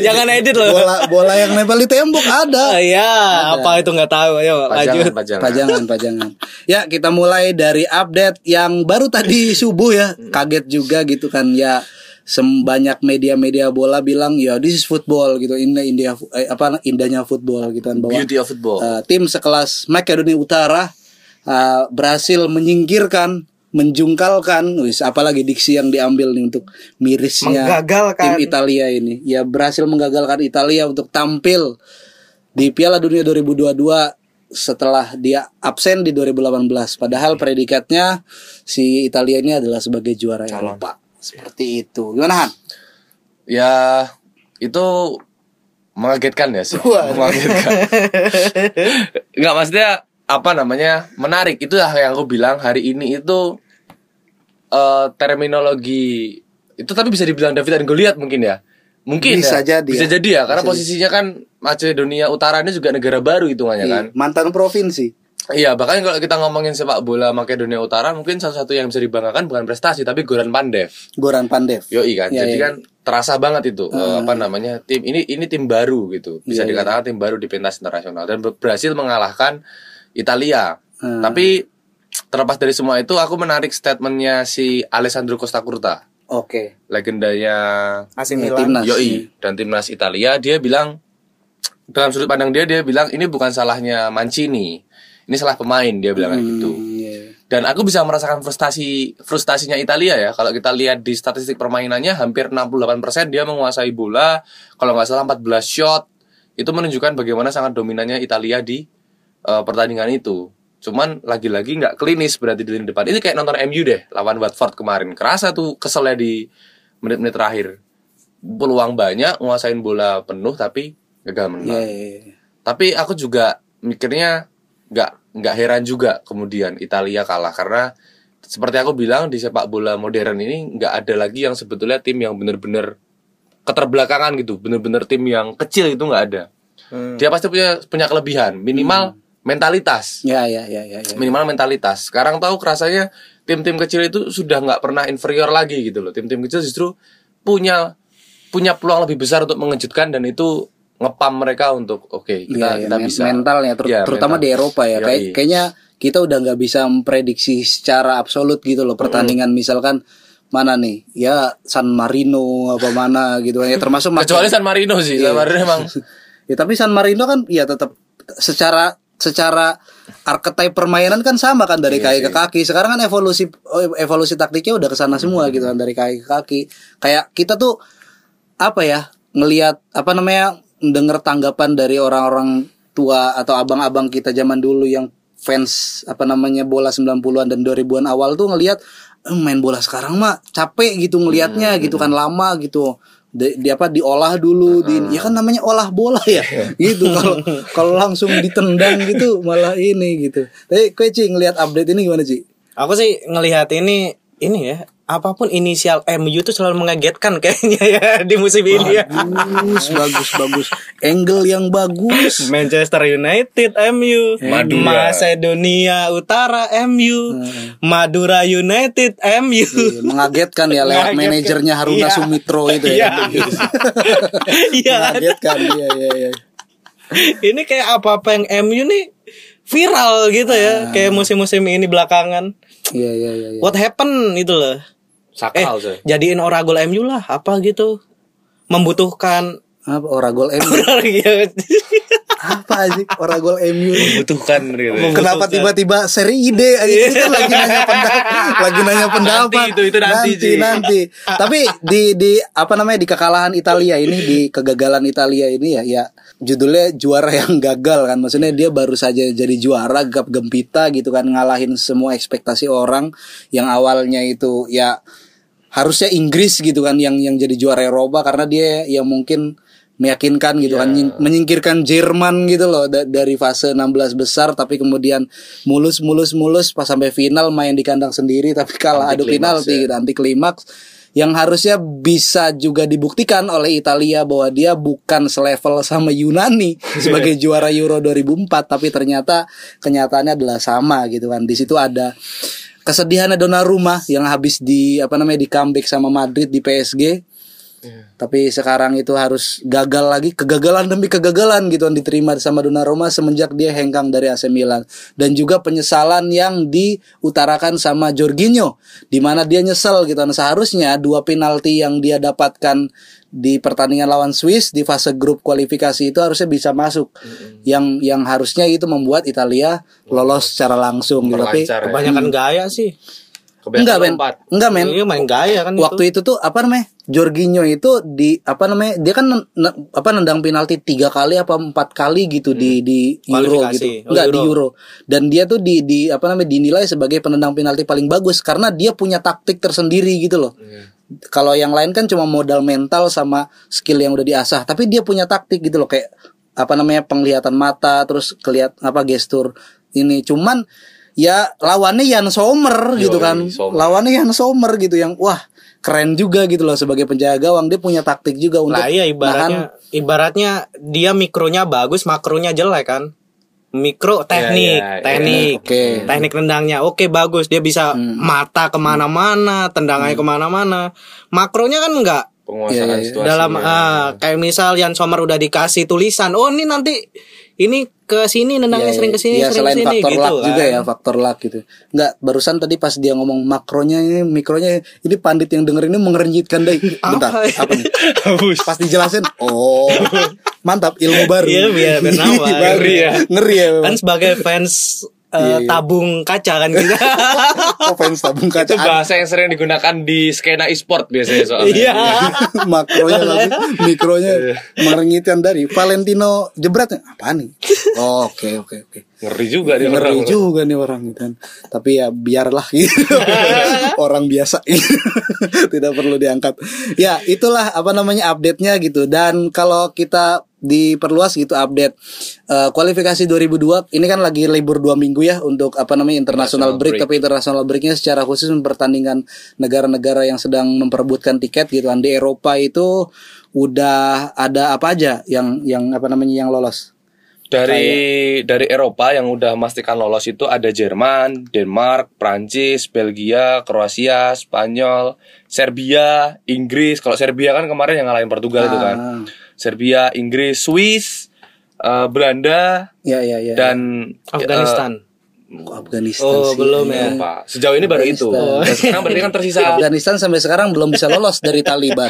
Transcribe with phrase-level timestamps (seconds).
[0.05, 0.73] Jangan edit loh.
[0.73, 2.73] bola bola yang nempel di tembok ada.
[2.73, 3.13] Oh, iya,
[3.53, 4.31] apa itu nggak tahu.
[4.39, 4.73] Ayo lanjut.
[4.73, 5.41] Pajangan, pajangan.
[5.41, 6.29] Pajangan, pajangan.
[6.65, 10.07] Ya, kita mulai dari update yang baru tadi subuh ya.
[10.29, 11.79] Kaget juga gitu kan ya.
[12.23, 15.59] Sem banyak media-media bola bilang ya this is football gitu.
[15.59, 18.79] Ini India eh, apa indahnya football gitu kan bahwa Beauty of football.
[18.79, 20.87] eh, tim sekelas Makedonia Utara
[21.43, 26.69] uh, berhasil menyingkirkan menjungkalkan wis apalagi diksi yang diambil nih untuk
[27.01, 28.37] mirisnya Menggagalkan.
[28.37, 31.81] tim Italia ini ya berhasil menggagalkan Italia untuk tampil
[32.53, 33.73] di Piala Dunia 2022
[34.53, 36.69] setelah dia absen di 2018
[37.01, 38.21] padahal predikatnya
[38.61, 42.51] si Italia ini adalah sebagai juara Eropa seperti itu gimana Han?
[43.47, 43.71] Ya
[44.59, 44.85] itu
[45.95, 46.75] mengagetkan ya sih.
[46.83, 47.09] Wah.
[47.15, 47.71] mengagetkan.
[49.39, 49.87] Enggak maksudnya
[50.23, 53.59] apa namanya menarik itu yang aku bilang hari ini itu
[54.73, 56.39] eh terminologi
[56.73, 58.63] itu tapi bisa dibilang David dan Goliat mungkin ya
[59.03, 59.77] mungkin Bisa ya.
[59.83, 60.11] jadi bisa ya.
[60.17, 61.25] jadi ya karena posisinya kan
[61.59, 65.11] Macedonia Utara ini juga negara baru hitungannya kan Iya, mantan provinsi
[65.45, 69.43] Iya, bahkan kalau kita ngomongin sepak bola Makedonia Utara, mungkin salah satu yang bisa dibanggakan
[69.43, 70.87] bukan prestasi, tapi Goran Pandev.
[71.13, 72.61] Goran Pandev Yoi kan, Iya, jadi iya.
[72.61, 76.71] kan terasa banget itu eh, apa namanya tim ini ini tim baru gitu, bisa Iya,
[76.71, 79.59] dikatakan tim baru di pentas internasional dan ber- berhasil mengalahkan
[80.11, 80.79] Italia.
[80.97, 81.19] Hmm.
[81.19, 81.67] Tapi
[82.29, 87.55] terlepas dari semua itu, aku menarik statementnya si Alessandro Costa Curta, oke legendanya
[88.09, 88.59] AC Ya, Milan.
[88.61, 88.83] timnas.
[88.85, 91.03] Yoi dan timnas Italia dia bilang
[91.83, 94.87] dalam sudut pandang dia dia bilang ini bukan salahnya Mancini
[95.27, 96.71] ini salah pemain dia bilang kayak gitu.
[96.71, 97.17] Hmm, iya.
[97.47, 100.31] dan aku bisa merasakan frustasi frustasinya Italia ya.
[100.35, 104.41] Kalau kita lihat di statistik permainannya hampir 68% dia menguasai bola.
[104.75, 106.03] Kalau nggak salah 14 shot.
[106.53, 108.85] Itu menunjukkan bagaimana sangat dominannya Italia di
[109.45, 110.53] eh, pertandingan itu.
[110.83, 113.07] Cuman lagi-lagi nggak klinis berarti di lini depan.
[113.07, 115.15] Ini kayak nonton MU deh lawan Watford kemarin.
[115.15, 116.43] Kerasa tuh keselnya di
[116.99, 117.67] menit-menit terakhir.
[118.43, 121.79] Peluang banyak nguasain bola penuh tapi gagal menang.
[121.79, 122.33] Iya, iya, iya.
[122.63, 124.51] tapi aku juga mikirnya
[124.93, 127.51] nggak nggak heran juga kemudian Italia kalah.
[127.51, 127.89] Karena
[128.45, 132.37] seperti aku bilang di sepak bola modern ini nggak ada lagi yang sebetulnya tim yang
[132.37, 133.01] bener-bener
[133.65, 134.61] keterbelakangan gitu.
[134.61, 136.43] Bener-bener tim yang kecil itu nggak ada.
[136.93, 137.17] Hmm.
[137.17, 138.61] dia pasti punya punya kelebihan.
[138.61, 140.23] Minimal mentalitas.
[140.23, 141.15] Ya, ya, ya, ya, ya.
[141.19, 142.07] minimal mentalitas.
[142.07, 143.11] Sekarang tahu kerasanya
[143.43, 146.15] tim-tim kecil itu sudah nggak pernah inferior lagi gitu loh.
[146.15, 146.95] Tim-tim kecil justru
[147.43, 147.99] punya
[148.53, 150.71] punya peluang lebih besar untuk mengejutkan dan itu
[151.03, 154.43] ngepam mereka untuk oke kita Iya, kita iya, bisa mentalnya ter- Iya, terutama mental.
[154.43, 154.97] di Eropa ya.
[154.97, 155.03] Yoi.
[155.03, 155.63] Kayak kayaknya
[155.99, 160.03] kita udah nggak bisa memprediksi secara absolut gitu loh pertandingan misalkan
[160.47, 165.17] mana nih ya San Marino apa mana gitu ya termasuk Mas- kecuali San Marino sih
[165.17, 165.29] Iya.
[165.29, 165.81] San Marino emang
[166.49, 167.95] ya tapi San Marino kan ya tetap
[168.37, 169.79] secara secara
[170.23, 172.61] archetype permainan kan sama kan dari kaki ke kaki.
[172.61, 176.27] Sekarang kan evolusi oh, evolusi taktiknya udah ke sana semua gitu kan dari kaki ke
[176.27, 176.59] kaki.
[176.99, 177.79] Kayak kita tuh
[178.55, 184.85] apa ya ngelihat apa namanya mendengar tanggapan dari orang-orang tua atau abang-abang kita zaman dulu
[184.85, 185.07] yang
[185.39, 188.79] fans apa namanya bola 90-an dan 2000-an awal tuh ngelihat
[189.27, 192.99] "Eh, main bola sekarang mah capek gitu ngelihatnya gitu kan lama gitu.
[193.33, 196.45] Di, di apa diolah dulu di ya kan namanya olah bola ya
[196.77, 197.09] gitu.
[197.09, 197.41] Kalau
[197.73, 200.45] kalau langsung ditendang gitu malah ini gitu.
[200.69, 202.45] Tapi kue Ci ngelihat update ini gimana Ci?
[202.77, 208.07] Aku sih ngelihat ini ini ya apa pun inisial MU itu selalu mengagetkan kayaknya ya
[208.29, 209.03] di musim ini ya.
[209.05, 210.67] bagus bagus bagus
[210.99, 215.11] angle yang bagus Manchester United MU, Madura.
[215.11, 217.35] Macedonia Utara MU,
[217.79, 219.67] Madura United MU.
[219.67, 221.19] Iya, mengagetkan ya lewat Mengagetkan.
[221.19, 222.09] manajernya Haruna Iya.
[222.09, 223.11] Sumitro itu Iya.
[223.11, 223.11] ya
[224.71, 224.95] Iya.
[224.97, 226.31] mengagetkan iya iya iya
[227.43, 229.03] Ini kayak apa-apa yang MU nih
[229.63, 232.55] viral gitu ya, kayak musim-musim ini belakangan.
[232.93, 233.61] Iya iya iya iya.
[233.61, 234.79] What happened itu loh.
[235.33, 237.99] sakral saya Jadiin oragol MU lah, apa gitu.
[238.69, 240.73] Membutuhkan apa Oragol MU
[242.43, 247.81] Apa sih Oragol MU butuhkan gitu Kenapa tiba-tiba seri ide aja Itu kan lagi nanya
[247.89, 249.51] pendapat, lagi nanya pendapat.
[249.51, 250.99] Nanti itu, itu nanti, nanti, nanti.
[251.23, 256.03] Tapi di di apa namanya di kekalahan Italia ini di kegagalan Italia ini ya ya
[256.43, 258.17] judulnya juara yang gagal kan.
[258.19, 263.15] Maksudnya dia baru saja jadi juara gap gempita gitu kan ngalahin semua ekspektasi orang
[263.55, 264.99] yang awalnya itu ya
[265.73, 269.57] harusnya Inggris gitu kan yang yang jadi juara Eropa karena dia yang mungkin
[270.01, 275.29] meyakinkan gitu kan nying- menyingkirkan Jerman gitu loh da- dari fase 16 besar tapi kemudian
[275.69, 279.81] mulus mulus mulus pas sampai final main di kandang sendiri tapi kalah adu penalti ya.
[279.85, 280.65] gitu anti klimaks
[281.13, 287.69] yang harusnya bisa juga dibuktikan oleh Italia bahwa dia bukan selevel sama Yunani sebagai juara
[287.69, 289.45] Euro 2004 tapi ternyata
[289.77, 291.45] kenyataannya adalah sama gitu kan.
[291.45, 292.17] Di situ ada
[292.81, 297.21] kesedihannya Donnarumma yang habis di apa namanya di comeback sama Madrid di PSG
[298.17, 303.53] tapi sekarang itu harus gagal lagi kegagalan demi kegagalan gitu yang diterima sama Donnarumma semenjak
[303.53, 304.81] dia hengkang dari AC Milan
[305.13, 308.81] dan juga penyesalan yang diutarakan sama Jorginho
[309.13, 312.87] di mana dia nyesel gitu Nah, seharusnya dua penalti yang dia dapatkan
[313.33, 317.11] di pertandingan lawan Swiss di fase grup kualifikasi itu harusnya bisa masuk.
[317.67, 321.43] Yang yang harusnya itu membuat Italia lolos secara langsung gitu.
[321.43, 321.85] Tapi ya.
[321.85, 322.95] Kebanyakan gaya sih.
[323.71, 324.13] Enggak men.
[324.15, 324.33] lompat.
[324.51, 324.87] Enggak men.
[324.91, 326.91] Iya main gaya kan Waktu itu tuh apa namanya?
[327.03, 328.99] Jorginho itu di apa namanya?
[328.99, 329.27] Dia kan
[329.91, 334.07] apa nendang penalti tiga kali apa empat kali gitu di di Euro gitu.
[334.07, 334.67] Oh, Enggak di Euro.
[335.07, 336.49] Dan dia tuh di di apa namanya?
[336.49, 340.53] dinilai sebagai penendang penalti paling bagus karena dia punya taktik tersendiri gitu loh.
[341.29, 345.29] Kalau yang lain kan cuma modal mental sama skill yang udah diasah, tapi dia punya
[345.29, 346.09] taktik gitu loh kayak
[346.53, 349.57] apa namanya penglihatan mata terus kelihat apa gestur
[349.93, 350.65] ini cuman
[351.13, 353.77] ya lawannya Jan Sommer gitu kan Sommer.
[353.77, 355.37] lawannya Jan Sommer gitu yang wah
[355.79, 359.11] keren juga gitu loh sebagai penjaga gawang dia punya taktik juga untuk Lah iya nahan-
[359.11, 363.03] ibaratnya ibaratnya dia mikronya bagus, makronya jelek kan.
[363.69, 365.01] Mikro teknik, iya, iya.
[365.01, 365.83] teknik, Oke.
[366.05, 370.93] teknik tendangnya oke bagus dia bisa mata ke mana-mana, tendangannya ke mana-mana.
[371.29, 373.05] Makronya kan enggak penguasaan Iya, iya, iya.
[373.09, 376.93] situasi dalam ah, kayak misal Jan Sommer udah dikasih tulisan, oh ini nanti
[377.55, 377.81] ini
[378.15, 379.15] ke sini nendangnya Iya, sering iya.
[379.15, 380.45] ke sini, Iya, sering selain ke sini faktor gitu luck kan.
[380.45, 385.15] juga ya faktor luck gitu nggak barusan tadi pas dia ngomong makronya ini mikronya ini
[385.17, 386.77] pandit yang denger ini mengerenjitkan deh
[387.11, 387.55] bentar Apa ya?
[387.59, 387.87] apa nih
[388.59, 389.89] pas dijelasin oh
[390.67, 392.45] mantap ilmu baru Iya, biar bernama.
[392.71, 395.67] ngeri ya ngeri ya Kan sebagai fans eh, Iya, iya.
[395.67, 396.93] tabung kaca kan gitu.
[397.89, 401.93] oh, fans tabung itu kaca bahasa yang sering digunakan di skena e-sport biasanya soalnya Iya.
[402.71, 403.45] makronya tapi
[403.81, 404.33] mikronya
[404.77, 407.49] mengerenjitkan dari Valentino jebratnya apa nih
[407.97, 411.33] Oh, oke oke oke ngeri juga dia orang ngeri juga nih orang gitu kan.
[411.71, 413.15] Tapi ya biarlah gitu.
[414.03, 414.59] orang biasa
[415.71, 416.59] tidak perlu diangkat.
[416.99, 419.07] Ya, itulah apa namanya update-nya gitu.
[419.07, 421.93] Dan kalau kita diperluas gitu update
[422.47, 426.97] eh, kualifikasi 2002 ini kan lagi libur dua minggu ya untuk apa namanya international break,
[426.97, 427.01] break.
[427.03, 429.27] tapi international breaknya secara khusus mempertandingkan
[429.59, 433.11] negara-negara yang sedang memperebutkan tiket gitu kan di Eropa itu
[433.53, 436.95] udah ada apa aja yang yang apa namanya yang lolos
[437.53, 445.21] dari dari Eropa yang udah memastikan lolos itu ada Jerman, Denmark, Prancis, Belgia, Kroasia, Spanyol,
[445.45, 446.97] Serbia, Inggris.
[446.97, 448.97] Kalau Serbia kan kemarin yang ngalahin Portugal itu kan.
[449.55, 451.29] Serbia, Inggris, Swiss,
[451.79, 455.03] eh, Belanda ya ya ya dan Afghanistan.
[455.53, 456.57] Kok Afghanistan Oh, sih?
[456.57, 457.03] belum eh, ya.
[457.13, 457.31] Eropa.
[457.45, 458.25] Sejauh ini baru itu.
[458.33, 462.09] Dan sekarang berarti kan tersisa Afghanistan sampai sekarang belum bisa lolos dari Taliban.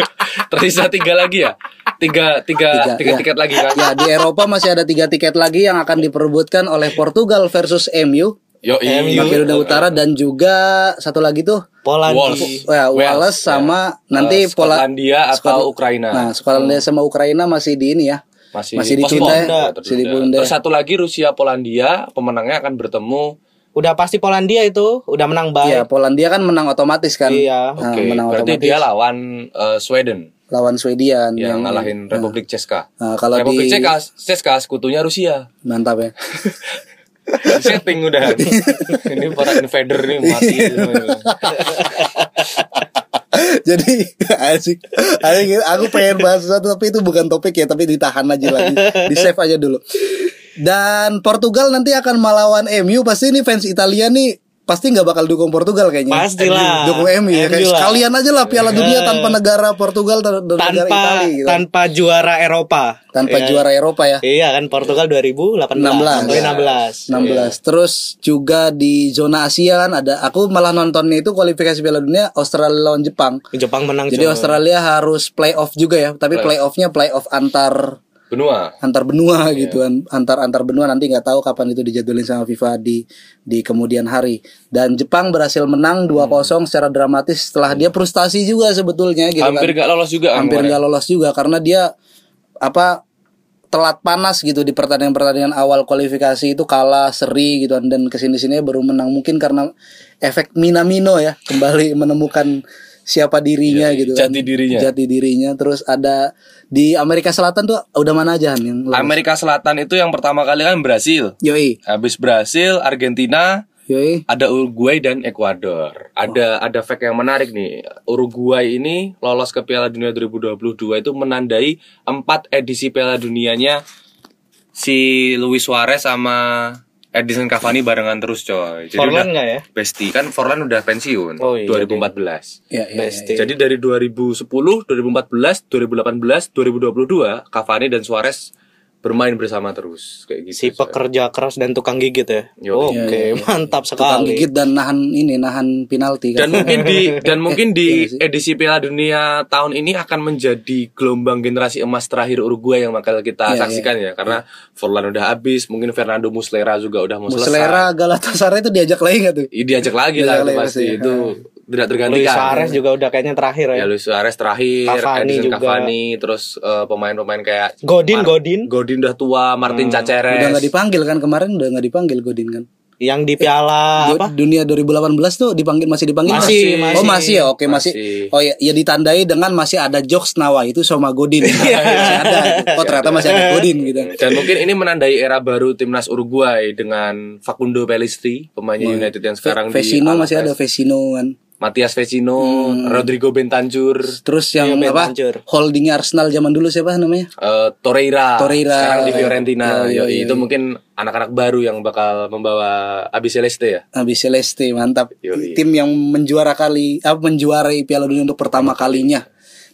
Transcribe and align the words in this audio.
tersisa 0.52 0.88
tiga 0.88 1.12
lagi 1.12 1.44
ya. 1.44 1.52
Tiga 2.00 2.40
tiga 2.40 2.96
tiga, 2.96 3.12
ya. 3.12 3.18
tiket 3.20 3.36
lagi 3.36 3.54
kan. 3.60 3.72
Ya 3.76 3.88
di 3.92 4.08
Eropa 4.08 4.48
masih 4.48 4.72
ada 4.72 4.88
tiga 4.88 5.04
tiket 5.04 5.36
lagi 5.36 5.68
yang 5.68 5.76
akan 5.76 6.00
diperebutkan 6.00 6.64
oleh 6.64 6.88
Portugal 6.96 7.44
versus 7.52 7.92
MU, 8.08 8.40
Yo 8.58 8.74
Makedonia 8.80 9.54
Utara 9.54 9.88
dan 9.88 10.12
juga 10.12 10.56
satu 10.96 11.18
lagi 11.18 11.40
tuh 11.40 11.62
Polandia. 11.80 12.18
Wales. 12.18 12.42
ya, 12.64 12.84
Wales, 12.90 13.16
Wales 13.16 13.36
sama 13.38 13.80
nanti 14.06 14.44
Eh, 14.44 14.50
Pola 14.50 14.76
Skotlandia 14.76 15.20
atau 15.28 15.38
Skot- 15.62 15.68
Ukraina. 15.68 16.08
Nah, 16.10 16.30
Skotlandia 16.32 16.80
sama 16.80 17.00
Ukraina 17.00 17.46
masih 17.46 17.74
di 17.74 17.94
ini 17.94 18.06
ya. 18.08 18.26
masih 18.48 18.80
masih 18.80 18.94
ditunda 18.96 19.28
ya, 19.28 19.44
Ya, 19.44 19.64
masih 19.70 19.96
ditunda. 19.98 20.36
Terus 20.38 20.50
satu 20.50 20.68
lagi 20.68 20.96
Rusia 20.96 21.32
Polandia 21.32 22.08
pemenangnya 22.10 22.58
akan 22.58 22.74
bertemu 22.74 23.36
Udah 23.70 23.94
pasti 23.94 24.18
Polandia 24.18 24.64
itu 24.64 25.04
udah 25.06 25.26
menang 25.26 25.52
Ya, 25.52 25.84
baik. 25.84 25.92
Polandia 25.92 26.28
kan 26.28 26.42
menang 26.42 26.66
otomatis 26.66 27.14
kan. 27.14 27.30
Iya. 27.30 27.76
Nah, 27.76 27.92
Oke, 27.92 28.00
menang 28.02 28.26
berarti 28.26 28.50
otomatis 28.50 28.64
dia 28.64 28.76
lawan 28.76 29.16
eh, 29.48 29.78
Sweden 29.78 30.32
lawan 30.48 30.74
Swedia 30.74 31.28
yang 31.30 31.60
ngalahin 31.60 32.08
Republik 32.08 32.48
Ceska. 32.48 32.88
Nah, 32.96 33.14
kalau 33.14 33.36
Republik 33.36 33.68
di 33.68 33.70
Ceska, 33.70 34.00
Ceska 34.16 34.54
sekutunya 34.58 34.98
Rusia. 34.98 35.52
mantap 35.60 36.00
ya. 36.00 36.10
Setting 37.60 37.98
udah. 38.08 38.32
ini 39.12 39.26
para 39.36 39.52
invader 39.60 40.00
nih 40.04 40.18
mati. 40.24 40.56
Jadi 43.68 43.94
asik. 44.52 44.78
Asik. 45.20 45.48
Aku 45.76 45.84
pengen 45.92 46.18
bahas 46.24 46.42
sesuatu 46.42 46.72
tapi 46.72 46.90
itu 46.90 47.04
bukan 47.04 47.28
topik 47.28 47.54
ya, 47.54 47.66
tapi 47.68 47.84
ditahan 47.84 48.24
aja 48.26 48.48
lagi. 48.50 48.74
Di 49.12 49.16
save 49.16 49.38
aja 49.38 49.56
dulu. 49.60 49.78
Dan 50.58 51.22
Portugal 51.22 51.70
nanti 51.70 51.94
akan 51.94 52.18
melawan 52.18 52.66
MU. 52.82 53.06
Pasti 53.06 53.30
ini 53.30 53.46
fans 53.46 53.62
Italia 53.68 54.10
nih 54.10 54.47
pasti 54.68 54.92
nggak 54.92 55.02
bakal 55.02 55.24
dukung 55.24 55.48
Portugal 55.48 55.88
kayaknya. 55.88 56.12
Pastilah. 56.12 56.84
Dukung 56.84 57.08
MU 57.24 57.32
ya. 57.32 57.48
Kayak 57.48 57.72
sekalian 57.72 58.12
aja 58.12 58.30
lah 58.30 58.44
Piala 58.44 58.68
Dunia 58.68 59.00
tanpa 59.00 59.32
negara 59.32 59.72
Portugal 59.72 60.20
dan 60.20 60.44
dan 60.44 60.60
negara 60.60 60.84
tanpa 60.84 61.00
Italia 61.00 61.28
gitu. 61.32 61.46
tanpa 61.48 61.80
juara 61.88 62.34
Eropa. 62.38 62.84
Tanpa 63.08 63.40
Iya. 63.40 63.46
juara 63.48 63.70
Eropa 63.72 64.04
ya. 64.04 64.18
Iya 64.20 64.52
kan 64.52 64.68
Portugal 64.68 65.08
2018. 65.08 65.72
16. 65.72 66.28
Oh, 66.28 66.36
16. 66.36 67.08
16 67.08 67.52
Terus 67.64 67.92
juga 68.20 68.68
di 68.68 69.08
zona 69.10 69.48
Asia 69.48 69.80
kan 69.80 69.96
ada 69.96 70.20
Aku 70.22 70.46
malah 70.46 70.70
nontonnya 70.70 71.18
itu 71.18 71.32
kualifikasi 71.32 71.80
Piala 71.80 71.98
Dunia 71.98 72.28
Australia 72.36 72.92
lawan 72.92 73.00
Jepang 73.00 73.40
Jepang 73.50 73.88
menang 73.88 74.12
Jadi. 74.12 74.28
Australia 74.28 74.78
harus 74.78 75.32
playoff 75.32 75.72
juga 75.72 75.96
ya 75.96 76.10
Tapi 76.12 76.36
playoffnya 76.38 76.92
playoff 76.92 77.24
antar 77.32 78.04
Benua. 78.28 78.76
antar 78.84 79.02
benua 79.08 79.48
gitu 79.56 79.80
kan. 79.80 80.04
Antar 80.12 80.44
antar 80.44 80.62
benua 80.64 80.84
nanti 80.84 81.08
nggak 81.08 81.24
tahu 81.24 81.40
kapan 81.40 81.72
itu 81.72 81.80
dijadwalin 81.80 82.24
sama 82.28 82.44
FIFA 82.44 82.76
di 82.76 83.08
di 83.42 83.64
kemudian 83.64 84.04
hari. 84.04 84.44
Dan 84.68 85.00
Jepang 85.00 85.32
berhasil 85.32 85.64
menang 85.64 86.04
2-0 86.04 86.68
secara 86.68 86.92
dramatis 86.92 87.48
setelah 87.48 87.72
dia 87.72 87.88
frustasi 87.88 88.44
juga 88.44 88.68
sebetulnya 88.76 89.32
gitu 89.32 89.44
Hampir 89.44 89.72
kan 89.72 89.84
gak 89.84 89.88
lolos 89.88 90.10
juga 90.12 90.28
kan 90.36 90.44
hampir 90.44 90.60
nggak 90.60 90.80
lolos 90.80 91.06
juga 91.08 91.28
karena 91.32 91.56
dia 91.56 91.96
apa 92.58 93.08
telat 93.68 94.00
panas 94.00 94.40
gitu 94.40 94.64
di 94.64 94.72
pertandingan-pertandingan 94.72 95.52
awal 95.52 95.84
kualifikasi 95.84 96.56
itu 96.56 96.64
kalah 96.64 97.12
seri 97.12 97.64
gitu 97.64 97.76
kan. 97.76 97.84
dan 97.84 98.08
ke 98.08 98.16
sini 98.16 98.40
sini 98.40 98.64
baru 98.64 98.80
menang. 98.80 99.12
Mungkin 99.12 99.36
karena 99.36 99.68
efek 100.18 100.56
Minamino 100.56 101.20
ya 101.20 101.36
kembali 101.36 101.92
menemukan 101.92 102.64
siapa 103.04 103.40
dirinya 103.40 103.92
gitu 103.92 104.16
kan. 104.16 104.32
jati 104.32 104.40
dirinya. 104.40 104.78
jati 104.80 105.04
dirinya. 105.04 105.50
Terus 105.52 105.84
ada 105.84 106.32
di 106.68 106.92
Amerika 106.92 107.32
Selatan 107.32 107.64
tuh 107.64 107.80
udah 107.96 108.14
mana 108.14 108.36
aja 108.36 108.52
yang 108.56 108.84
lolos? 108.84 108.96
Amerika 108.96 109.32
Selatan 109.34 109.82
itu 109.82 109.96
yang 109.96 110.12
pertama 110.12 110.44
kali 110.44 110.64
kan 110.64 110.80
Brasil. 110.84 111.34
yoi 111.40 111.80
Habis 111.88 112.20
Brasil, 112.20 112.76
Argentina, 112.84 113.64
yoi 113.88 114.22
ada 114.28 114.52
Uruguay 114.52 115.00
dan 115.00 115.24
Ekuador. 115.24 116.12
Ada 116.12 116.60
ada 116.60 116.80
fact 116.84 117.02
yang 117.02 117.16
menarik 117.16 117.50
nih. 117.50 117.82
Uruguay 118.04 118.76
ini 118.76 119.16
lolos 119.24 119.50
ke 119.50 119.64
Piala 119.64 119.88
Dunia 119.88 120.12
2022 120.12 121.00
itu 121.00 121.10
menandai 121.16 121.80
empat 122.04 122.52
edisi 122.52 122.92
Piala 122.92 123.16
Dunianya 123.16 123.82
si 124.70 125.34
Luis 125.40 125.64
Suarez 125.66 126.04
sama 126.04 126.70
Edison 127.08 127.48
Cavani 127.48 127.80
barengan 127.80 128.20
terus 128.20 128.44
coy. 128.44 128.92
Jadi 128.92 129.00
Forlan 129.00 129.24
udah 129.24 129.32
nggak 129.32 129.46
ya? 129.48 129.60
Besti 129.72 130.06
kan 130.12 130.28
Forlan 130.28 130.68
udah 130.68 130.84
pensiun 130.84 131.40
Oh, 131.40 131.56
iya, 131.56 131.64
2014. 131.64 132.60
ya, 132.68 132.84
ya, 132.84 132.84
ya, 132.84 132.96
Besti. 133.00 133.32
ya. 133.32 133.38
Jadi 133.42 133.52
dari 133.56 133.76
2010, 133.80 134.44
2014, 134.84 135.64
2018, 135.72 136.52
2022 136.52 137.48
Cavani 137.48 137.86
dan 137.88 138.04
Suarez 138.04 138.52
bermain 138.98 139.30
bersama 139.34 139.70
terus 139.70 140.26
kayak 140.26 140.50
gitu. 140.50 140.56
Si 140.56 140.66
pekerja 140.70 141.30
keras 141.30 141.54
dan 141.54 141.70
tukang 141.70 141.96
gigit 141.96 142.26
ya. 142.26 142.50
Yo, 142.58 142.90
Oke, 142.90 143.30
iya, 143.30 143.38
mantap 143.38 143.86
tukang 143.86 144.26
sekali. 144.26 144.34
gigit 144.34 144.50
dan 144.50 144.74
nahan 144.74 144.98
ini 145.08 145.38
nahan 145.38 145.86
penalti 145.86 146.34
kan. 146.34 146.44
Dan 146.44 146.58
mungkin 146.58 146.78
di 146.82 146.98
dan 147.28 147.38
mungkin 147.38 147.66
di 147.70 147.88
iya 148.10 148.26
edisi 148.26 148.52
Piala 148.52 148.78
Dunia 148.80 149.46
tahun 149.46 149.72
ini 149.72 149.94
akan 149.94 150.20
menjadi 150.24 150.90
gelombang 150.92 151.40
generasi 151.40 151.78
emas 151.78 152.04
terakhir 152.04 152.38
Uruguay 152.38 152.82
yang 152.82 152.92
bakal 152.92 153.22
kita 153.22 153.54
Iya, 153.54 153.64
saksikan 153.64 153.94
ya 153.96 154.10
karena 154.12 154.42
Forlan 154.74 155.08
udah 155.08 155.30
habis, 155.30 155.66
mungkin 155.66 155.90
Fernando 155.90 156.26
Muslera 156.28 156.74
juga 156.76 156.98
udah 157.00 157.16
mau 157.16 157.30
selesai. 157.30 157.48
Muslera 157.48 157.84
Galatasaray 157.92 158.58
itu 158.60 158.70
diajak 158.70 158.98
lagi 158.98 159.16
nggak 159.22 159.34
tuh? 159.34 159.46
Diajak 159.48 159.94
lagi 159.94 160.18
Diajak 160.18 160.26
lah 160.26 160.36
itu 160.36 160.44
lagi 160.44 160.58
pasti 160.58 160.82
pasti. 160.82 160.96
itu 160.98 161.14
tidak 161.68 161.84
Luis 161.84 161.92
tergantikan. 161.92 162.34
Suarez 162.34 162.70
juga 162.72 162.88
udah 162.90 163.08
kayaknya 163.08 163.34
terakhir 163.34 163.66
ya. 163.68 163.76
Ya 163.76 163.84
Luis 163.84 164.00
Suarez 164.00 164.34
terakhir, 164.34 164.84
Cavani 164.88 165.20
Edison 165.22 165.44
juga. 165.44 165.56
Cavani, 165.58 166.02
terus 166.16 166.42
eh, 166.56 166.84
pemain-pemain 166.84 167.40
kayak 167.40 167.68
Godin, 167.82 168.18
Mar- 168.18 168.26
Godin. 168.26 168.60
Godin 168.66 168.98
udah 168.98 169.14
tua, 169.14 169.44
Martin 169.54 169.86
Caceres. 169.86 170.38
Udah 170.38 170.48
nggak 170.50 170.64
dipanggil 170.64 171.02
kan 171.02 171.18
kemarin 171.18 171.50
udah 171.52 171.68
nggak 171.70 171.84
dipanggil 171.84 172.18
Godin 172.18 172.48
kan? 172.50 172.64
Yang 172.98 173.20
di 173.24 173.34
piala 173.38 174.10
Du- 174.10 174.18
apa? 174.18 174.26
Dunia 174.28 174.66
2018 174.66 175.14
tuh 175.32 175.54
dipanggil 175.54 175.86
masih 175.86 176.02
dipanggil 176.04 176.34
Masih, 176.34 176.82
nggak? 176.82 176.98
Oh 176.98 177.06
masih. 177.06 177.06
masih 177.06 177.32
ya 177.32 177.44
oke 177.46 177.64
masih. 177.64 177.92
Masih. 177.94 178.26
Oh 178.28 178.40
ya 178.40 178.54
ya 178.58 178.72
ditandai 178.74 179.22
dengan 179.22 179.54
masih 179.54 179.78
ada 179.78 180.02
jokes 180.02 180.34
Nawa 180.34 180.66
itu 180.66 180.82
sama 180.82 181.12
Godin. 181.12 181.46
Iya. 181.46 181.78
masih 181.94 182.16
ada. 182.18 182.40
Oh 182.74 182.82
ternyata 182.82 183.10
masih 183.12 183.30
ada 183.30 183.54
Godin 183.54 183.86
gitu. 183.86 184.02
Dan 184.16 184.30
mungkin 184.34 184.56
ini 184.58 184.72
menandai 184.72 185.14
era 185.14 185.38
baru 185.38 185.72
timnas 185.72 186.10
Uruguay 186.10 186.72
dengan 186.72 187.38
Facundo 187.38 187.86
Pelistri, 187.86 188.50
pemainnya 188.50 188.90
United 188.90 189.22
yang 189.22 189.36
sekarang 189.36 189.70
Ve- 189.70 189.78
Vecino 189.78 190.10
di 190.10 190.18
masih 190.18 190.34
ada 190.36 190.50
Alaves. 190.50 190.58
Vecino 190.58 190.98
kan. 191.14 191.26
Matias 191.58 191.90
Vecino, 191.92 192.38
Rodrigo 192.86 193.34
Bentancur, 193.34 193.98
Terus 194.22 194.46
yang 194.54 194.78
Iya, 194.78 194.94
apa? 194.94 195.10
Bentancur. 195.10 195.42
Holdingnya 195.44 195.98
Arsenal 195.98 196.30
zaman 196.30 196.54
dulu 196.54 196.70
siapa 196.70 196.94
namanya? 196.94 197.26
eh, 197.34 197.68
Torreira, 197.82 198.38
Torreira. 198.38 198.78
sekarang 198.78 199.04
di 199.04 199.12
Fiorentina. 199.12 199.66
Iya, 199.66 199.74
iya, 199.82 200.02
Yoi, 200.02 200.10
iya, 200.14 200.22
itu 200.22 200.34
iya. 200.34 200.38
mungkin 200.38 200.62
anak-anak 200.94 201.30
baru 201.30 201.60
yang 201.62 201.82
bakal 201.82 202.30
membawa 202.30 202.70
Abi 203.10 203.26
Celeste 203.26 203.66
ya. 203.68 203.80
Habis 203.90 204.22
Celeste 204.22 204.70
mantap. 204.70 205.10
Yoi. 205.18 205.54
Tim 205.54 205.70
yang 205.70 205.90
menjuara 205.90 206.54
kali 206.54 207.02
apa 207.02 207.18
menjuarai 207.18 207.82
Piala 207.82 208.06
Dunia 208.06 208.22
untuk 208.22 208.38
pertama 208.38 208.74
kalinya 208.74 209.26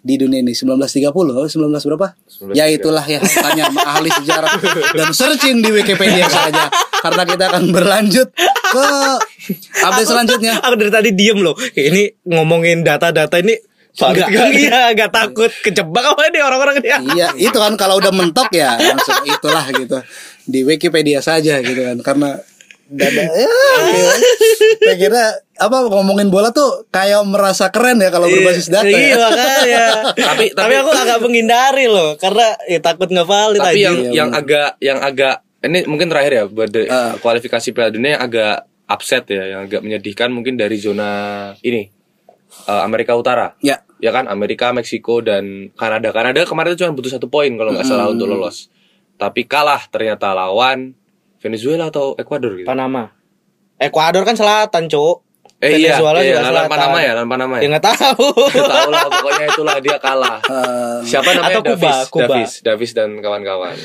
di 0.04 0.20
dunia 0.20 0.44
ini 0.44 0.52
1930 0.52 1.16
oh 1.16 1.48
19 1.48 1.72
berapa? 1.72 2.08
1930. 2.52 2.52
Ya 2.52 2.68
itulah 2.68 3.00
ya 3.08 3.24
tanya 3.24 3.72
sama 3.72 3.82
ahli 3.88 4.10
sejarah 4.12 4.50
dan 5.00 5.08
searching 5.16 5.64
di 5.64 5.72
Wikipedia 5.72 6.28
saja 6.36 6.68
karena 7.00 7.22
kita 7.24 7.44
akan 7.48 7.64
berlanjut 7.72 8.28
ke 8.68 8.86
update 9.80 10.08
selanjutnya. 10.08 10.60
Aku 10.60 10.76
dari 10.76 10.92
tadi 10.92 11.10
diem 11.16 11.40
loh. 11.40 11.56
Ini 11.56 12.20
ngomongin 12.28 12.84
data-data 12.84 13.40
ini 13.40 13.56
enggak, 13.96 14.28
iya, 14.60 14.92
enggak 14.92 15.08
takut 15.08 15.48
kejebak 15.64 16.04
apa 16.04 16.20
ini 16.28 16.38
orang-orang 16.44 16.84
ini. 16.84 16.88
Iya, 17.16 17.32
itu 17.40 17.56
kan 17.56 17.72
kalau 17.80 17.96
udah 17.96 18.12
mentok 18.12 18.52
ya 18.52 18.76
langsung 18.76 19.24
itulah 19.24 19.64
gitu. 19.72 20.04
Di 20.44 20.60
Wikipedia 20.68 21.24
saja 21.24 21.64
gitu 21.64 21.80
kan 21.80 21.96
karena 22.04 22.44
dada 22.86 23.22
ya. 23.28 23.48
Saya 24.80 24.96
kira 24.96 25.22
apa 25.54 25.76
ngomongin 25.86 26.28
bola 26.28 26.50
tuh 26.50 26.84
kayak 26.88 27.22
merasa 27.24 27.70
keren 27.70 27.98
ya 27.98 28.08
kalau 28.08 28.26
berbasis 28.26 28.68
data. 28.68 28.84
Iya, 28.84 28.98
ya. 29.08 29.16
makanya. 29.16 29.84
Tapi- 30.18 30.18
tapi, 30.18 30.44
tapi- 30.52 30.76
aku 30.76 30.90
agak 30.90 31.18
menghindari 31.20 31.86
loh 31.86 32.16
karena 32.16 32.46
ya 32.64 32.78
takut 32.78 33.06
nggak 33.06 33.24
valid 33.24 33.60
Tapi 33.60 33.78
aja. 33.78 33.84
yang 33.84 33.96
yang 34.12 34.30
agak 34.30 34.68
yang 34.78 34.98
agak 34.98 35.34
ini 35.60 35.84
mungkin 35.84 36.08
terakhir 36.08 36.32
ya 36.34 36.44
buat 36.44 36.68
Ah. 36.86 37.16
kualifikasi 37.18 37.68
Piala 37.70 37.88
Dunia 37.88 38.20
yang 38.20 38.24
agak 38.24 38.56
upset 38.84 39.24
ya, 39.26 39.42
yang 39.48 39.60
agak 39.64 39.80
menyedihkan 39.80 40.28
mungkin 40.28 40.54
dari 40.54 40.76
zona 40.76 41.10
ini 41.60 41.88
eh, 42.64 42.82
Amerika 42.82 43.14
Utara. 43.14 43.56
Ya. 43.58 43.80
Ya 43.96 44.12
kan 44.12 44.28
Amerika, 44.28 44.68
Meksiko 44.68 45.24
dan 45.24 45.72
Kanada. 45.72 46.12
Kanada 46.12 46.44
kemarin 46.44 46.76
itu 46.76 46.84
cuma 46.84 46.92
butuh 46.92 47.08
satu 47.08 47.24
poin 47.24 47.48
kalau 47.50 47.72
nggak 47.72 47.88
salah 47.88 48.04
untuk 48.06 48.28
lolos. 48.28 48.68
Tapi 49.16 49.42
kalah 49.42 49.80
ternyata 49.88 50.36
lawan 50.36 50.92
Venezuela 51.44 51.92
atau 51.92 52.16
Ekuador 52.16 52.56
gitu. 52.56 52.64
Panama. 52.64 53.12
Ekuador 53.76 54.24
kan 54.24 54.32
selatan, 54.32 54.88
Cuk. 54.88 55.20
Eh 55.60 55.76
iya, 55.76 55.96
Venezuela 55.96 56.18
iya, 56.24 56.40
juga 56.40 56.42
selatan. 56.48 56.70
Panama 56.72 56.98
ya, 57.00 57.12
lawan 57.16 57.28
Panama 57.28 57.54
Ya 57.56 57.62
ya. 57.62 57.68
nggak 57.76 57.84
tahu. 57.84 58.26
Tahu 58.48 58.88
lah 58.90 59.06
pokoknya 59.12 59.46
itulah 59.52 59.76
dia 59.84 59.96
kalah. 60.00 60.38
Eh, 60.54 60.98
Siapa 61.04 61.36
namanya 61.36 61.60
Atau 61.60 61.62
Kuba, 61.62 61.72
Davis, 61.76 61.98
Kuba. 62.08 62.24
Davis, 62.32 62.52
Davis 62.64 62.90
dan 62.96 63.10
kawan-kawan. 63.20 63.76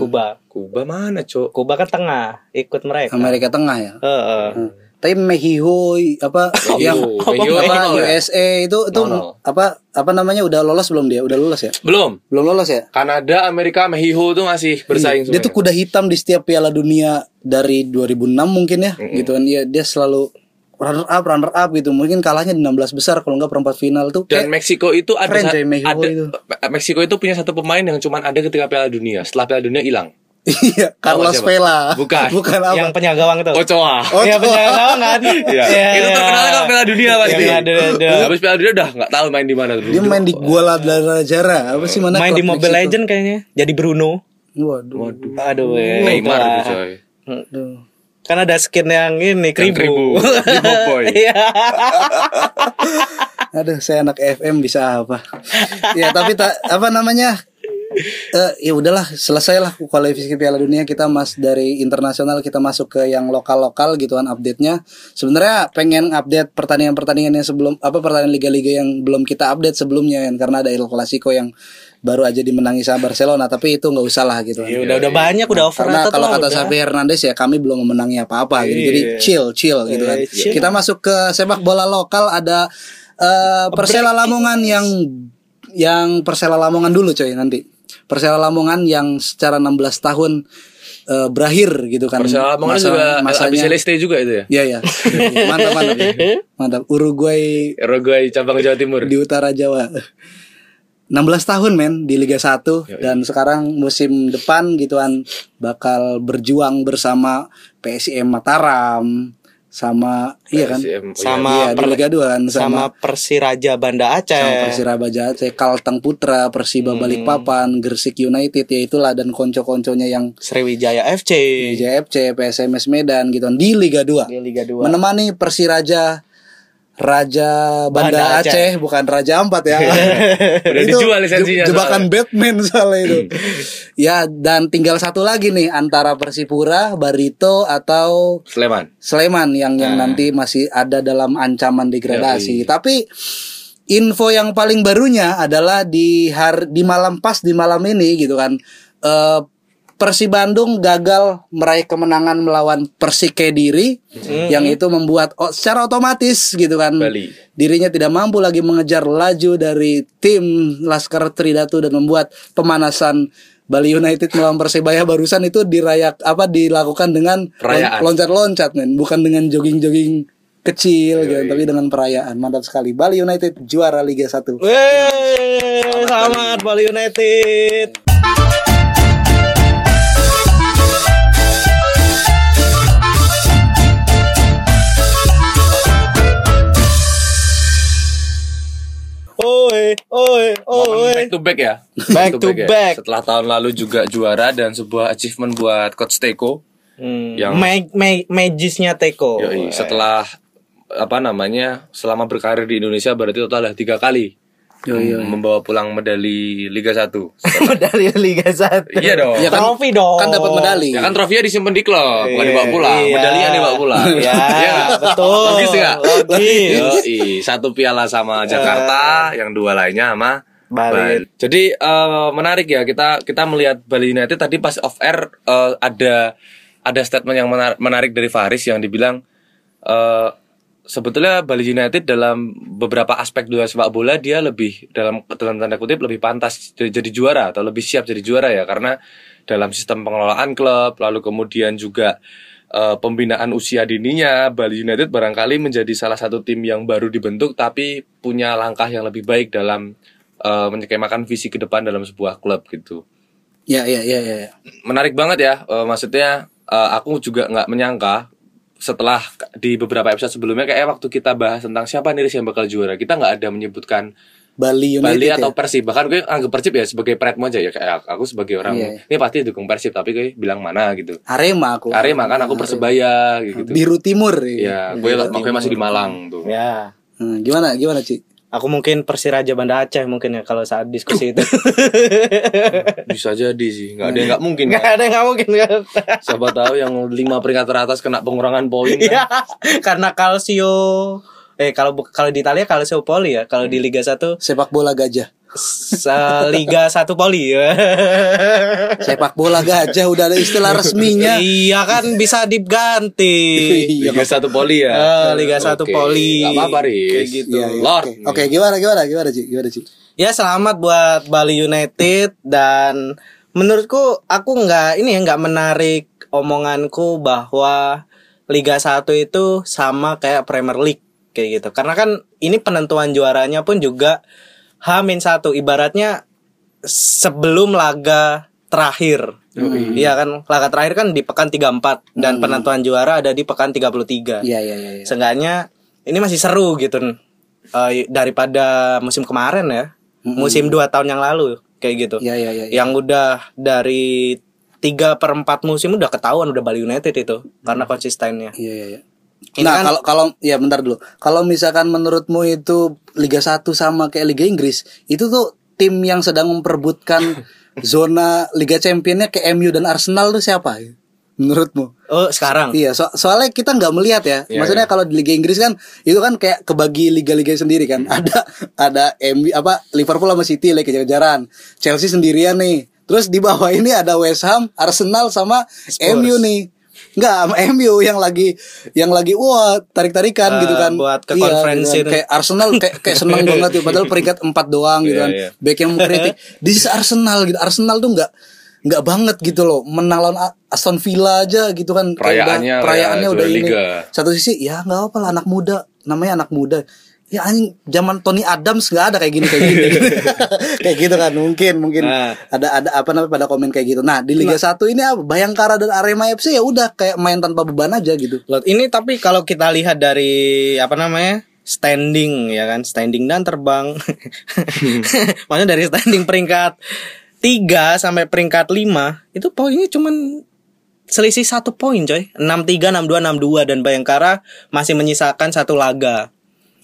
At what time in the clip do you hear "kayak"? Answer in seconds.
24.48-24.56, 260.68-261.00, 267.72-268.06, 307.08-307.26, 320.18-320.44, 321.30-321.58, 341.80-341.94, 354.08-354.26, 366.38-366.62, 382.12-382.26, 382.74-382.94, 383.00-383.16, 392.12-392.20, 399.18-399.34, 399.50-399.62, 400.84-400.96, 403.74-403.86, 406.94-407.16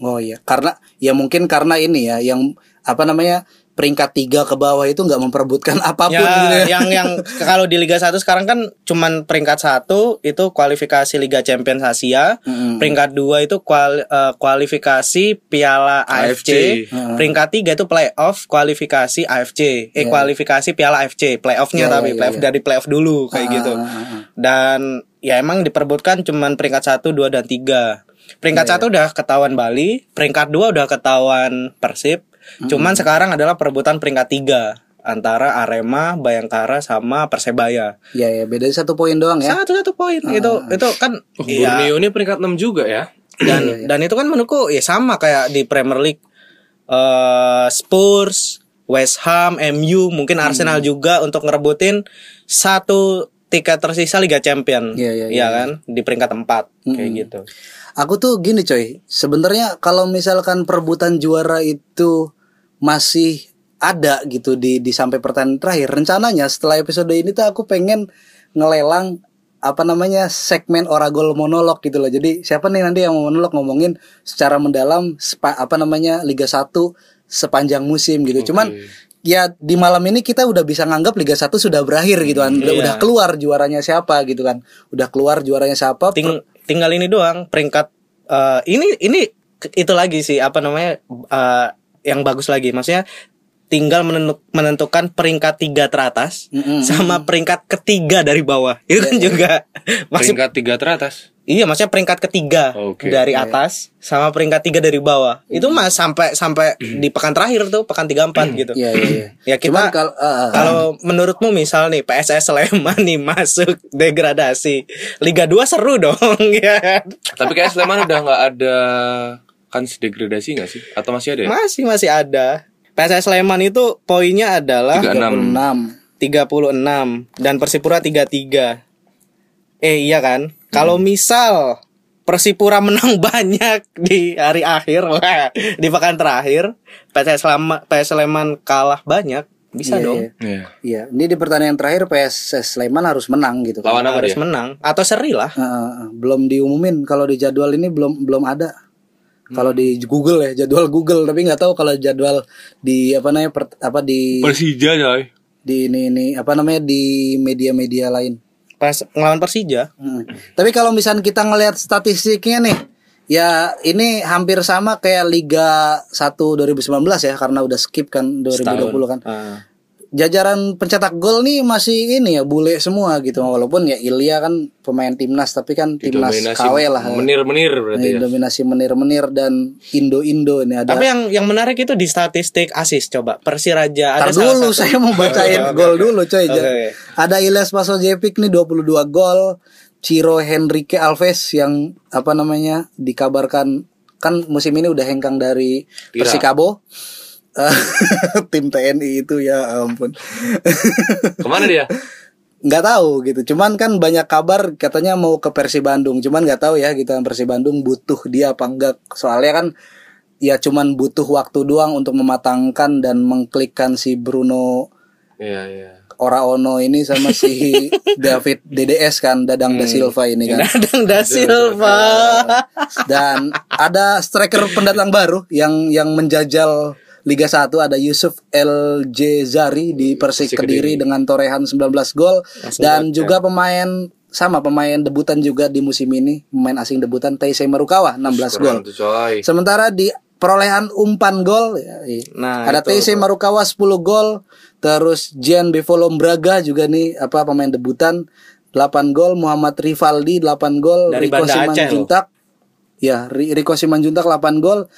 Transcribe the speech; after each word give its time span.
oh 0.00 0.16
iya 0.16 0.40
karena 0.40 0.72
ya 0.96 1.12
mungkin 1.12 1.44
karena 1.44 1.76
ini 1.76 2.06
ya 2.06 2.18
yang 2.18 2.52
apa 2.80 3.04
namanya 3.04 3.44
peringkat 3.70 4.12
tiga 4.12 4.44
ke 4.44 4.52
bawah 4.54 4.84
itu 4.84 5.00
nggak 5.00 5.16
memperebutkan 5.18 5.80
apa 5.90 6.08
pun 6.08 6.20
ya, 6.20 6.36
gitu 6.44 6.56
ya. 6.58 6.66
yang 6.70 6.86
yang 6.90 7.08
kalau 7.48 7.64
di 7.64 7.76
Liga 7.76 7.96
1 7.96 8.12
sekarang 8.14 8.44
kan 8.44 8.58
cuman 8.84 9.24
peringkat 9.24 9.56
satu 9.56 10.20
itu 10.20 10.52
kualifikasi 10.52 11.16
Liga 11.16 11.40
Champions 11.40 11.80
Asia, 11.80 12.36
Mm-mm. 12.42 12.76
peringkat 12.76 13.12
dua 13.12 13.40
itu 13.40 13.56
kual- 13.60 14.04
eh, 14.04 14.32
kualifikasi 14.36 15.24
Piala 15.42 16.04
AFC, 16.04 16.50
AFC. 16.50 16.52
peringkat 17.16 17.48
tiga 17.50 17.72
itu 17.72 17.84
playoff 17.84 18.44
kualifikasi 18.44 19.24
AFC, 19.24 19.60
eh 19.88 20.04
Iya. 20.04 20.08
kualifikasi 20.08 20.68
Piala 20.72 21.00
AFC, 21.00 21.36
playoffnya 21.38 21.88
Iya, 21.88 21.94
tapi 21.94 22.08
iya, 22.12 22.16
playoff 22.16 22.36
iya. 22.36 22.44
dari 22.44 22.60
playoff 22.60 22.84
dulu 22.84 23.28
kayak 23.28 23.48
Ah, 23.48 23.54
gitu. 23.54 23.72
ah, 23.72 23.80
ah, 23.80 23.96
ah. 23.96 24.20
Dan 24.36 24.80
ya 25.18 25.36
emang 25.36 25.60
diperebutkan 25.62 26.20
cuman 26.20 26.54
peringkat 26.54 26.84
satu, 26.86 27.12
dua 27.12 27.28
dan 27.28 27.44
tiga. 27.44 28.04
Peringkat 28.38 28.64
Iya, 28.64 28.72
satu 28.76 28.84
udah 28.86 29.10
ketahuan 29.10 29.58
Bali, 29.58 30.06
peringkat 30.12 30.54
dua 30.54 30.70
udah 30.70 30.86
ketahuan 30.86 31.74
Persib. 31.76 32.22
Cuman 32.62 32.94
sekarang 32.94 33.34
adalah 33.34 33.54
perebutan 33.54 33.98
peringkat 33.98 34.26
tiga 34.28 34.62
antara 35.00 35.58
Arema, 35.58 36.14
Bayangkara 36.14 36.78
sama 36.78 37.26
Persebaya. 37.26 37.96
Ya 38.12 38.28
ya 38.28 38.44
beda 38.44 38.68
satu 38.68 38.94
poin 38.94 39.16
doang 39.16 39.40
ya. 39.40 39.56
Satu 39.56 39.72
satu 39.72 39.96
poin 39.96 40.20
itu 40.20 40.52
itu 40.68 40.88
kan 40.96 41.12
Oh, 41.40 41.44
iya, 41.44 41.80
Borneo 41.80 41.96
ini 41.98 42.08
peringkat 42.10 42.38
6 42.38 42.54
juga 42.54 42.84
ya. 42.84 43.08
dan 43.40 43.88
dan 43.88 43.98
itu 44.04 44.12
kan 44.12 44.28
menurutku 44.28 44.68
ya 44.68 44.84
sama 44.84 45.16
kayak 45.16 45.48
di 45.48 45.64
Premier 45.64 45.96
League 45.98 46.20
eh 46.86 47.66
Spurs, 47.70 48.60
West 48.84 49.22
Ham, 49.24 49.56
MU, 49.56 50.10
mungkin 50.10 50.36
Arsenal 50.36 50.82
juga 50.82 51.22
untuk 51.22 51.46
ngerebutin 51.46 52.04
satu 52.44 53.30
tiket 53.46 53.78
tersisa 53.78 54.18
Liga 54.18 54.38
Champion. 54.38 54.92
Iya, 54.92 55.10
iya, 55.10 55.26
Iya 55.26 55.32
iya. 55.32 55.46
kan 55.48 55.68
di 55.82 56.00
peringkat 56.02 56.30
4 56.36 56.46
kayak 56.86 57.10
gitu. 57.16 57.40
Aku 57.94 58.16
tuh 58.16 58.38
gini 58.38 58.62
coy, 58.62 59.02
sebenarnya 59.04 59.78
kalau 59.78 60.06
misalkan 60.06 60.62
perebutan 60.62 61.16
juara 61.16 61.58
itu 61.58 62.30
masih 62.78 63.42
ada 63.76 64.20
gitu 64.24 64.54
di 64.54 64.78
di 64.78 64.92
sampai 64.92 65.18
pertandingan 65.18 65.58
terakhir, 65.58 65.88
rencananya 65.90 66.46
setelah 66.46 66.76
episode 66.76 67.10
ini 67.10 67.32
tuh 67.32 67.44
aku 67.44 67.64
pengen 67.64 68.06
ngelelang 68.52 69.18
apa 69.60 69.84
namanya 69.84 70.26
segmen 70.26 70.88
oragol 70.88 71.34
monolog 71.34 71.80
gitu 71.80 71.96
loh. 71.96 72.08
Jadi 72.08 72.40
siapa 72.40 72.66
nih 72.66 72.80
nanti 72.80 73.04
yang 73.04 73.12
mau 73.12 73.28
monolog 73.28 73.52
ngomongin 73.52 73.92
secara 74.20 74.56
mendalam 74.56 75.16
sepa- 75.16 75.52
apa 75.54 75.76
namanya 75.76 76.24
Liga 76.24 76.48
1 76.48 76.96
sepanjang 77.26 77.84
musim 77.84 78.24
gitu. 78.24 78.52
Cuman 78.52 78.72
ya 79.20 79.52
di 79.52 79.76
malam 79.76 80.00
ini 80.02 80.24
kita 80.24 80.48
udah 80.48 80.64
bisa 80.64 80.88
nganggap 80.88 81.12
Liga 81.12 81.36
1 81.36 81.60
sudah 81.60 81.84
berakhir 81.84 82.24
gitu 82.24 82.40
kan. 82.40 82.56
Udah, 82.56 82.72
Iya. 82.72 82.80
udah 82.80 82.94
keluar 82.96 83.30
juaranya 83.36 83.80
siapa 83.80 84.24
gitu 84.24 84.40
kan. 84.40 84.64
Udah 84.88 85.12
keluar 85.12 85.44
juaranya 85.44 85.76
siapa. 85.76 86.08
Ting- 86.16 86.40
tinggal 86.70 86.94
ini 86.94 87.10
doang 87.10 87.50
peringkat 87.50 87.90
eh, 88.30 88.60
ini 88.70 88.94
ini 89.02 89.26
itu 89.74 89.90
lagi 89.90 90.22
sih 90.22 90.38
apa 90.38 90.62
namanya 90.62 91.02
eh, 91.10 91.68
yang 92.06 92.22
bagus 92.22 92.46
lagi 92.46 92.70
maksudnya 92.70 93.02
tinggal 93.70 94.02
menentu- 94.02 94.42
menentukan 94.50 95.14
peringkat 95.14 95.62
tiga 95.62 95.86
teratas 95.86 96.50
Mm-mm. 96.50 96.82
sama 96.82 97.22
peringkat 97.22 97.70
ketiga 97.70 98.26
dari 98.26 98.42
bawah 98.42 98.78
itu 98.90 98.98
kan 98.98 99.16
juga 99.18 99.50
masih 100.10 100.34
Peringkat 100.34 100.76
3 100.76 100.82
teratas. 100.82 101.14
Iya 101.50 101.64
maksudnya 101.66 101.90
peringkat 101.90 102.18
ketiga 102.30 102.70
Oke. 102.78 103.10
dari 103.10 103.34
atas 103.34 103.90
sama 103.98 104.30
peringkat 104.30 104.62
tiga 104.62 104.78
dari 104.78 105.02
bawah 105.02 105.42
itu 105.50 105.66
mas 105.66 105.90
sampai 105.98 106.32
sampai 106.38 106.78
di 106.78 107.10
pekan 107.10 107.34
terakhir 107.34 107.66
tuh 107.68 107.82
pekan 107.82 108.06
tiga 108.06 108.30
empat 108.30 108.46
gitu 108.54 108.72
Iya 108.78 108.90
iya 108.94 109.08
iya. 109.10 109.26
ya 109.44 109.56
kita 109.58 109.90
kalau 109.90 110.14
eh, 110.14 110.24
eh, 110.24 110.50
kalau 110.54 110.80
menurutmu 111.02 111.50
misal 111.50 111.90
nih 111.90 112.06
PSS 112.06 112.54
Sleman 112.54 113.02
nih 113.02 113.18
masuk 113.34 113.76
degradasi 113.90 114.86
Liga 115.18 115.50
2 115.50 115.58
seru 115.66 115.98
dong 115.98 116.38
ya 116.62 116.78
kan? 116.78 117.04
Tapi 117.34 117.52
kayak 117.52 117.74
Sleman 117.74 118.06
udah 118.06 118.18
nggak 118.22 118.40
ada 118.54 118.76
kan 119.70 119.86
degradasi 119.86 120.58
nggak 120.58 120.68
sih? 120.70 120.82
Atau 120.94 121.10
masih 121.14 121.34
ada 121.34 121.40
ya? 121.46 121.48
Masih 121.50 121.82
masih 121.86 122.08
ada. 122.10 122.66
PSS 122.94 123.30
Sleman 123.30 123.62
itu 123.62 123.98
poinnya 124.06 124.58
adalah 124.58 124.98
36. 125.02 125.98
6 126.20 126.20
36 126.20 127.40
dan 127.40 127.54
Persipura 127.56 127.98
33. 128.04 128.84
Eh 129.80 129.96
iya 130.04 130.20
kan? 130.20 130.52
Kalau 130.70 130.96
misal 130.96 131.78
Persipura 132.20 132.78
menang 132.78 133.18
banyak 133.26 133.82
di 133.92 134.34
hari 134.34 134.62
akhir, 134.62 135.02
wah, 135.04 135.50
di 135.52 135.88
pekan 135.88 136.14
terakhir, 136.14 136.78
PSS 137.10 137.42
Sleman, 137.42 137.82
PSS 137.84 138.14
Sleman 138.14 138.48
kalah 138.62 139.02
banyak, 139.02 139.50
bisa 139.70 139.98
Iya, 139.98 140.04
dong. 140.04 140.16
iya. 140.16 140.30
Iya. 140.38 140.62
Iya, 140.80 141.02
ini 141.10 141.24
di 141.26 141.34
pertandingan 141.34 141.74
terakhir 141.74 142.06
PSS 142.06 142.78
Sleman 142.78 143.02
harus 143.02 143.26
menang 143.26 143.62
gitu 143.62 143.82
kan. 143.82 143.90
Lawan 143.90 144.06
apa 144.06 144.22
Harus 144.22 144.32
dia? 144.32 144.40
menang 144.40 144.68
atau 144.78 145.02
seri 145.02 145.30
lah. 145.30 145.50
Eh, 145.50 145.58
eh, 145.58 145.66
eh, 145.96 146.08
belum 146.12 146.46
diumumin 146.46 147.02
kalau 147.02 147.26
di 147.26 147.34
jadwal 147.34 147.70
ini 147.70 147.90
belum 147.90 148.22
belum 148.22 148.42
ada. 148.44 148.70
Kalau 149.50 149.74
di 149.74 149.98
Google 150.00 150.46
ya, 150.46 150.62
jadwal 150.62 150.86
Google 150.86 151.26
tapi 151.26 151.42
nggak 151.42 151.58
tahu 151.58 151.74
kalau 151.74 151.90
jadwal 151.96 152.46
di 152.78 153.10
apa 153.10 153.34
namanya 153.34 153.50
per- 153.50 153.74
apa 153.76 153.98
di 153.98 154.38
Persija 154.38 154.94
coy. 154.94 155.26
di 155.60 155.90
ini, 155.90 156.06
ini 156.06 156.26
apa 156.32 156.54
namanya 156.54 156.78
di 156.78 157.02
media-media 157.36 158.06
lain. 158.08 158.38
Pas 158.80 158.96
ngelawan 159.12 159.36
Persija. 159.36 159.92
Hmm. 160.00 160.24
Tapi 160.56 160.72
kalau 160.72 160.90
misalnya 160.96 161.20
kita 161.20 161.44
ngelihat 161.44 161.76
statistiknya 161.76 162.64
nih, 162.64 162.78
ya 163.28 163.76
ini 163.84 164.24
hampir 164.24 164.56
sama 164.64 164.96
kayak 164.96 165.28
Liga 165.28 166.00
1 166.08 166.34
2019 166.34 166.88
ya 167.28 167.36
karena 167.36 167.60
udah 167.60 167.76
skip 167.76 168.08
kan 168.08 168.40
2020 168.40 169.04
kan. 169.04 169.20
Ah. 169.28 169.69
Jajaran 170.10 170.74
pencetak 170.74 171.22
gol 171.22 171.46
nih 171.46 171.62
masih 171.62 172.18
ini 172.18 172.34
ya 172.34 172.42
bule 172.42 172.74
semua 172.82 173.22
gitu 173.22 173.46
walaupun 173.46 173.86
ya 173.86 173.94
Ilya 173.94 174.42
kan 174.42 174.54
pemain 174.82 175.14
timnas 175.14 175.54
tapi 175.54 175.78
kan 175.78 176.02
timnas 176.02 176.34
KW 176.34 176.76
lah. 176.90 177.14
Menir-menir 177.14 177.70
berarti 177.70 178.08
ya. 178.10 178.18
dominasi 178.18 178.66
menir-menir 178.66 179.30
dan 179.30 179.78
Indo-Indo 179.94 180.66
ini 180.66 180.82
ada. 180.82 180.98
Tapi 180.98 181.06
yang 181.06 181.20
yang 181.30 181.46
menarik 181.46 181.78
itu 181.78 181.94
di 181.94 182.10
statistik 182.10 182.74
asis 182.74 183.06
coba 183.06 183.38
Persiraja 183.38 184.18
Tar 184.18 184.28
ada 184.28 184.34
salah 184.34 184.50
dulu 184.50 184.68
satu- 184.68 184.78
saya 184.82 184.96
mau 184.98 185.14
bacain 185.14 185.62
gol 185.78 185.94
dulu 185.94 186.26
coy. 186.26 186.46
Oke. 186.50 186.90
Ada 187.14 187.36
Ilyas 187.38 187.70
Pasojevic 187.70 188.34
nih 188.34 188.50
22 188.50 188.82
gol. 189.06 189.62
Ciro 190.00 190.40
Henrique 190.40 190.96
Alves 190.96 191.52
yang 191.52 191.92
apa 192.08 192.32
namanya 192.32 192.88
dikabarkan 192.96 193.84
kan 194.16 194.34
musim 194.48 194.72
ini 194.72 194.88
udah 194.88 195.04
hengkang 195.04 195.36
dari 195.36 195.84
Tira. 196.10 196.24
Persikabo. 196.24 196.80
Eh, 196.82 197.19
tim 198.52 198.70
TNI 198.70 199.26
itu 199.26 199.42
ya 199.42 199.82
ampun. 199.82 200.14
Ke 201.44 201.48
mana 201.48 201.66
dia? 201.66 201.86
nggak 202.60 202.84
tahu 202.84 203.24
gitu. 203.24 203.40
Cuman 203.52 203.80
kan 203.80 203.96
banyak 203.96 204.28
kabar 204.28 204.76
katanya 204.76 205.16
mau 205.16 205.40
ke 205.40 205.48
Persib 205.48 205.88
Bandung. 205.88 206.20
Cuman 206.20 206.44
nggak 206.44 206.60
tahu 206.60 206.76
ya 206.76 206.92
gitu 206.92 207.08
Persib 207.24 207.48
Bandung 207.48 207.80
butuh 207.80 208.20
dia 208.28 208.52
apa 208.52 208.68
enggak. 208.68 209.00
Soalnya 209.16 209.52
kan 209.56 209.66
ya 210.40 210.60
cuman 210.60 210.92
butuh 210.92 211.24
waktu 211.24 211.64
doang 211.64 211.96
untuk 211.96 212.12
mematangkan 212.20 213.00
dan 213.00 213.24
mengklikkan 213.24 213.96
si 213.96 214.16
Bruno 214.20 214.92
Iya, 215.40 215.62
iya. 215.72 215.90
Ora 216.20 216.44
Ono 216.44 216.76
ini 216.84 217.00
sama 217.00 217.32
si 217.32 217.72
David 218.28 218.60
DDS 218.68 219.24
kan 219.24 219.48
Dadang 219.48 219.80
da 219.80 219.88
Silva 219.88 220.28
ini 220.28 220.52
kan. 220.52 220.68
Dadang 220.68 221.08
da 221.08 221.24
Silva. 221.24 221.96
Dan 223.08 223.48
ada 223.72 224.20
striker 224.20 224.68
pendatang 224.68 225.08
baru 225.08 225.48
yang 225.48 225.88
yang 225.88 226.12
menjajal 226.12 226.92
Liga 227.22 227.44
1 227.44 227.68
ada 227.70 227.96
Yusuf 227.96 228.40
El 228.48 229.04
Jezari 229.06 229.92
di 229.92 230.14
Persik 230.14 230.52
Persik 230.52 230.58
Kediri. 230.58 230.96
Dengan 230.96 231.22
torehan 231.22 231.62
19 231.62 231.76
gol. 232.12 232.40
Dan 232.76 233.10
juga 233.10 233.38
pemain 233.38 233.88
sama 234.26 234.60
pemain 234.60 234.96
debutan 234.96 235.38
juga 235.38 235.66
di 235.66 235.80
musim 235.80 236.06
ini. 236.10 236.46
Pemain 236.46 236.78
asing 236.78 236.98
debutan 236.98 237.34
Taisei 237.34 237.66
Marukawa 237.66 238.14
16 238.16 238.56
gol. 238.56 238.76
Sementara 239.42 239.90
di 239.90 240.08
perolehan 240.40 240.88
umpan 240.90 241.44
gol 241.44 241.76
ya, 241.76 242.00
Nah, 242.32 242.64
ada. 242.64 242.80
TC 242.80 243.12
Marukawa 243.12 243.60
10 243.60 243.76
gol, 244.00 244.40
terus 244.78 245.36
Gian 245.36 245.68
Bevolom 245.68 246.16
Braga 246.16 246.64
juga 246.64 246.88
nih 246.88 247.12
apa 247.14 247.44
pemain 247.44 247.68
debutan 247.68 248.24
8 248.72 249.12
gol, 249.12 249.36
Muhammad 249.36 249.76
Rivaldi 249.76 250.40
8 250.40 250.80
gol, 250.80 251.12
Dari 251.12 251.28
Aceh 251.28 251.44
Simanjuntak. 251.44 252.24
Ya, 253.00 253.28
Ri- 253.28 253.52
Rico 253.52 253.76
Simanjuntak 253.76 254.24
8 254.24 254.60
gol, 254.60 254.88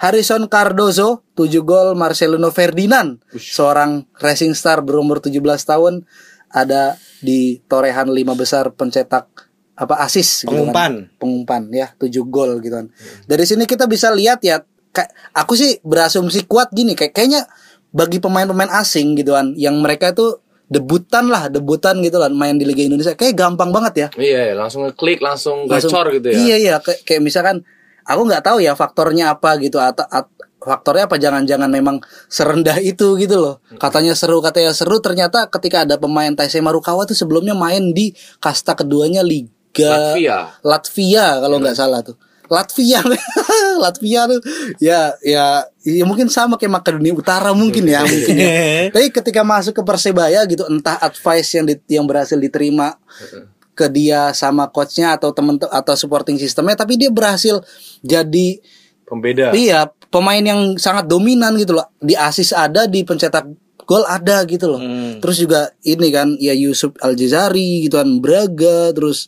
Harrison 0.00 0.48
Cardozo 0.48 1.28
7 1.36 1.60
gol, 1.60 1.92
Marcelino 1.92 2.48
Ferdinand 2.48 3.20
seorang 3.36 4.08
racing 4.16 4.56
star 4.56 4.80
berumur 4.80 5.20
17 5.20 5.36
tahun 5.62 6.08
ada 6.48 6.96
di 7.20 7.60
torehan 7.62 8.08
lima 8.08 8.32
besar 8.32 8.72
pencetak 8.72 9.28
apa 9.76 9.94
asis 10.00 10.44
gitu 10.44 10.56
kan 10.68 10.72
Pengumpan. 10.72 10.92
pengumpan 11.16 11.62
ya 11.70 11.92
7 11.94 12.08
gol 12.26 12.58
gitu 12.58 12.74
kan. 12.74 12.88
Dari 13.24 13.44
sini 13.44 13.64
kita 13.64 13.84
bisa 13.84 14.08
lihat 14.10 14.40
ya 14.40 14.64
kayak 14.90 15.12
aku 15.32 15.52
sih 15.54 15.78
berasumsi 15.80 16.44
kuat 16.44 16.72
gini 16.72 16.96
kayak 16.96 17.12
kayaknya 17.12 17.44
bagi 17.92 18.18
pemain-pemain 18.18 18.72
asing 18.76 19.14
gitu 19.14 19.36
kan 19.36 19.52
yang 19.54 19.78
mereka 19.78 20.12
itu 20.12 20.40
debutan 20.64 21.26
lah, 21.26 21.50
debutan 21.50 21.98
gitu 22.00 22.16
kan 22.16 22.30
main 22.30 22.54
di 22.54 22.64
Liga 22.64 22.86
Indonesia 22.86 23.12
kayak 23.12 23.34
gampang 23.36 23.68
banget 23.68 23.94
ya. 23.96 24.08
Iya, 24.14 24.54
langsung 24.54 24.86
ngeklik, 24.86 25.18
langsung 25.20 25.66
Langsung- 25.66 25.90
gacor 25.92 26.06
gitu 26.14 26.30
ya. 26.30 26.38
Iya 26.38 26.56
iya 26.56 26.74
kayak, 26.78 27.00
kayak 27.04 27.20
misalkan 27.20 27.56
aku 28.04 28.20
nggak 28.26 28.42
tahu 28.44 28.58
ya 28.60 28.72
faktornya 28.74 29.34
apa 29.34 29.56
gitu 29.58 29.76
atau 29.76 30.04
at- 30.06 30.30
faktornya 30.60 31.08
apa 31.08 31.16
jangan-jangan 31.16 31.72
memang 31.72 31.96
serendah 32.28 32.76
itu 32.78 33.16
gitu 33.16 33.36
loh. 33.40 33.64
Katanya 33.76 34.12
seru 34.12 34.44
katanya 34.44 34.76
seru 34.76 35.00
ternyata 35.00 35.48
ketika 35.48 35.88
ada 35.88 35.96
pemain 35.96 36.28
Taisei 36.36 36.60
Marukawa 36.60 37.08
tuh 37.08 37.16
sebelumnya 37.16 37.56
main 37.56 37.96
di 37.96 38.12
kasta 38.38 38.76
keduanya 38.76 39.24
Liga 39.24 40.12
Latvia. 40.12 40.38
Latvia 40.60 41.26
kalau 41.40 41.56
nggak 41.58 41.76
salah 41.76 42.04
tuh. 42.04 42.16
Latvia, 42.50 42.98
Latvia 43.84 44.26
tuh 44.26 44.42
ya 44.82 45.14
ya 45.22 45.62
ya 45.86 46.02
mungkin 46.02 46.26
sama 46.26 46.58
kayak 46.58 46.82
Makedonia 46.82 47.14
Utara 47.14 47.54
mungkin 47.54 47.86
ya 47.86 48.02
mungkin 48.02 48.34
ya. 48.34 48.50
Tapi 48.94 49.06
ketika 49.14 49.46
masuk 49.46 49.78
ke 49.78 49.82
Persebaya 49.86 50.42
gitu 50.50 50.66
entah 50.66 50.98
advice 50.98 51.46
yang 51.54 51.70
di- 51.70 51.86
yang 51.86 52.04
berhasil 52.04 52.34
diterima 52.36 52.98
ke 53.80 53.88
dia 53.88 54.30
sama 54.32 54.68
coachnya 54.68 55.16
atau 55.16 55.32
temen 55.32 55.56
atau 55.56 55.94
supporting 55.94 56.36
sistemnya 56.36 56.74
tapi 56.74 56.94
dia 56.94 57.08
berhasil 57.08 57.64
jadi 58.00 58.60
Pembeda. 59.02 59.50
iya 59.52 59.88
pemain 60.06 60.38
yang 60.38 60.76
sangat 60.76 61.06
dominan 61.06 61.56
gitu 61.56 61.72
loh 61.72 61.88
di 61.96 62.12
asis 62.12 62.52
ada 62.52 62.84
di 62.84 63.00
pencetak 63.00 63.48
gol 63.82 64.04
ada 64.04 64.44
gitu 64.44 64.68
loh 64.68 64.78
Hmm. 64.78 65.18
terus 65.18 65.38
juga 65.38 65.60
ini 65.82 66.08
kan 66.08 66.36
ya 66.36 66.52
Yusuf 66.52 66.92
Al 66.98 67.14
Jazari 67.14 67.82
gitu 67.82 67.96
kan 67.96 68.20
Braga 68.20 68.92
terus 68.92 69.26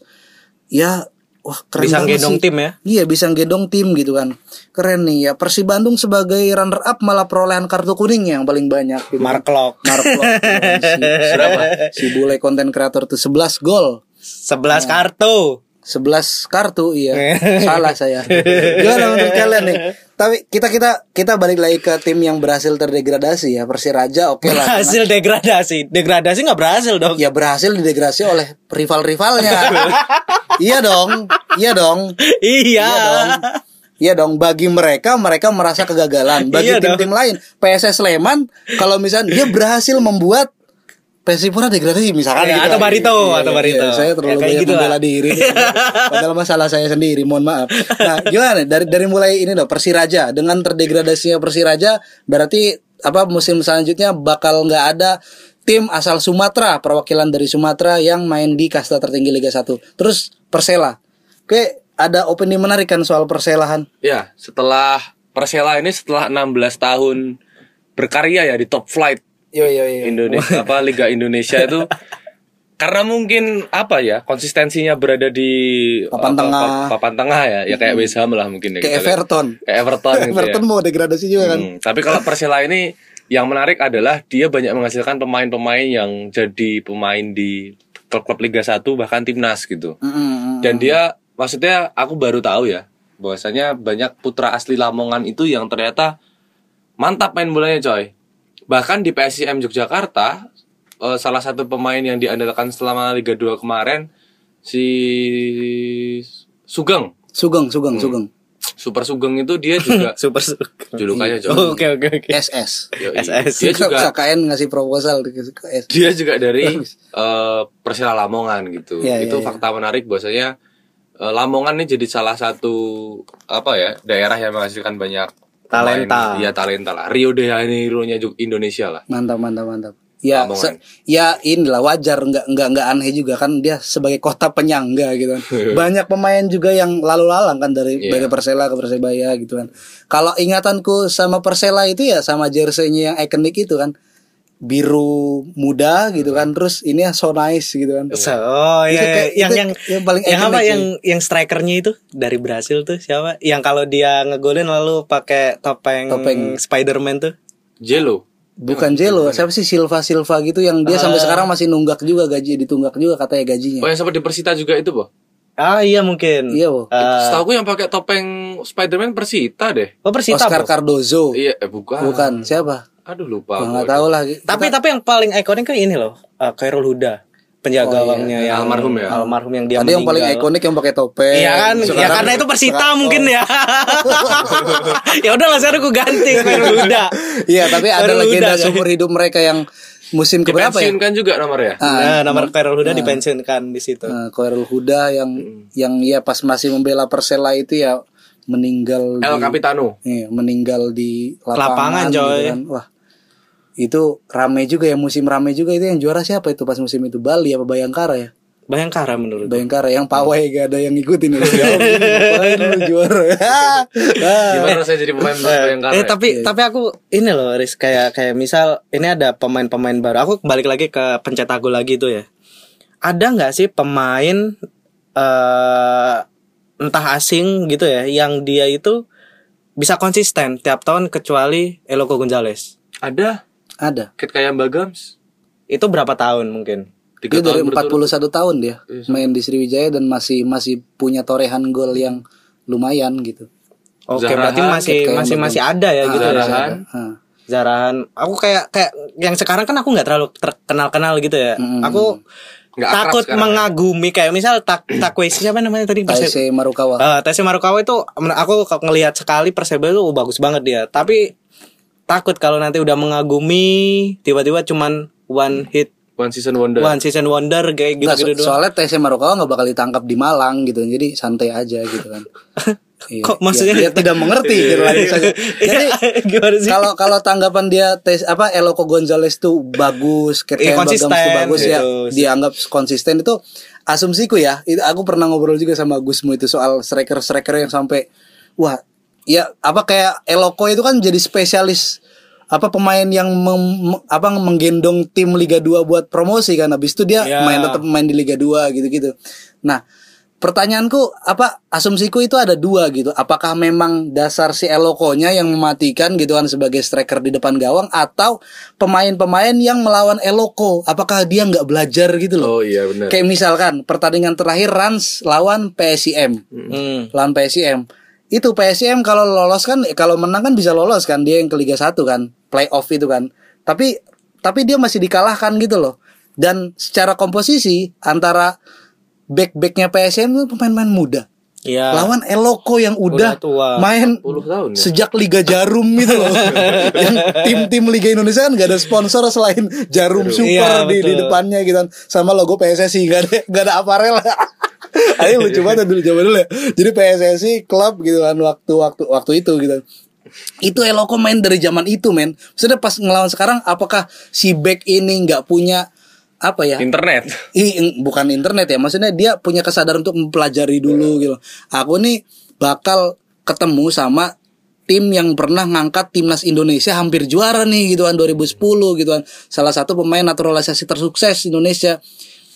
ya 0.68 1.03
wah 1.40 1.59
keren 1.66 1.84
Bisa 1.84 1.98
gendong 2.00 2.36
sih. 2.36 2.40
tim 2.40 2.55
ya. 2.57 2.70
Iya 2.80 3.03
bisa 3.03 3.26
gendong 3.28 3.66
tim 3.66 3.90
gitu 3.92 4.14
kan 4.14 4.38
Keren 4.70 5.03
nih 5.03 5.18
ya 5.20 5.32
Persib 5.34 5.66
Bandung 5.66 5.98
sebagai 5.98 6.38
runner 6.46 6.78
up 6.80 7.03
malah 7.03 7.26
perolehan 7.26 7.66
kartu 7.66 7.92
kuning 7.92 8.24
yang 8.24 8.46
paling 8.46 8.66
banyak 8.66 9.03
gitu. 9.11 9.18
Mark 9.18 9.42
Lock. 9.44 9.82
Mark 9.82 10.07
Lok, 10.07 10.22
si, 10.88 11.03
Berapa? 11.03 11.62
si 11.90 12.05
bule 12.12 12.38
konten 12.38 12.70
kreator 12.70 13.05
tuh 13.05 13.18
11 13.18 13.59
gol 13.61 14.07
11 14.23 14.87
kartu. 14.87 15.66
11 15.83 16.47
kartu 16.47 16.95
iya 16.95 17.35
salah 17.66 17.91
saya 17.91 18.23
gimana 18.23 19.18
menurut 19.18 19.35
kalian 19.35 19.62
nih 19.66 19.77
tapi 20.14 20.47
kita 20.47 20.70
kita 20.70 20.91
kita 21.11 21.35
balik 21.35 21.59
lagi 21.59 21.83
ke 21.83 21.99
tim 21.99 22.23
yang 22.23 22.39
berhasil 22.39 22.70
terdegradasi 22.79 23.59
ya 23.59 23.66
Persiraja 23.66 24.31
oke 24.31 24.47
lah 24.47 24.79
Hasil 24.79 25.11
degradasi. 25.11 25.91
Degradasi 25.91 26.47
nggak 26.47 26.55
berhasil 26.55 26.95
dong. 27.03 27.18
ya 27.18 27.35
berhasil 27.35 27.75
didegradasi 27.75 28.23
oleh 28.23 28.55
rival-rivalnya 28.70 29.59
iya 30.62 30.79
dong 30.79 31.27
iya 31.59 31.75
dong 31.75 32.14
Iya. 32.39 32.62
Iya 32.62 32.87
dong. 33.03 33.31
Iya 34.03 34.12
dong, 34.18 34.33
bagi 34.35 34.66
mereka 34.66 35.14
mereka 35.14 35.55
merasa 35.55 35.87
kegagalan. 35.87 36.51
Bagi 36.51 36.75
Iya 36.75 36.83
tim-tim 36.83 37.07
lain, 37.07 37.39
PSS 37.62 38.03
Sleman 38.03 38.51
kalau 38.75 38.99
misalnya 38.99 39.31
dia 39.31 39.47
berhasil 39.47 39.95
membuat 40.03 40.51
Persipura 41.23 41.70
degradasi 41.70 42.11
misalkan 42.18 42.51
Iya, 42.51 42.59
gitu 42.59 42.66
atau 42.66 42.79
lah. 42.79 42.83
Barito, 42.83 43.14
Iya, 43.14 43.39
atau 43.39 43.53
iya, 43.55 43.59
Barito. 43.62 43.85
iya. 43.87 43.95
Saya 43.95 44.11
Ya, 44.11 44.14
terlalu 44.18 44.31
kayak 44.35 44.43
banyak 44.43 44.62
gitu 44.66 44.73
membela 44.75 44.99
diri. 44.99 45.31
Padahal 46.12 46.35
masalah 46.35 46.66
saya 46.66 46.87
sendiri, 46.91 47.23
mohon 47.23 47.47
maaf. 47.47 47.70
Nah, 47.95 48.18
gimana 48.27 48.53
nih? 48.59 48.66
dari 48.66 48.85
dari 48.91 49.07
mulai 49.07 49.39
ini 49.39 49.55
dong 49.55 49.70
Persiraja 49.70 50.35
dengan 50.35 50.59
terdegradasinya 50.66 51.39
Persiraja 51.39 52.03
berarti 52.27 52.75
apa 53.07 53.27
musim 53.31 53.62
selanjutnya 53.62 54.11
bakal 54.11 54.66
nggak 54.66 54.85
ada 54.99 55.23
tim 55.62 55.87
asal 55.95 56.18
Sumatera, 56.18 56.83
perwakilan 56.83 57.31
dari 57.31 57.47
Sumatera 57.47 58.03
yang 58.03 58.27
main 58.27 58.59
di 58.59 58.66
kasta 58.66 58.99
tertinggi 58.99 59.31
Liga 59.31 59.55
1. 59.55 59.62
Terus 59.95 60.35
Persela. 60.51 60.99
Oke, 61.47 61.87
ada 61.95 62.27
opini 62.27 62.59
menarik 62.59 62.91
kan 62.91 62.99
soal 63.07 63.31
Perselahan? 63.31 63.87
Ya, 64.03 64.35
setelah 64.35 64.99
Persela 65.31 65.79
ini 65.79 65.95
setelah 65.95 66.27
16 66.27 66.83
tahun 66.83 67.18
berkarya 67.95 68.51
ya 68.51 68.55
di 68.59 68.66
top 68.66 68.91
flight 68.91 69.23
Yo 69.53 69.64
yo 69.64 69.84
yo. 69.84 70.03
Indonesia 70.07 70.61
apa 70.61 70.80
Liga 70.80 71.07
Indonesia 71.07 71.61
itu 71.61 71.84
karena 72.74 73.05
mungkin 73.05 73.44
apa 73.68 74.00
ya 74.00 74.20
konsistensinya 74.20 74.96
berada 74.96 75.28
di 75.28 75.53
Papan 76.05 76.32
apa, 76.32 76.40
tengah. 76.40 76.62
pa- 76.64 76.88
papan 76.90 77.14
tengah 77.14 77.42
ya 77.44 77.61
ya 77.64 77.76
kayak 77.76 77.94
West 77.94 78.16
Ham 78.16 78.32
lah 78.32 78.48
mungkin 78.48 78.74
ya 78.74 78.80
Kayak 78.80 78.90
kita 78.90 78.98
lihat. 78.98 79.14
Everton. 79.14 79.46
kayak 79.61 79.78
Everton 79.78 80.12
gitu 80.18 80.26
ya. 80.26 80.32
Everton 80.34 80.62
mau 80.64 80.78
degradasi 80.80 81.26
juga 81.26 81.44
kan? 81.48 81.59
Hmm, 81.61 81.76
tapi 81.78 82.00
kalau 82.00 82.18
Persela 82.20 82.59
ini 82.61 82.96
yang 83.28 83.46
menarik 83.46 83.78
adalah 83.78 84.20
dia 84.22 84.48
banyak 84.48 84.72
menghasilkan 84.72 85.16
pemain-pemain 85.16 85.86
yang 85.86 86.11
jadi 86.28 86.80
pemain 86.80 87.22
di 87.22 87.72
klub-klub 88.09 88.42
Liga 88.42 88.61
1 88.61 88.82
bahkan 88.92 89.22
timnas 89.22 89.62
gitu. 89.62 89.94
Mm-mm. 89.96 90.61
Dan 90.61 90.76
dia 90.76 91.14
maksudnya 91.32 91.92
aku 91.92 92.12
baru 92.12 92.40
tahu 92.40 92.66
ya 92.66 92.90
bahwasanya 93.16 93.72
banyak 93.72 94.18
putra 94.18 94.50
asli 94.50 94.74
Lamongan 94.74 95.22
itu 95.22 95.46
yang 95.46 95.64
ternyata 95.64 96.18
mantap 96.94 97.32
main 97.32 97.48
bolanya 97.48 97.78
coy. 97.80 98.11
Bahkan 98.73 99.05
di 99.05 99.12
PSIM 99.12 99.61
Yogyakarta 99.61 100.49
eh, 100.99 101.18
salah 101.20 101.45
satu 101.45 101.68
pemain 101.68 102.01
yang 102.01 102.16
diandalkan 102.16 102.73
selama 102.73 103.12
Liga 103.12 103.37
2 103.37 103.61
kemarin 103.61 104.09
si 104.59 104.85
Sugeng, 106.64 107.12
Sugeng, 107.29 107.68
Sugeng, 107.68 107.97
Hmm. 107.99 108.03
Sugeng. 108.03 108.27
Super 108.73 109.03
Sugeng 109.05 109.35
itu 109.37 109.59
dia 109.59 109.77
juga 109.77 110.14
Super 110.23 110.41
suka. 110.41 110.64
julukannya 110.95 111.39
coy. 111.39 111.51
Oh, 111.51 111.75
Oke 111.75 111.87
oke 111.93 112.09
oke. 112.09 112.29
SS. 112.31 112.95
Yoi. 112.95 113.14
SS. 113.20 113.55
Dia 113.59 113.73
juga 113.75 114.09
KKN 114.09 114.49
ngasih 114.49 114.68
proposal 114.70 115.20
dia 115.87 116.11
juga 116.14 116.39
dari 116.39 116.79
eh, 117.23 117.62
Persela 117.83 118.14
Lamongan 118.16 118.70
gitu. 118.73 119.03
Iya, 119.03 119.23
itu 119.23 119.37
iya, 119.39 119.45
fakta 119.45 119.75
menarik 119.75 120.07
bahwasanya 120.07 120.57
eh, 121.18 121.33
Lamongan 121.35 121.75
ini 121.79 121.91
jadi 121.91 122.07
salah 122.07 122.39
satu 122.39 122.75
apa 123.45 123.77
ya 123.77 123.91
daerah 124.03 124.39
yang 124.39 124.55
menghasilkan 124.55 124.95
banyak 124.97 125.29
Talenta. 125.73 126.37
Iya 126.37 126.51
talenta 126.53 126.93
lah. 126.93 127.09
Rio 127.09 127.33
de 127.33 127.49
Janeiro-nya 127.49 128.16
juga 128.16 128.37
Indonesia 128.37 128.93
lah. 128.93 129.03
Mantap, 129.09 129.41
mantap, 129.41 129.64
mantap. 129.64 129.95
Ya, 130.23 130.47
se- 130.55 130.79
ya 131.03 131.35
inilah 131.43 131.83
wajar 131.83 132.23
nggak 132.23 132.47
nggak 132.47 132.68
nggak 132.70 132.87
aneh 132.95 133.11
juga 133.11 133.35
kan 133.35 133.59
dia 133.59 133.83
sebagai 133.83 134.23
kota 134.23 134.55
penyangga 134.55 135.18
gitu 135.18 135.35
kan. 135.35 135.43
Banyak 135.81 136.07
pemain 136.07 136.47
juga 136.47 136.70
yang 136.70 137.03
lalu 137.03 137.27
lalang 137.27 137.59
kan 137.59 137.75
dari 137.75 137.99
Iya. 137.99 138.12
dari 138.12 138.27
Persela 138.31 138.70
ke 138.70 138.77
Persebaya 138.77 139.35
gitu 139.35 139.59
kan. 139.59 139.75
Kalau 140.07 140.31
ingatanku 140.37 141.11
sama 141.11 141.43
Persela 141.43 141.91
itu 141.91 142.07
ya 142.07 142.20
sama 142.20 142.47
jersey-nya 142.47 143.03
yang 143.03 143.16
ikonik 143.18 143.57
itu 143.59 143.75
kan. 143.75 143.99
Biru 144.63 145.43
muda 145.53 146.15
gitu 146.15 146.31
kan. 146.31 146.55
Terus 146.55 146.81
ini 146.81 147.03
so 147.11 147.35
nice 147.35 147.75
gitu 147.75 147.99
kan. 147.99 148.07
So, 148.15 148.31
oh 148.31 148.87
Itu 148.87 148.95
iya, 148.95 149.03
kayak- 149.03 149.33
iya. 149.35 149.43
yang 149.43 149.51
itu 149.51 149.55
yang 149.59 149.71
yang 149.91 150.03
paling 150.07 150.23
yang 150.23 150.41
apa 150.41 150.61
yang 150.63 150.81
yang 151.03 151.19
strikernya 151.19 151.75
itu 151.77 151.91
dari 152.09 152.39
Brasil 152.39 152.87
tuh 152.87 152.97
siapa? 152.97 153.43
Yang 153.43 153.61
kalau 153.61 153.83
dia 153.85 154.23
ngegolin 154.23 154.71
lalu 154.71 155.03
pakai 155.05 155.59
topeng, 155.59 156.07
Topeng. 156.09 156.41
Spiderman 156.57 157.19
tuh. 157.19 157.35
Jelo. 157.77 158.31
Bukan 158.53 158.95
Jelo, 158.95 159.33
siapa 159.33 159.51
sih 159.51 159.65
Silva 159.65 159.99
Silva 160.01 160.39
gitu 160.41 160.61
yang 160.61 160.85
dia 160.85 160.95
sampai 160.95 161.19
sekarang 161.19 161.51
masih 161.51 161.67
nunggak 161.67 162.05
juga 162.05 162.31
gaji 162.31 162.55
ditunggak 162.57 162.95
juga 162.95 163.19
katanya 163.19 163.51
gajinya. 163.51 163.81
Oh 163.83 163.89
yang 163.89 163.99
sempat 163.99 164.15
di 164.15 164.23
Persita 164.23 164.53
juga 164.55 164.79
itu, 164.79 164.93
Boh. 164.93 165.11
Ah 165.53 165.81
iya 165.81 166.01
mungkin. 166.01 166.53
Iya, 166.53 166.69
Bo. 166.69 166.89
Ah, 166.89 167.29
Setahu 167.29 167.53
yang 167.53 167.65
pakai 167.65 167.89
topeng 167.89 168.25
Spiderman 168.63 169.13
Persita 169.13 169.73
deh. 169.73 169.97
oh 169.99 170.13
Persita. 170.13 170.37
Oscar 170.39 170.63
Bo. 170.63 170.69
Cardozo. 170.69 171.25
Iya, 171.33 171.57
eh, 171.57 171.69
bukan. 171.69 172.05
Bukan, 172.05 172.33
siapa? 172.45 172.91
Aduh 173.05 173.26
lupa. 173.26 173.59
Gua 173.59 173.62
aku. 173.62 173.72
nggak 173.74 173.88
tahu 173.88 174.05
lah. 174.07 174.20
Tapi 174.24 174.64
tapi 174.68 174.86
yang 174.88 175.00
paling 175.00 175.30
ikonik 175.32 175.64
kan 175.64 175.74
ini 175.74 175.94
loh, 175.94 176.14
uh, 176.36 176.53
Khairul 176.53 176.86
Huda, 176.86 177.26
penjaga 177.59 177.86
Oh, 177.88 177.90
iya. 177.90 177.98
gawangnya 177.98 178.38
yang 178.40 178.57
Almarhum 178.62 178.94
ya? 178.94 179.09
Almarhum 179.12 179.53
yang 179.53 179.66
dia 179.66 179.78
Tadi 179.78 179.90
yang 179.92 180.05
paling 180.05 180.22
ikonik 180.32 180.61
yang 180.61 180.74
pakai 180.74 180.92
topeng. 180.92 181.34
Iya 181.36 181.53
kan, 181.57 181.74
ya 181.82 182.09
karena 182.09 182.32
itu 182.32 182.44
Persita 182.44 182.74
sekarang- 182.74 182.98
mungkin 182.98 183.22
ya. 183.26 183.42
ya 185.26 185.30
udahlah 185.32 185.59
sekarang 185.59 185.80
gue 185.80 185.92
ganti 185.92 186.32
Khairul 186.40 186.74
Huda. 186.78 187.05
Iya, 187.46 187.64
tapi 187.68 187.88
ada 187.88 188.12
legenda 188.14 188.55
kan? 188.55 188.61
seumur 188.61 188.86
hidup 188.86 189.09
mereka 189.09 189.38
yang 189.38 189.66
musim 190.12 190.44
keberapa 190.44 190.70
ya? 190.72 190.86
Dipensiunkan 190.86 191.11
juga 191.12 191.32
nomornya. 191.38 191.74
Nah, 191.78 192.20
nomor 192.22 192.50
Khairul 192.50 192.78
Huda 192.78 192.92
dipensiunkan 192.92 193.72
di 193.72 193.80
situ. 193.80 194.07
Nah, 194.07 194.30
Khairul 194.30 194.62
Huda 194.62 195.11
yang 195.11 195.30
yang 195.72 195.98
ya 196.00 196.20
pas 196.20 196.38
masih 196.42 196.70
membela 196.70 197.07
Persela 197.07 197.55
itu 197.55 197.76
ya 197.76 197.98
meninggal 198.42 199.18
El 199.18 199.38
di, 199.38 199.40
Capitano. 199.40 200.03
iya, 200.03 200.26
meninggal 200.26 200.90
di 200.90 201.38
lapangan, 201.40 201.62
Lapangan, 201.62 202.05
gitu 202.09 202.18
coy. 202.20 202.42
kan. 202.44 202.61
Wah. 202.68 202.86
Itu 203.75 204.20
rame 204.29 204.68
juga 204.68 204.89
ya 204.89 204.97
musim 204.97 205.25
rame 205.25 205.57
juga 205.57 205.73
itu 205.73 205.89
yang 205.89 205.99
juara 206.01 206.20
siapa 206.20 206.53
itu 206.53 206.62
pas 206.68 206.77
musim 206.77 207.01
itu 207.05 207.16
Bali 207.18 207.57
apa 207.57 207.64
Bayangkara 207.64 208.14
ya? 208.16 208.29
Bayangkara 208.70 209.18
menurut. 209.18 209.51
Bayangkara 209.51 209.91
yang 209.91 210.07
pawai 210.07 210.49
gak 210.49 210.70
ada 210.70 210.79
yang 210.79 210.95
ngikutin 210.95 211.35
ya. 211.37 211.41
Ya 212.57 212.70
juara. 212.87 213.25
Ah. 214.23 214.55
Gimana 214.57 214.81
saya 214.87 215.03
jadi 215.03 215.12
pemain 215.12 215.35
Bayangkara? 215.35 215.93
Eh 215.93 216.05
ya? 216.05 216.09
tapi 216.09 216.29
tapi 216.41 216.61
aku 216.62 216.95
ini 217.11 217.31
loh 217.35 217.53
Riz 217.59 217.75
kayak 217.75 218.14
kayak 218.14 218.39
misal 218.39 218.87
ini 218.95 219.12
ada 219.12 219.35
pemain-pemain 219.35 219.99
baru. 220.01 220.25
Aku 220.25 220.33
balik 220.47 220.70
lagi 220.70 220.89
ke 220.89 221.20
pencetak 221.20 221.59
gol 221.61 221.75
lagi 221.75 221.99
tuh 221.99 222.23
ya. 222.23 222.25
Ada 223.03 223.35
nggak 223.35 223.53
sih 223.53 223.66
pemain 223.68 224.55
eh 225.12 226.16
entah 226.83 227.07
asing 227.14 227.70
gitu 227.70 227.87
ya 227.87 228.09
yang 228.09 228.43
dia 228.43 228.66
itu 228.66 229.07
bisa 229.73 229.97
konsisten 229.97 230.61
tiap 230.61 230.85
tahun 230.85 231.09
kecuali 231.09 231.81
Eloko 231.89 232.20
Gonzalez. 232.20 232.77
Ada 233.01 233.45
Ada. 233.83 234.14
Kit 234.14 234.30
kayak 234.30 234.55
Bagams. 234.55 235.18
Itu 235.66 235.91
berapa 235.91 236.14
tahun 236.14 236.55
mungkin? 236.55 236.95
Tiga 237.18 237.39
Dia 237.39 237.43
dari 237.43 237.62
tahun 237.66 237.74
berturut. 237.74 238.07
41 238.11 238.30
tahun 238.35 238.55
dia 238.59 238.76
Iya, 238.87 239.07
main 239.07 239.30
di 239.30 239.43
Sriwijaya 239.43 239.95
dan 239.95 240.11
masih 240.11 240.43
masih 240.43 240.83
punya 240.99 241.22
torehan 241.22 241.70
gol 241.70 241.95
yang 241.95 242.22
lumayan 242.66 243.18
gitu. 243.22 243.47
Oke, 244.11 244.26
Zarahan, 244.26 244.39
berarti 244.51 244.61
masih 244.66 244.99
masih 245.14 245.37
masih 245.39 245.61
ada 245.62 245.91
ya 245.95 246.11
gitu 246.11 246.18
ya. 246.18 246.35
Zarahan. 246.35 246.70
Ah. 246.91 247.14
Zarahan. 247.47 247.97
Aku 248.14 248.35
kayak 248.35 248.74
kayak 248.74 248.91
yang 249.18 249.35
sekarang 249.39 249.66
kan 249.66 249.78
aku 249.78 249.95
nggak 249.95 250.07
terlalu 250.07 250.26
kenal-kenal 250.66 251.14
gitu 251.18 251.39
ya. 251.39 251.55
Aku 251.87 252.22
Nggak 252.72 252.89
akrab 252.89 253.05
takut 253.12 253.24
ya. 253.28 253.37
mengagumi 253.37 254.11
kayak 254.11 254.33
misal 254.33 254.57
tak 254.64 254.89
Takwesi 254.89 255.45
siapa 255.45 255.61
namanya 255.61 255.85
tadi 255.85 256.09
Taise 256.09 256.49
Marukawa. 256.49 256.97
Eh, 256.97 257.20
Taisi 257.20 257.45
Marukawa 257.45 257.85
itu 257.85 257.93
aku 258.16 258.64
ngelihat 258.83 259.12
sekali 259.12 259.53
Persebaya 259.53 259.93
itu 259.93 260.03
bagus 260.11 260.41
banget 260.41 260.62
dia. 260.64 260.80
Tapi 260.89 261.37
takut 262.05 262.34
kalau 262.34 262.57
nanti 262.57 262.76
udah 262.76 262.94
mengagumi 262.94 263.66
tiba-tiba 264.20 264.62
cuman 264.62 265.09
one 265.26 265.66
hit 265.68 265.90
One 266.12 266.28
Season 266.28 266.55
Wonder. 266.55 266.84
one 266.84 267.00
season 267.00 267.24
wonder 267.24 267.72
kayak 267.72 267.96
gitu-gitu 267.98 268.36
so- 268.36 268.36
doang. 268.36 268.46
soalnya 268.61 268.70
Taise 268.70 268.94
Marukawa 268.96 269.32
nggak 269.34 269.48
bakal 269.48 269.64
ditangkap 269.64 270.05
di 270.05 270.12
Malang 270.14 270.62
gitu. 270.62 270.84
Jadi 270.84 271.16
santai 271.16 271.48
aja 271.48 271.80
gitu 271.80 272.05
kan. 272.05 272.22
Iya, 273.09 273.24
Kok 273.26 273.40
maksudnya- 273.40 273.74
Dia, 273.74 273.88
dia 273.88 273.96
tidak 273.96 274.14
mengerti 274.14 274.55
gitu 274.62 274.82
lagi 274.84 275.09
saja. 275.11 275.32
Jadi 275.57 275.86
Gimana 276.28 276.57
sih? 276.61 276.68
kalau 276.68 276.92
kalau 276.94 277.18
tanggapan 277.18 277.66
dia 277.66 277.96
tes 277.96 278.22
apa 278.22 278.53
Eloko 278.53 278.84
Gonzalez 278.84 279.40
tuh 279.40 279.64
bagus, 279.64 280.44
Iya, 280.44 280.55
kayak 280.55 280.76
konsisten 280.76 281.09
Bagams 281.09 281.24
tuh 281.24 281.32
bagus 281.34 281.61
ya, 281.64 281.80
gitu. 281.80 281.90
dianggap 282.12 282.53
konsisten 282.68 283.14
itu 283.18 283.34
asumsiku 283.82 284.36
ya. 284.36 284.61
Itu 284.64 284.78
aku 284.78 285.03
pernah 285.03 285.26
ngobrol 285.26 285.57
juga 285.57 285.72
sama 285.72 285.96
Gusmu 285.96 286.36
itu 286.36 286.44
soal 286.44 286.84
striker-striker 286.84 287.57
yang 287.59 287.72
sampai 287.72 288.12
wah, 288.55 288.76
ya 289.25 289.53
apa 289.59 289.83
kayak 289.83 290.23
Eloko 290.25 290.66
itu 290.66 290.81
kan 290.81 290.99
jadi 290.99 291.16
spesialis 291.16 292.03
apa 292.47 292.68
pemain 292.68 293.09
yang 293.09 293.33
mem- 293.33 294.05
apa 294.07 294.29
menggendong 294.29 295.09
tim 295.09 295.33
Liga 295.33 295.57
2 295.57 295.83
buat 295.83 296.05
promosi 296.07 296.53
kan 296.53 296.68
habis 296.68 296.93
itu 296.93 297.03
dia 297.03 297.25
Iya. 297.25 297.43
main 297.43 297.61
tetap 297.61 297.81
main 297.81 298.05
di 298.05 298.12
Liga 298.12 298.37
2 298.37 298.68
gitu-gitu. 298.68 299.16
Nah, 299.64 299.89
pertanyaanku 300.37 300.99
apa 301.23 301.62
asumsiku 301.70 302.18
itu 302.18 302.35
ada 302.35 302.53
dua 302.53 302.91
gitu. 302.91 303.09
Apakah 303.14 303.55
memang 303.55 304.11
dasar 304.11 304.51
si 304.53 304.66
Elokonya 304.66 305.31
yang 305.31 305.47
mematikan 305.49 306.18
gitu 306.18 306.35
kan 306.35 306.45
sebagai 306.45 306.83
striker 306.83 307.23
di 307.23 307.31
depan 307.31 307.57
gawang 307.57 307.87
atau 307.89 308.43
pemain-pemain 308.77 309.55
yang 309.55 309.81
melawan 309.81 310.18
Eloko? 310.20 310.83
Apakah 310.85 311.23
dia 311.25 311.47
nggak 311.47 311.62
belajar 311.62 312.11
gitu 312.18 312.37
loh? 312.37 312.59
Oh 312.59 312.62
iya 312.62 312.85
benar. 312.85 313.07
Kayak 313.09 313.27
misalkan 313.31 313.87
pertandingan 313.87 314.35
terakhir 314.35 314.68
Rans 314.68 315.23
lawan 315.23 315.70
PSIM. 315.73 316.43
Hmm. 316.51 317.09
Lawan 317.14 317.33
PSIM. 317.33 317.87
Itu 318.33 318.57
PSIM 318.57 319.05
kalau 319.05 319.28
lolos 319.28 319.68
kan 319.68 319.85
kalau 319.93 320.16
menang 320.16 320.41
kan 320.41 320.55
bisa 320.57 320.72
lolos 320.72 321.05
kan 321.05 321.20
dia 321.20 321.37
yang 321.37 321.53
ke 321.53 321.57
Liga 321.61 321.76
1 321.76 321.93
kan, 322.01 322.33
playoff 322.49 322.89
itu 322.89 323.05
kan. 323.05 323.28
Tapi 323.68 324.01
tapi 324.41 324.64
dia 324.64 324.80
masih 324.80 325.05
dikalahkan 325.05 325.53
gitu 325.61 325.76
loh. 325.76 326.01
Dan 326.33 326.72
secara 326.80 327.12
komposisi 327.12 327.93
antara 328.01 328.57
back-backnya 329.28 329.93
PSM 329.93 330.33
itu 330.33 330.45
pemain-pemain 330.49 330.89
muda. 330.89 331.22
Iya. 331.62 331.95
Lawan 331.95 332.26
Eloko 332.26 332.83
yang 332.83 332.99
udah, 332.99 333.39
Udah 333.39 333.39
tua. 333.39 333.68
main 333.78 334.18
10 334.18 334.51
tahun 334.51 334.68
ya? 334.74 334.78
sejak 334.83 335.11
Liga 335.14 335.47
Jarum 335.47 335.95
gitu 335.95 336.18
loh. 336.18 336.26
yang 337.07 337.16
tim-tim 337.47 337.87
Liga 337.87 338.11
Indonesia 338.11 338.51
kan 338.51 338.59
gak 338.59 338.66
ada 338.66 338.80
sponsor 338.83 339.22
selain 339.30 339.70
Jarum 339.87 340.26
Super 340.26 340.83
Iya, 340.83 340.91
di, 340.91 340.97
di 341.07 341.12
depannya 341.14 341.62
gitu 341.62 341.87
kan. 341.87 341.89
Sama 342.11 342.35
logo 342.35 342.59
PSSI 342.59 343.07
gak 343.07 343.20
ada 343.30 343.37
gak 343.47 343.62
ada 343.70 343.74
aparel. 343.78 344.18
Ayo 345.22 345.40
lucu 345.40 345.61
banget 345.64 345.88
dulu 345.88 346.01
zaman 346.05 346.22
dulu 346.28 346.38
ya. 346.43 346.47
Jadi 346.76 346.90
PSSI 346.93 347.53
klub 347.64 348.01
gitu 348.05 348.20
kan 348.20 348.36
waktu 348.36 348.72
waktu 348.76 349.03
waktu 349.09 349.32
itu 349.40 349.53
gitu. 349.61 349.76
Itu 350.61 350.80
Eloko 350.84 351.16
main 351.20 351.40
dari 351.40 351.61
zaman 351.61 351.84
itu 351.88 352.12
men. 352.12 352.36
Sudah 352.57 352.76
pas 352.80 352.97
ngelawan 352.97 353.28
sekarang 353.28 353.59
apakah 353.64 354.09
si 354.32 354.53
back 354.57 354.84
ini 354.88 355.24
nggak 355.28 355.49
punya 355.49 355.88
apa 356.43 356.66
ya? 356.66 356.82
Internet. 356.82 357.30
I, 357.55 358.03
bukan 358.03 358.34
internet 358.34 358.66
ya, 358.66 358.78
maksudnya 358.82 359.14
dia 359.14 359.38
punya 359.38 359.62
kesadaran 359.62 360.03
untuk 360.03 360.18
mempelajari 360.18 360.82
dulu 360.82 361.22
gitu. 361.22 361.36
Aku 361.70 362.03
nih 362.03 362.26
bakal 362.59 363.14
ketemu 363.47 363.90
sama 363.95 364.34
tim 364.86 365.09
yang 365.14 365.38
pernah 365.38 365.62
ngangkat 365.62 366.11
timnas 366.11 366.43
Indonesia 366.43 366.99
hampir 366.99 367.30
juara 367.30 367.62
nih 367.62 367.95
gitu 367.95 368.03
kan 368.05 368.18
2010 368.18 368.59
gitu 368.99 369.11
kan. 369.14 369.22
Salah 369.47 369.70
satu 369.70 369.95
pemain 369.95 370.26
naturalisasi 370.26 370.84
tersukses 370.84 371.47
Indonesia 371.47 372.03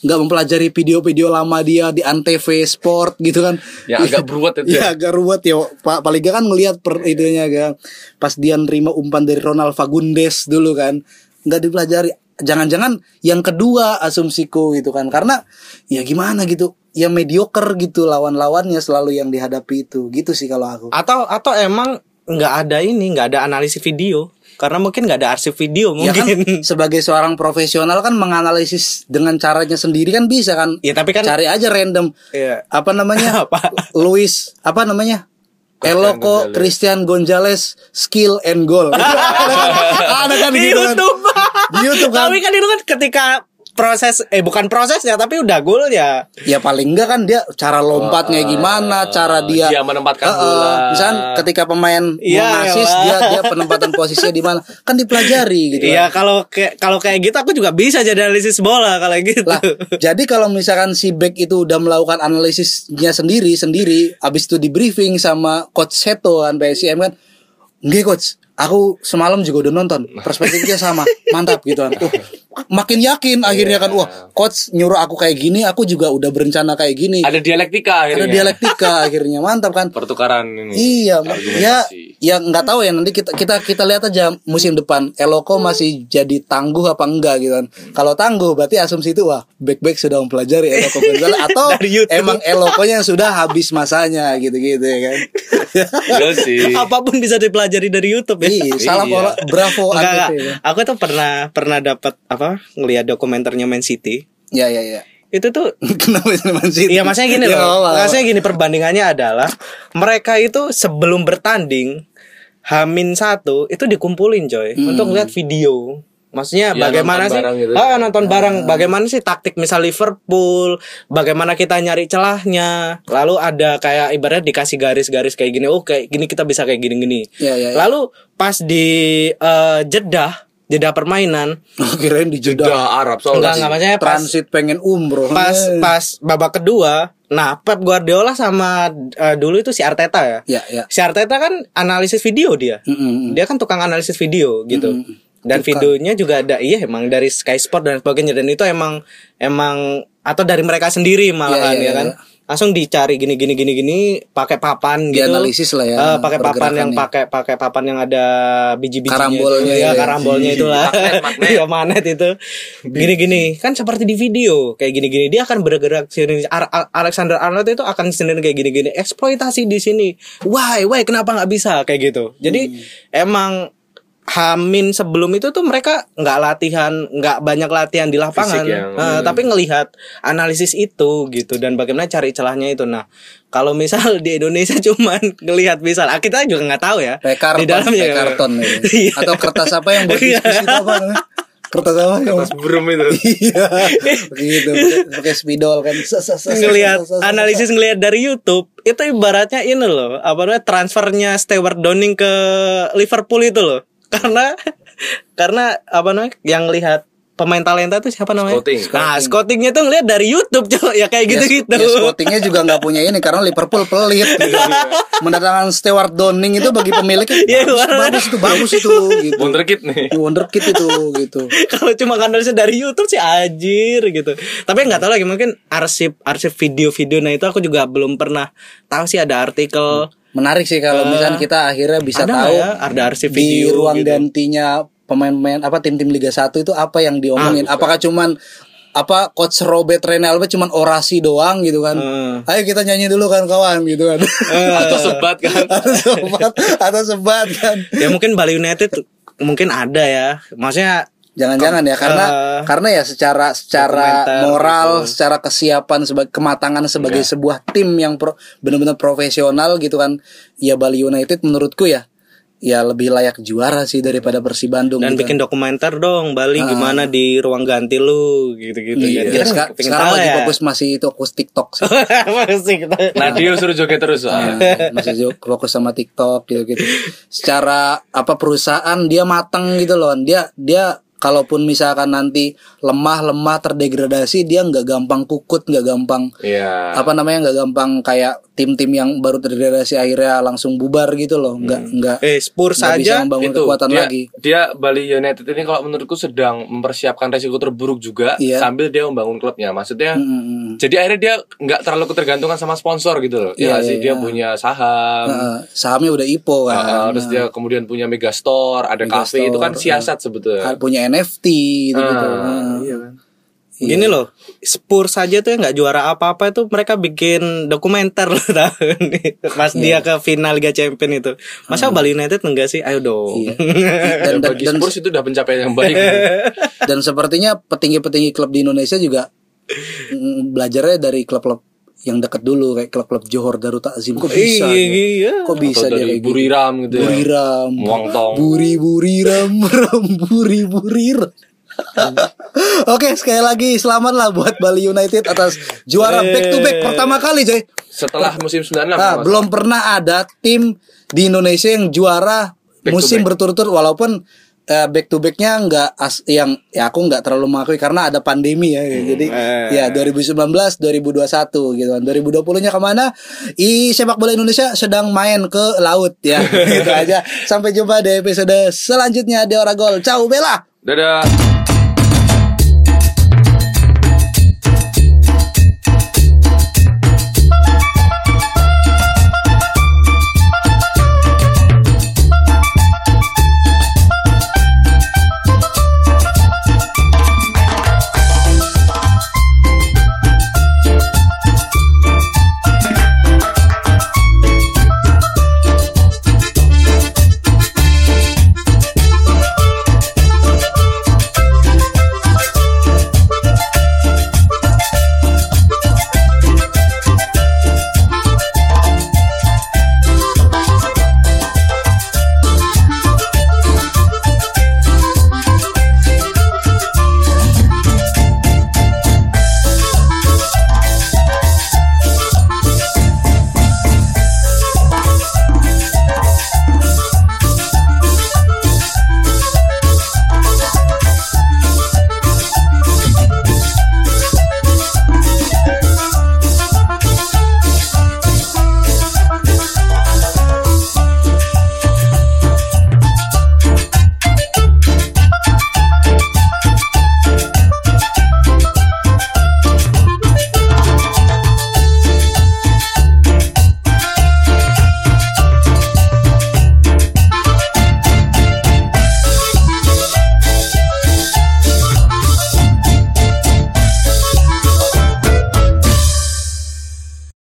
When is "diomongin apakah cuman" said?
237.25-238.37